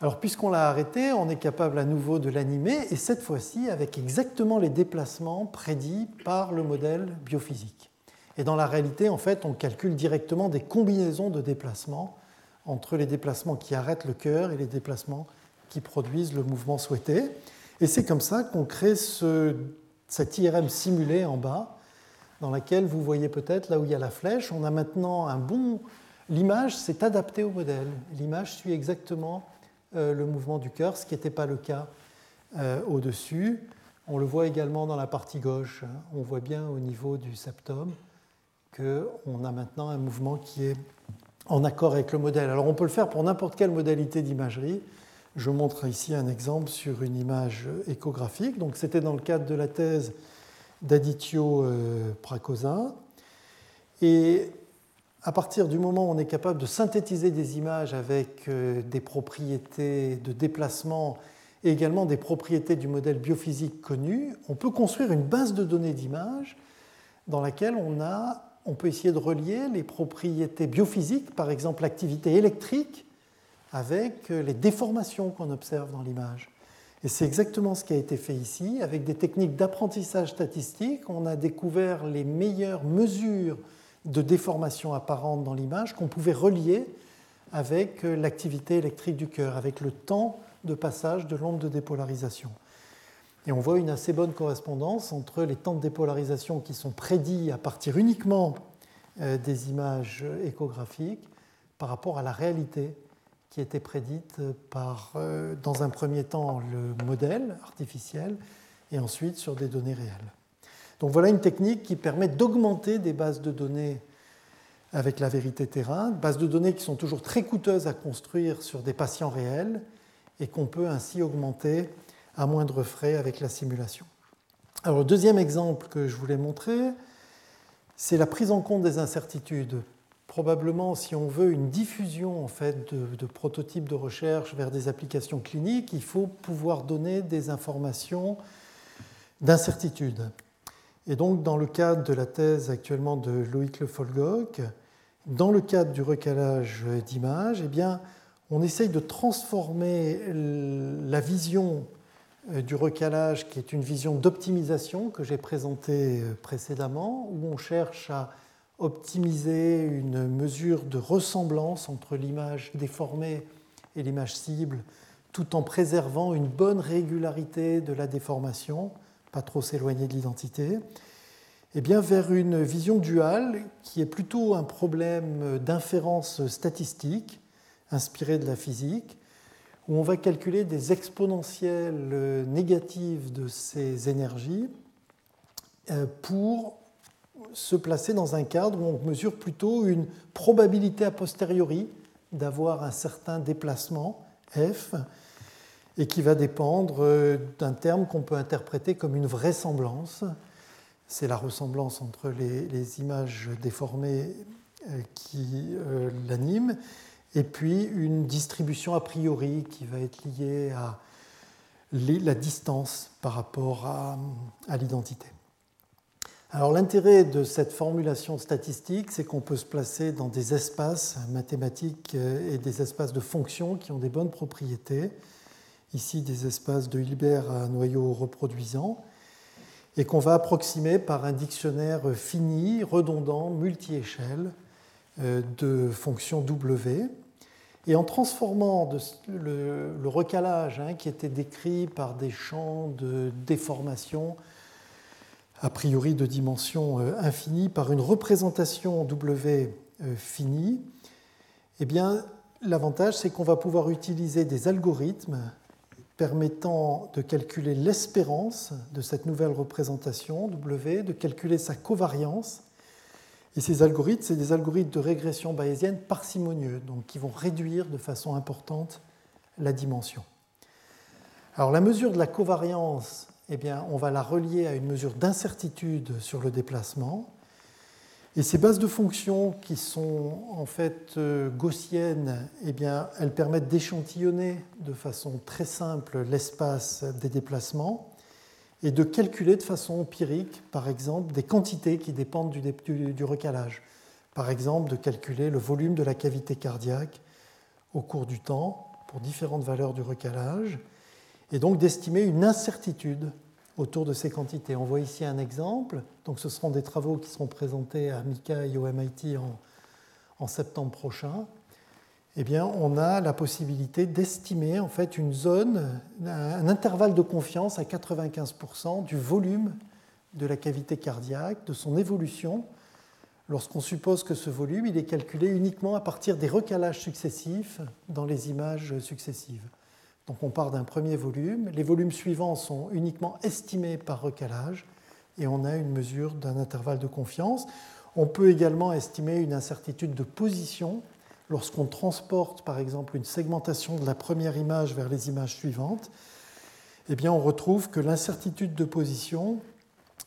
Alors 0.00 0.20
puisqu'on 0.20 0.50
l'a 0.50 0.68
arrêté, 0.68 1.12
on 1.12 1.28
est 1.28 1.36
capable 1.36 1.78
à 1.78 1.84
nouveau 1.84 2.18
de 2.18 2.28
l'animer 2.28 2.86
et 2.90 2.96
cette 2.96 3.22
fois-ci 3.22 3.70
avec 3.70 3.96
exactement 3.96 4.58
les 4.58 4.68
déplacements 4.68 5.46
prédits 5.46 6.06
par 6.24 6.52
le 6.52 6.62
modèle 6.62 7.16
biophysique. 7.24 7.90
Et 8.36 8.44
dans 8.44 8.56
la 8.56 8.66
réalité, 8.66 9.08
en 9.08 9.16
fait, 9.16 9.46
on 9.46 9.54
calcule 9.54 9.96
directement 9.96 10.50
des 10.50 10.60
combinaisons 10.60 11.30
de 11.30 11.40
déplacements 11.40 12.16
entre 12.66 12.96
les 12.96 13.06
déplacements 13.06 13.56
qui 13.56 13.74
arrêtent 13.74 14.04
le 14.04 14.12
cœur 14.12 14.50
et 14.50 14.56
les 14.56 14.66
déplacements 14.66 15.26
qui 15.68 15.80
produisent 15.80 16.34
le 16.34 16.42
mouvement 16.42 16.78
souhaité. 16.78 17.30
Et 17.80 17.86
c'est 17.86 18.04
comme 18.04 18.20
ça 18.20 18.42
qu'on 18.42 18.64
crée 18.64 18.96
ce, 18.96 19.54
cette 20.08 20.38
IRM 20.38 20.68
simulée 20.68 21.24
en 21.24 21.36
bas, 21.36 21.76
dans 22.40 22.50
laquelle 22.50 22.86
vous 22.86 23.02
voyez 23.02 23.28
peut-être 23.28 23.68
là 23.68 23.78
où 23.78 23.84
il 23.84 23.90
y 23.90 23.94
a 23.94 23.98
la 23.98 24.10
flèche, 24.10 24.52
on 24.52 24.64
a 24.64 24.70
maintenant 24.70 25.26
un 25.26 25.38
bon... 25.38 25.80
L'image 26.28 26.76
s'est 26.76 27.04
adaptée 27.04 27.44
au 27.44 27.50
modèle. 27.50 27.86
L'image 28.18 28.56
suit 28.56 28.72
exactement 28.72 29.46
euh, 29.94 30.12
le 30.12 30.26
mouvement 30.26 30.58
du 30.58 30.70
cœur, 30.70 30.96
ce 30.96 31.06
qui 31.06 31.14
n'était 31.14 31.30
pas 31.30 31.46
le 31.46 31.56
cas 31.56 31.86
euh, 32.58 32.80
au-dessus. 32.88 33.62
On 34.08 34.18
le 34.18 34.26
voit 34.26 34.46
également 34.46 34.86
dans 34.86 34.96
la 34.96 35.06
partie 35.06 35.38
gauche. 35.38 35.84
On 36.12 36.22
voit 36.22 36.40
bien 36.40 36.66
au 36.68 36.80
niveau 36.80 37.16
du 37.16 37.36
septum 37.36 37.92
qu'on 38.76 39.44
a 39.44 39.52
maintenant 39.52 39.88
un 39.88 39.98
mouvement 39.98 40.36
qui 40.36 40.64
est 40.64 40.76
en 41.46 41.64
accord 41.64 41.92
avec 41.92 42.12
le 42.12 42.18
modèle. 42.18 42.50
Alors 42.50 42.66
on 42.66 42.74
peut 42.74 42.84
le 42.84 42.90
faire 42.90 43.08
pour 43.08 43.22
n'importe 43.22 43.56
quelle 43.56 43.70
modalité 43.70 44.22
d'imagerie. 44.22 44.82
Je 45.36 45.50
montre 45.50 45.86
ici 45.86 46.14
un 46.14 46.28
exemple 46.28 46.70
sur 46.70 47.02
une 47.02 47.14
image 47.14 47.68
échographique. 47.88 48.58
Donc 48.58 48.76
c'était 48.76 49.02
dans 49.02 49.12
le 49.12 49.20
cadre 49.20 49.44
de 49.44 49.54
la 49.54 49.68
thèse 49.68 50.12
d'Adityo 50.80 51.62
euh, 51.62 52.12
Prakosa. 52.22 52.94
Et 54.00 54.50
à 55.22 55.32
partir 55.32 55.68
du 55.68 55.78
moment 55.78 56.08
où 56.08 56.12
on 56.14 56.18
est 56.18 56.26
capable 56.26 56.58
de 56.58 56.64
synthétiser 56.64 57.30
des 57.30 57.58
images 57.58 57.92
avec 57.92 58.48
euh, 58.48 58.80
des 58.80 59.00
propriétés 59.00 60.16
de 60.16 60.32
déplacement 60.32 61.18
et 61.64 61.70
également 61.70 62.06
des 62.06 62.16
propriétés 62.16 62.76
du 62.76 62.88
modèle 62.88 63.18
biophysique 63.18 63.82
connu, 63.82 64.34
on 64.48 64.54
peut 64.54 64.70
construire 64.70 65.12
une 65.12 65.22
base 65.22 65.52
de 65.52 65.64
données 65.64 65.92
d'images 65.92 66.56
dans 67.26 67.42
laquelle 67.42 67.74
on 67.74 68.74
peut 68.74 68.88
essayer 68.88 69.12
de 69.12 69.18
relier 69.18 69.68
les 69.72 69.82
propriétés 69.82 70.66
biophysiques, 70.66 71.34
par 71.34 71.50
exemple 71.50 71.82
l'activité 71.82 72.34
électrique, 72.34 73.05
avec 73.72 74.28
les 74.28 74.54
déformations 74.54 75.30
qu'on 75.30 75.50
observe 75.50 75.90
dans 75.90 76.02
l'image. 76.02 76.50
Et 77.04 77.08
c'est 77.08 77.24
exactement 77.24 77.74
ce 77.74 77.84
qui 77.84 77.92
a 77.92 77.96
été 77.96 78.16
fait 78.16 78.34
ici. 78.34 78.80
Avec 78.82 79.04
des 79.04 79.14
techniques 79.14 79.54
d'apprentissage 79.54 80.30
statistique, 80.30 81.08
on 81.08 81.26
a 81.26 81.36
découvert 81.36 82.06
les 82.06 82.24
meilleures 82.24 82.84
mesures 82.84 83.58
de 84.04 84.22
déformation 84.22 84.94
apparente 84.94 85.44
dans 85.44 85.54
l'image 85.54 85.94
qu'on 85.94 86.06
pouvait 86.08 86.32
relier 86.32 86.86
avec 87.52 88.02
l'activité 88.02 88.78
électrique 88.78 89.16
du 89.16 89.28
cœur, 89.28 89.56
avec 89.56 89.80
le 89.80 89.90
temps 89.90 90.40
de 90.64 90.74
passage 90.74 91.26
de 91.26 91.36
l'onde 91.36 91.58
de 91.58 91.68
dépolarisation. 91.68 92.50
Et 93.46 93.52
on 93.52 93.60
voit 93.60 93.78
une 93.78 93.90
assez 93.90 94.12
bonne 94.12 94.32
correspondance 94.32 95.12
entre 95.12 95.44
les 95.44 95.54
temps 95.54 95.74
de 95.74 95.80
dépolarisation 95.80 96.60
qui 96.60 96.74
sont 96.74 96.90
prédits 96.90 97.52
à 97.52 97.58
partir 97.58 97.96
uniquement 97.98 98.56
euh, 99.20 99.38
des 99.38 99.70
images 99.70 100.24
échographiques 100.42 101.22
par 101.78 101.88
rapport 101.88 102.18
à 102.18 102.22
la 102.22 102.32
réalité 102.32 102.96
qui 103.50 103.60
était 103.60 103.80
prédite 103.80 104.40
par, 104.70 105.12
euh, 105.16 105.54
dans 105.62 105.82
un 105.82 105.88
premier 105.88 106.24
temps, 106.24 106.60
le 106.72 107.04
modèle 107.04 107.56
artificiel 107.62 108.36
et 108.92 108.98
ensuite 108.98 109.36
sur 109.36 109.54
des 109.54 109.68
données 109.68 109.94
réelles. 109.94 110.32
Donc 111.00 111.10
voilà 111.10 111.28
une 111.28 111.40
technique 111.40 111.82
qui 111.82 111.96
permet 111.96 112.28
d'augmenter 112.28 112.98
des 112.98 113.12
bases 113.12 113.40
de 113.40 113.50
données 113.50 114.00
avec 114.92 115.20
la 115.20 115.28
vérité 115.28 115.66
terrain, 115.66 116.10
bases 116.10 116.38
de 116.38 116.46
données 116.46 116.74
qui 116.74 116.82
sont 116.82 116.96
toujours 116.96 117.22
très 117.22 117.42
coûteuses 117.42 117.86
à 117.86 117.92
construire 117.92 118.62
sur 118.62 118.82
des 118.82 118.92
patients 118.92 119.28
réels 119.28 119.82
et 120.40 120.46
qu'on 120.46 120.66
peut 120.66 120.88
ainsi 120.88 121.22
augmenter 121.22 121.90
à 122.36 122.46
moindre 122.46 122.82
frais 122.82 123.16
avec 123.16 123.40
la 123.40 123.48
simulation. 123.48 124.06
Alors, 124.84 124.98
le 124.98 125.04
deuxième 125.04 125.38
exemple 125.38 125.88
que 125.88 126.06
je 126.06 126.16
voulais 126.16 126.36
montrer, 126.36 126.92
c'est 127.96 128.16
la 128.16 128.26
prise 128.26 128.50
en 128.50 128.60
compte 128.60 128.82
des 128.82 128.98
incertitudes. 128.98 129.82
Probablement, 130.26 130.94
si 130.94 131.14
on 131.14 131.28
veut 131.28 131.52
une 131.52 131.70
diffusion 131.70 132.44
en 132.44 132.48
fait, 132.48 132.92
de, 132.92 133.26
prototypes 133.26 133.88
de 133.88 133.94
recherche 133.94 134.54
vers 134.54 134.70
des 134.70 134.88
applications 134.88 135.38
cliniques, 135.38 135.92
il 135.92 136.02
faut 136.02 136.26
pouvoir 136.26 136.82
donner 136.82 137.22
des 137.22 137.48
informations 137.48 138.36
d'incertitude. 139.40 140.30
Et 141.06 141.14
donc, 141.14 141.42
dans 141.42 141.56
le 141.56 141.66
cadre 141.66 142.02
de 142.02 142.12
la 142.12 142.26
thèse 142.26 142.70
actuellement 142.70 143.16
de 143.16 143.30
Loïc 143.30 143.78
Le 143.78 143.86
Folgoc, 143.86 144.60
dans 145.26 145.52
le 145.52 145.60
cadre 145.60 145.92
du 145.92 146.02
recalage 146.02 146.84
d'images, 147.06 147.62
eh 147.64 147.68
bien, 147.68 148.00
on 148.50 148.62
essaye 148.62 148.88
de 148.88 149.00
transformer 149.00 150.20
la 150.32 151.20
vision 151.20 151.86
euh, 152.52 152.62
du 152.62 152.74
recalage, 152.74 153.48
qui 153.48 153.58
est 153.58 153.72
une 153.72 153.80
vision 153.80 154.14
d'optimisation 154.14 155.10
que 155.10 155.24
j'ai 155.24 155.36
présentée 155.36 156.20
euh, 156.20 156.34
précédemment, 156.40 157.28
où 157.32 157.46
on 157.46 157.56
cherche 157.56 158.10
à 158.10 158.30
optimiser 158.78 159.82
une 159.82 160.28
mesure 160.28 160.82
de 160.84 160.98
ressemblance 160.98 161.88
entre 161.88 162.16
l'image 162.16 162.70
déformée 162.74 163.42
et 163.96 164.02
l'image 164.02 164.36
cible, 164.36 164.84
tout 165.32 165.56
en 165.56 165.62
préservant 165.62 166.34
une 166.34 166.48
bonne 166.48 166.80
régularité 166.80 167.80
de 167.80 167.92
la 167.92 168.06
déformation, 168.06 168.90
pas 169.32 169.42
trop 169.42 169.62
s'éloigner 169.62 170.06
de 170.06 170.12
l'identité, 170.12 170.78
eh 171.74 171.80
bien 171.80 172.00
vers 172.00 172.32
une 172.32 172.62
vision 172.62 172.98
duale 172.98 173.64
qui 173.82 174.00
est 174.00 174.06
plutôt 174.06 174.54
un 174.54 174.62
problème 174.62 175.58
d'inférence 175.58 176.46
statistique 176.46 177.40
inspiré 177.90 178.38
de 178.38 178.46
la 178.46 178.56
physique, 178.56 179.16
où 179.88 179.96
on 179.96 180.02
va 180.02 180.16
calculer 180.16 180.64
des 180.64 180.92
exponentielles 180.92 182.44
négatives 182.48 183.32
de 183.32 183.46
ces 183.46 184.08
énergies 184.08 184.68
euh, 185.90 186.06
pour 186.22 186.78
se 187.52 187.76
placer 187.76 188.14
dans 188.14 188.34
un 188.34 188.44
cadre 188.44 188.80
où 188.80 188.84
on 188.84 189.08
mesure 189.08 189.36
plutôt 189.36 189.86
une 189.86 190.06
probabilité 190.34 191.04
a 191.04 191.10
posteriori 191.10 191.88
d'avoir 192.32 192.82
un 192.82 192.90
certain 192.90 193.38
déplacement 193.38 194.26
f 194.50 194.94
et 195.98 196.06
qui 196.06 196.22
va 196.22 196.34
dépendre 196.34 196.96
euh, 197.00 197.38
d'un 197.58 197.72
terme 197.72 198.06
qu'on 198.06 198.22
peut 198.22 198.34
interpréter 198.34 198.94
comme 198.94 199.16
une 199.16 199.26
vraisemblance. 199.26 200.24
C'est 201.06 201.28
la 201.28 201.36
ressemblance 201.36 202.02
entre 202.02 202.30
les, 202.30 203.00
images 203.00 203.48
déformées 203.62 204.34
qui 205.14 205.76
l'animent 206.28 206.76
et 207.36 207.42
puis 207.42 207.84
une 207.84 208.26
distribution 208.26 208.94
a 208.94 209.00
priori 209.00 209.64
qui 209.70 209.84
va 209.84 210.00
être 210.00 210.24
liée 210.24 210.70
à 210.72 210.98
la 211.92 212.34
distance 212.34 213.10
par 213.20 213.34
rapport 213.34 213.86
à, 213.86 214.18
l'identité. 214.76 215.26
Alors 216.56 216.72
l'intérêt 216.72 217.24
de 217.24 217.44
cette 217.44 217.70
formulation 217.70 218.38
statistique, 218.38 219.10
c'est 219.10 219.24
qu'on 219.24 219.42
peut 219.42 219.56
se 219.56 219.66
placer 219.66 220.12
dans 220.12 220.28
des 220.28 220.54
espaces 220.54 221.18
mathématiques 221.28 222.14
euh, 222.14 222.54
et 222.54 222.56
des 222.56 222.80
espaces 222.80 223.12
de 223.12 223.20
fonctions 223.20 223.74
qui 223.74 223.92
ont 223.92 223.98
des 223.98 224.08
bonnes 224.08 224.30
propriétés. 224.30 225.10
Ici, 225.92 226.22
des 226.22 226.46
espaces 226.46 226.88
de 226.88 226.98
Hilbert 226.98 227.50
à 227.50 227.68
noyau 227.68 228.14
reproduisant, 228.14 229.04
et 229.98 230.06
qu'on 230.06 230.18
va 230.18 230.32
approximer 230.32 230.98
par 230.98 231.26
un 231.26 231.32
dictionnaire 231.32 232.00
fini, 232.14 232.82
redondant, 232.82 233.50
multi-échelle 233.50 234.50
euh, 235.20 235.42
de 235.58 235.90
fonctions 235.90 236.40
W. 236.40 237.02
Et 237.86 237.96
en 237.96 238.04
transformant 238.04 238.90
le, 239.28 239.94
recalage 240.06 240.80
hein, 240.80 240.94
qui 240.94 241.10
était 241.10 241.28
décrit 241.28 241.86
par 241.86 242.14
des 242.14 242.30
champs 242.30 242.88
de 242.96 243.30
déformation 243.46 244.36
a 245.60 245.70
priori 245.70 246.14
de 246.14 246.26
dimension 246.26 247.00
euh, 247.00 247.12
infinie 247.18 247.68
par 247.68 247.92
une 247.92 248.00
représentation 248.00 249.04
W 249.04 249.74
euh, 250.02 250.16
finie, 250.16 250.80
eh 251.80 251.84
bien 251.84 252.24
l'avantage 252.62 253.16
c'est 253.16 253.30
qu'on 253.30 253.44
va 253.44 253.56
pouvoir 253.56 253.90
utiliser 253.90 254.44
des 254.44 254.68
algorithmes 254.68 255.40
permettant 256.16 257.10
de 257.14 257.20
calculer 257.20 257.74
l'espérance 257.74 258.72
de 258.92 259.00
cette 259.00 259.26
nouvelle 259.26 259.50
représentation 259.50 260.48
W, 260.48 261.02
de 261.02 261.12
calculer 261.12 261.58
sa 261.58 261.74
covariance. 261.74 262.62
Et 263.54 263.60
ces 263.60 263.82
algorithmes, 263.82 264.22
c'est 264.22 264.36
des 264.36 264.52
algorithmes 264.52 264.90
de 264.90 264.98
régression 264.98 265.52
bayésienne 265.52 265.98
parcimonieux, 265.98 266.80
donc 266.80 267.06
qui 267.06 267.18
vont 267.18 267.32
réduire 267.34 267.86
de 267.86 267.98
façon 267.98 268.34
importante 268.34 269.00
la 269.58 269.72
dimension. 269.72 270.22
Alors 271.54 271.70
la 271.70 271.80
mesure 271.80 272.12
de 272.12 272.18
la 272.18 272.26
covariance, 272.26 273.28
eh 273.48 273.56
bien, 273.56 273.86
on 273.90 273.96
va 273.96 274.10
la 274.10 274.22
relier 274.22 274.66
à 274.66 274.74
une 274.74 274.86
mesure 274.86 275.14
d'incertitude 275.14 276.18
sur 276.20 276.40
le 276.40 276.50
déplacement. 276.50 277.32
Et 278.34 278.42
ces 278.42 278.58
bases 278.58 278.78
de 278.78 278.86
fonctions 278.86 279.52
qui 279.62 279.76
sont 279.76 280.42
en 280.50 280.66
fait 280.66 281.14
euh, 281.16 281.48
gaussiennes, 281.48 282.50
eh 282.66 282.74
elles 283.18 283.32
permettent 283.32 283.68
d'échantillonner 283.68 284.62
de 284.80 284.92
façon 284.92 285.40
très 285.46 285.64
simple 285.64 286.22
l'espace 286.22 287.04
des 287.04 287.30
déplacements 287.30 288.10
et 288.82 288.90
de 288.90 289.04
calculer 289.04 289.56
de 289.56 289.62
façon 289.62 290.00
empirique, 290.00 290.62
par 290.70 290.88
exemple, 290.88 291.32
des 291.32 291.42
quantités 291.42 291.96
qui 291.96 292.12
dépendent 292.12 292.50
du, 292.50 292.60
du 293.14 293.24
recalage. 293.24 293.82
Par 294.34 294.50
exemple, 294.50 294.90
de 294.90 294.96
calculer 294.96 295.48
le 295.48 295.58
volume 295.58 295.94
de 295.94 296.02
la 296.02 296.14
cavité 296.14 296.56
cardiaque 296.56 297.22
au 297.94 298.02
cours 298.02 298.26
du 298.26 298.40
temps 298.40 298.92
pour 299.08 299.20
différentes 299.20 299.62
valeurs 299.62 299.94
du 299.94 300.02
recalage, 300.02 300.78
et 301.52 301.58
donc 301.58 301.78
d'estimer 301.78 302.22
une 302.22 302.44
incertitude 302.44 303.30
autour 303.76 304.04
de 304.04 304.12
ces 304.12 304.30
quantités. 304.30 304.76
On 304.76 304.84
voit 304.84 305.00
ici 305.00 305.24
un 305.24 305.38
exemple. 305.38 306.02
Donc, 306.24 306.40
ce 306.40 306.48
seront 306.48 306.70
des 306.70 306.82
travaux 306.82 307.16
qui 307.16 307.28
seront 307.28 307.46
présentés 307.46 308.10
à 308.10 308.22
MICA 308.22 308.66
et 308.66 308.76
au 308.76 308.90
MIT 308.90 309.36
en, 310.38 310.46
septembre 310.46 310.90
prochain. 310.90 311.46
Eh 312.36 312.44
bien, 312.44 312.66
on 312.66 312.98
a 312.98 313.20
la 313.20 313.32
possibilité 313.32 314.06
d'estimer 314.06 314.80
en 314.80 314.88
fait 314.88 315.16
une 315.16 315.32
zone, 315.32 316.00
un 316.26 316.68
intervalle 316.68 317.14
de 317.14 317.22
confiance 317.22 317.78
à 317.78 317.84
95% 317.84 319.04
du 319.04 319.16
volume 319.16 319.74
de 320.34 320.46
la 320.46 320.56
cavité 320.56 320.98
cardiaque, 320.98 321.64
de 321.66 321.72
son 321.72 321.96
évolution, 321.96 322.64
lorsqu'on 323.48 323.80
suppose 323.80 324.22
que 324.22 324.34
ce 324.34 324.50
volume 324.50 324.84
il 324.84 324.98
est 324.98 325.04
calculé 325.04 325.48
uniquement 325.48 325.94
à 325.94 326.00
partir 326.00 326.36
des 326.36 326.48
recalages 326.48 327.00
successifs 327.00 327.80
dans 328.10 328.26
les 328.26 328.50
images 328.50 328.98
successives. 328.98 329.66
Donc 330.26 330.42
on 330.42 330.50
part 330.50 330.72
d'un 330.72 330.84
premier 330.84 331.16
volume, 331.16 331.70
les 331.70 331.84
volumes 331.84 332.12
suivants 332.12 332.56
sont 332.56 332.88
uniquement 332.92 333.38
estimés 333.42 333.96
par 333.96 334.22
recalage 334.22 334.84
et 335.38 335.46
on 335.46 335.64
a 335.64 335.76
une 335.76 335.90
mesure 335.90 336.34
d'un 336.34 336.56
intervalle 336.56 336.98
de 336.98 337.06
confiance. 337.06 337.66
On 338.16 338.26
peut 338.26 338.50
également 338.50 338.92
estimer 338.92 339.36
une 339.36 339.52
incertitude 339.52 340.14
de 340.14 340.24
position 340.24 341.02
lorsqu'on 341.48 341.84
transporte 341.84 342.62
par 342.62 342.78
exemple 342.80 343.16
une 343.16 343.24
segmentation 343.24 343.96
de 343.96 344.04
la 344.04 344.16
première 344.16 344.56
image 344.56 344.94
vers 344.94 345.08
les 345.08 345.28
images 345.28 345.54
suivantes. 345.54 346.10
Eh 347.08 347.14
bien 347.14 347.32
on 347.32 347.40
retrouve 347.40 347.88
que 347.88 348.00
l'incertitude 348.00 348.74
de 348.74 348.84
position 348.84 349.60